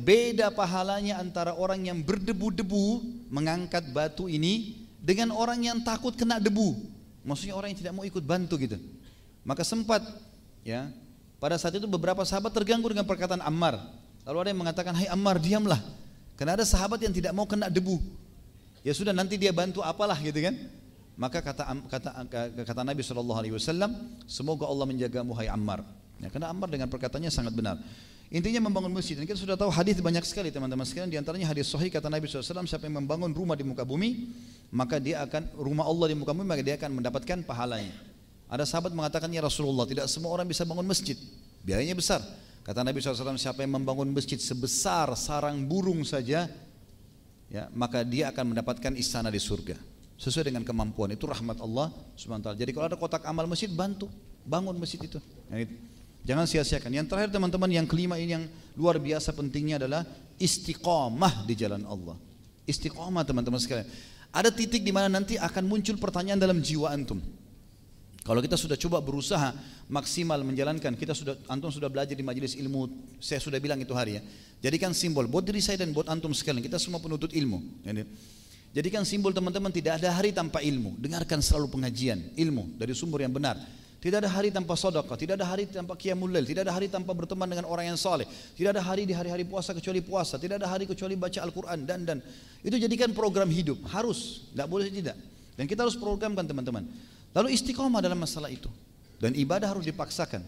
[0.01, 6.81] beda pahalanya antara orang yang berdebu-debu mengangkat batu ini dengan orang yang takut kena debu.
[7.21, 8.81] Maksudnya orang yang tidak mau ikut bantu gitu.
[9.45, 10.01] Maka sempat
[10.65, 10.89] ya
[11.37, 13.77] pada saat itu beberapa sahabat terganggu dengan perkataan Ammar.
[14.25, 15.81] Lalu ada yang mengatakan, Hai Ammar diamlah.
[16.41, 18.01] Karena ada sahabat yang tidak mau kena debu.
[18.81, 20.57] Ya sudah nanti dia bantu apalah gitu kan.
[21.21, 22.11] Maka kata kata
[22.65, 23.53] kata Nabi Shallallahu Alaihi
[24.25, 25.85] semoga Allah menjagamu hai Ammar.
[26.17, 27.77] Ya, karena Ammar dengan perkataannya sangat benar.
[28.33, 29.21] Intinya membangun masjid.
[29.21, 31.13] Dan kita sudah tahu hadis banyak sekali teman-teman sekalian.
[31.13, 34.33] Di antaranya hadis Sahih kata Nabi SAW, siapa yang membangun rumah di muka bumi,
[34.73, 37.93] maka dia akan rumah Allah di muka bumi, maka dia akan mendapatkan pahalanya.
[38.49, 41.21] Ada sahabat mengatakan ya Rasulullah, tidak semua orang bisa bangun masjid.
[41.67, 42.25] Biayanya besar.
[42.61, 46.45] Kata Nabi SAW, siapa yang membangun masjid sebesar sarang burung saja,
[47.49, 49.77] ya, maka dia akan mendapatkan istana di surga.
[50.21, 52.53] Sesuai dengan kemampuan itu rahmat Allah SWT.
[52.53, 54.13] Jadi kalau ada kotak amal masjid, bantu
[54.45, 55.17] bangun masjid itu.
[55.49, 55.75] Ya, itu.
[56.21, 56.93] Jangan sia-siakan.
[56.93, 58.45] Yang terakhir teman-teman, yang kelima ini yang
[58.77, 60.05] luar biasa pentingnya adalah
[60.37, 62.21] istiqomah di jalan Allah.
[62.69, 63.89] Istiqomah teman-teman sekalian.
[64.31, 67.19] Ada titik di mana nanti akan muncul pertanyaan dalam jiwa antum.
[68.21, 69.57] Kalau kita sudah coba berusaha
[69.89, 74.21] maksimal menjalankan, kita sudah antum sudah belajar di majelis ilmu, saya sudah bilang itu hari
[74.21, 74.23] ya.
[74.61, 76.61] Jadikan simbol buat diri saya dan buat antum sekalian.
[76.61, 77.81] Kita semua penuntut ilmu.
[78.77, 81.01] Jadikan simbol teman-teman tidak ada hari tanpa ilmu.
[81.01, 83.57] Dengarkan selalu pengajian ilmu dari sumber yang benar.
[84.01, 87.13] Tidak ada hari tanpa sedekah, tidak ada hari tanpa qiyamul lail, tidak ada hari tanpa
[87.13, 88.25] berteman dengan orang yang saleh.
[88.57, 92.09] Tidak ada hari di hari-hari puasa kecuali puasa, tidak ada hari kecuali baca Al-Qur'an dan
[92.09, 92.19] dan
[92.65, 95.21] itu jadikan program hidup, harus, tidak boleh tidak.
[95.53, 96.89] Dan kita harus programkan teman-teman.
[97.31, 98.69] Lalu istiqomah dalam masalah itu.
[99.21, 100.43] Dan ibadah harus dipaksakan.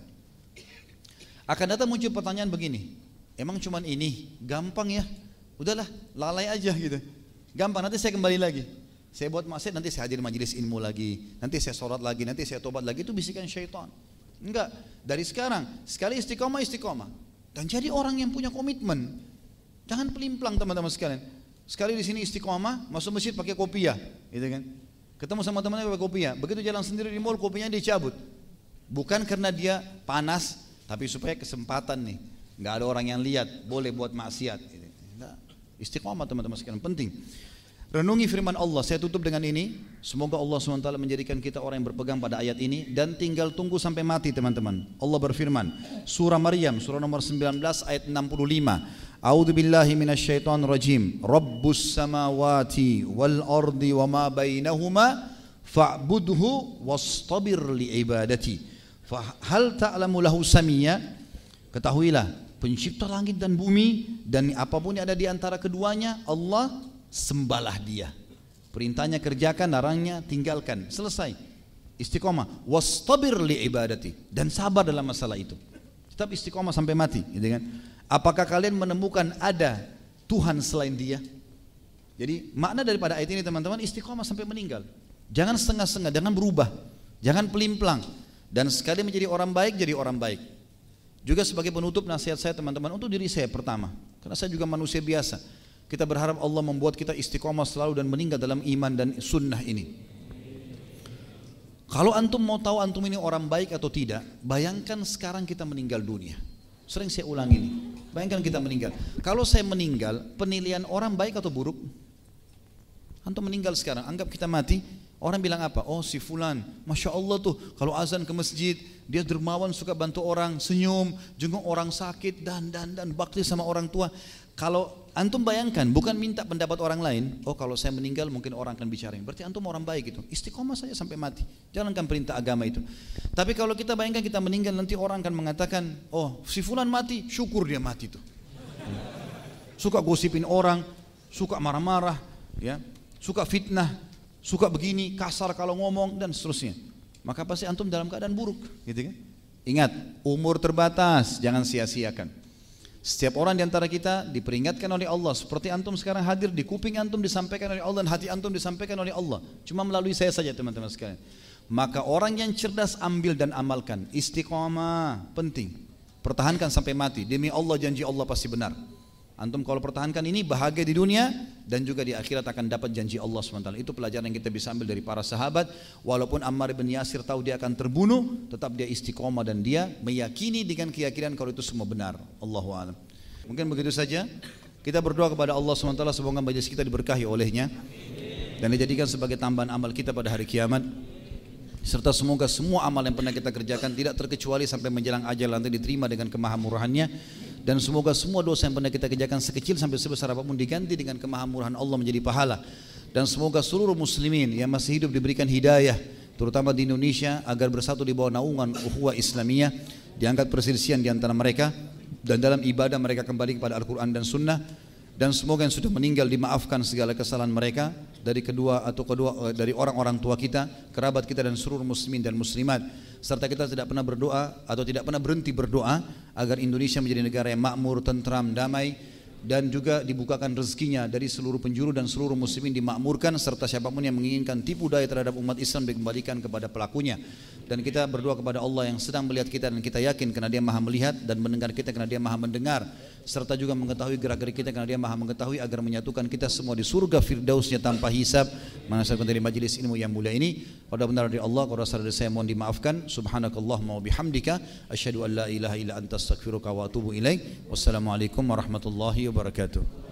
[1.46, 2.96] Akan datang muncul pertanyaan begini.
[3.36, 4.38] Emang cuman ini?
[4.42, 5.04] Gampang ya?
[5.60, 5.86] Udahlah,
[6.16, 6.98] lalai aja gitu.
[7.52, 8.64] Gampang, nanti saya kembali lagi.
[9.12, 11.36] Saya buat maksiat, nanti saya hadir majelis ilmu lagi.
[11.36, 13.04] Nanti saya sholat lagi, nanti saya tobat lagi.
[13.04, 13.92] Itu bisikan syaitan.
[14.40, 14.72] Enggak,
[15.04, 15.68] dari sekarang.
[15.84, 17.08] Sekali istiqomah, istiqomah.
[17.52, 19.20] Dan jadi orang yang punya komitmen.
[19.84, 21.20] Jangan pelimplang teman-teman sekalian.
[21.68, 24.00] Sekali di sini istiqomah, masuk masjid pakai kopiah,
[24.32, 24.62] gitu kan?
[25.22, 26.34] Ketemu sama temannya pakai kopiah.
[26.34, 28.10] Begitu jalan sendiri di mall kopiahnya dicabut.
[28.90, 30.58] Bukan karena dia panas,
[30.90, 32.18] tapi supaya kesempatan nih.
[32.58, 34.58] Nggak ada orang yang lihat, boleh buat maksiat.
[35.78, 37.14] Istiqomah teman-teman sekalian penting.
[37.94, 38.82] Renungi firman Allah.
[38.82, 39.78] Saya tutup dengan ini.
[40.02, 44.02] Semoga Allah SWT menjadikan kita orang yang berpegang pada ayat ini dan tinggal tunggu sampai
[44.02, 44.90] mati teman-teman.
[44.98, 45.70] Allah berfirman.
[46.02, 49.11] Surah Maryam, surah nomor 19 ayat 65.
[49.22, 51.22] A'udzu billahi minasyaitonir rajim.
[51.22, 55.30] Rabbus samawati wal ardi wama bainahuma
[55.62, 58.58] fa'budhu wastabir li ibadati.
[59.06, 60.98] Fa hal ta'lamu lahu samia?
[61.70, 67.78] Ketahuilah, pencipta langit dan bumi dan apa pun yang ada di antara keduanya, Allah sembahlah
[67.78, 68.10] dia.
[68.74, 70.90] Perintahnya kerjakan, larangnya tinggalkan.
[70.90, 71.38] Selesai.
[71.94, 72.66] Istiqomah.
[72.66, 75.54] Wastabir li ibadati dan sabar dalam masalah itu.
[76.10, 77.62] Tetap istiqomah sampai mati, gitu kan?
[78.12, 79.88] Apakah kalian menemukan ada
[80.28, 81.16] Tuhan selain dia?
[82.20, 84.84] Jadi makna daripada ayat ini teman-teman istiqomah sampai meninggal.
[85.32, 86.68] Jangan setengah-setengah, jangan berubah.
[87.24, 88.04] Jangan pelimplang.
[88.52, 90.44] Dan sekali menjadi orang baik, jadi orang baik.
[91.24, 93.88] Juga sebagai penutup nasihat saya teman-teman untuk diri saya pertama.
[94.20, 95.40] Karena saya juga manusia biasa.
[95.88, 99.88] Kita berharap Allah membuat kita istiqomah selalu dan meninggal dalam iman dan sunnah ini.
[101.88, 106.36] Kalau antum mau tahu antum ini orang baik atau tidak, bayangkan sekarang kita meninggal dunia.
[106.84, 107.91] Sering saya ulang ini.
[108.12, 108.92] Bayangkan kita meninggal.
[109.24, 111.76] Kalau saya meninggal, penilaian orang baik atau buruk?
[113.24, 114.84] Antum meninggal sekarang, anggap kita mati.
[115.22, 115.86] Orang bilang apa?
[115.86, 118.74] Oh si fulan, Masya Allah tuh kalau azan ke masjid,
[119.06, 123.86] dia dermawan suka bantu orang, senyum, jenguk orang sakit, dan dan dan bakti sama orang
[123.86, 124.10] tua.
[124.58, 128.88] Kalau antum bayangkan, bukan minta pendapat orang lain, oh kalau saya meninggal mungkin orang akan
[128.88, 129.16] bicara.
[129.20, 130.20] Berarti antum orang baik itu.
[130.32, 131.44] Istiqomah saja sampai mati.
[131.72, 132.80] Jalankan perintah agama itu.
[133.36, 137.68] Tapi kalau kita bayangkan kita meninggal nanti orang akan mengatakan, oh si fulan mati, syukur
[137.68, 138.22] dia mati tuh.
[139.76, 140.84] Suka gosipin orang,
[141.32, 142.16] suka marah-marah,
[142.60, 142.78] ya,
[143.18, 143.90] suka fitnah,
[144.38, 146.74] suka begini, kasar kalau ngomong dan seterusnya.
[147.22, 149.14] Maka pasti antum dalam keadaan buruk, gitu kan?
[149.62, 149.90] Ingat,
[150.26, 152.41] umur terbatas, jangan sia-siakan.
[153.02, 157.18] Setiap orang di antara kita diperingatkan oleh Allah seperti antum sekarang hadir di kuping antum
[157.18, 159.42] disampaikan oleh Allah dan hati antum disampaikan oleh Allah.
[159.66, 161.18] Cuma melalui saya saja teman-teman sekalian.
[161.66, 164.06] Maka orang yang cerdas ambil dan amalkan.
[164.14, 165.74] Istiqomah penting.
[166.22, 167.26] Pertahankan sampai mati.
[167.26, 168.70] Demi Allah janji Allah pasti benar.
[169.40, 171.32] Antum kalau pertahankan ini bahagia di dunia
[171.64, 173.74] dan juga di akhirat akan dapat janji Allah SWT.
[173.80, 175.72] Itu pelajaran yang kita bisa ambil dari para sahabat.
[176.04, 180.92] Walaupun Ammar bin Yasir tahu dia akan terbunuh, tetap dia istiqomah dan dia meyakini dengan
[180.92, 182.20] keyakinan kalau itu semua benar.
[182.38, 182.96] Allahu a'lam.
[183.48, 184.28] Mungkin begitu saja.
[184.82, 187.70] Kita berdoa kepada Allah SWT semoga majelis kita diberkahi olehnya
[188.58, 190.82] dan dijadikan sebagai tambahan amal kita pada hari kiamat
[191.82, 196.06] serta semoga semua amal yang pernah kita kerjakan tidak terkecuali sampai menjelang ajal nanti diterima
[196.06, 197.06] dengan kemahamurahannya
[197.62, 201.14] dan semoga semua dosa yang pernah kita kerjakan sekecil sampai sebesar apa pun diganti dengan
[201.14, 202.58] kemahamurahan Allah menjadi pahala.
[203.14, 205.94] Dan semoga seluruh muslimin yang masih hidup diberikan hidayah
[206.34, 209.70] terutama di Indonesia agar bersatu di bawah naungan ukhuwah Islamiyah
[210.18, 211.70] diangkat perselisihan di antara mereka
[212.24, 214.58] dan dalam ibadah mereka kembali kepada Al-Quran dan Sunnah
[215.12, 217.92] dan semoga yang sudah meninggal dimaafkan segala kesalahan mereka
[218.24, 222.32] dari kedua atau kedua eh, dari orang-orang tua kita, kerabat kita dan seluruh muslimin dan
[222.32, 222.80] muslimat.
[223.22, 226.00] Serta kita tidak pernah berdoa atau tidak pernah berhenti berdoa
[226.34, 229.11] agar Indonesia menjadi negara yang makmur, tentram, damai
[229.42, 234.14] dan juga dibukakan rezekinya dari seluruh penjuru dan seluruh muslimin dimakmurkan serta siapa pun yang
[234.14, 237.18] menginginkan tipu daya terhadap umat Islam dikembalikan kepada pelakunya.
[237.66, 240.78] Dan kita berdoa kepada Allah yang sedang melihat kita dan kita yakin karena dia maha
[240.78, 242.86] melihat dan mendengar kita karena dia maha mendengar
[243.22, 247.18] serta juga mengetahui gerak-gerik kita karena dia maha mengetahui agar menyatukan kita semua di surga
[247.22, 248.46] firdausnya tanpa hisab.
[248.86, 252.28] Menasabkan dari majlis ilmu yang mulia ini pada benar dari Allah kalau rasa dari saya
[252.28, 254.60] mohon dimaafkan subhanakallahumma wa bihamdika
[254.92, 260.11] asyhadu an la ilaha illa anta astaghfiruka wa atubu ilaik wassalamualaikum warahmatullahi wabarakatuh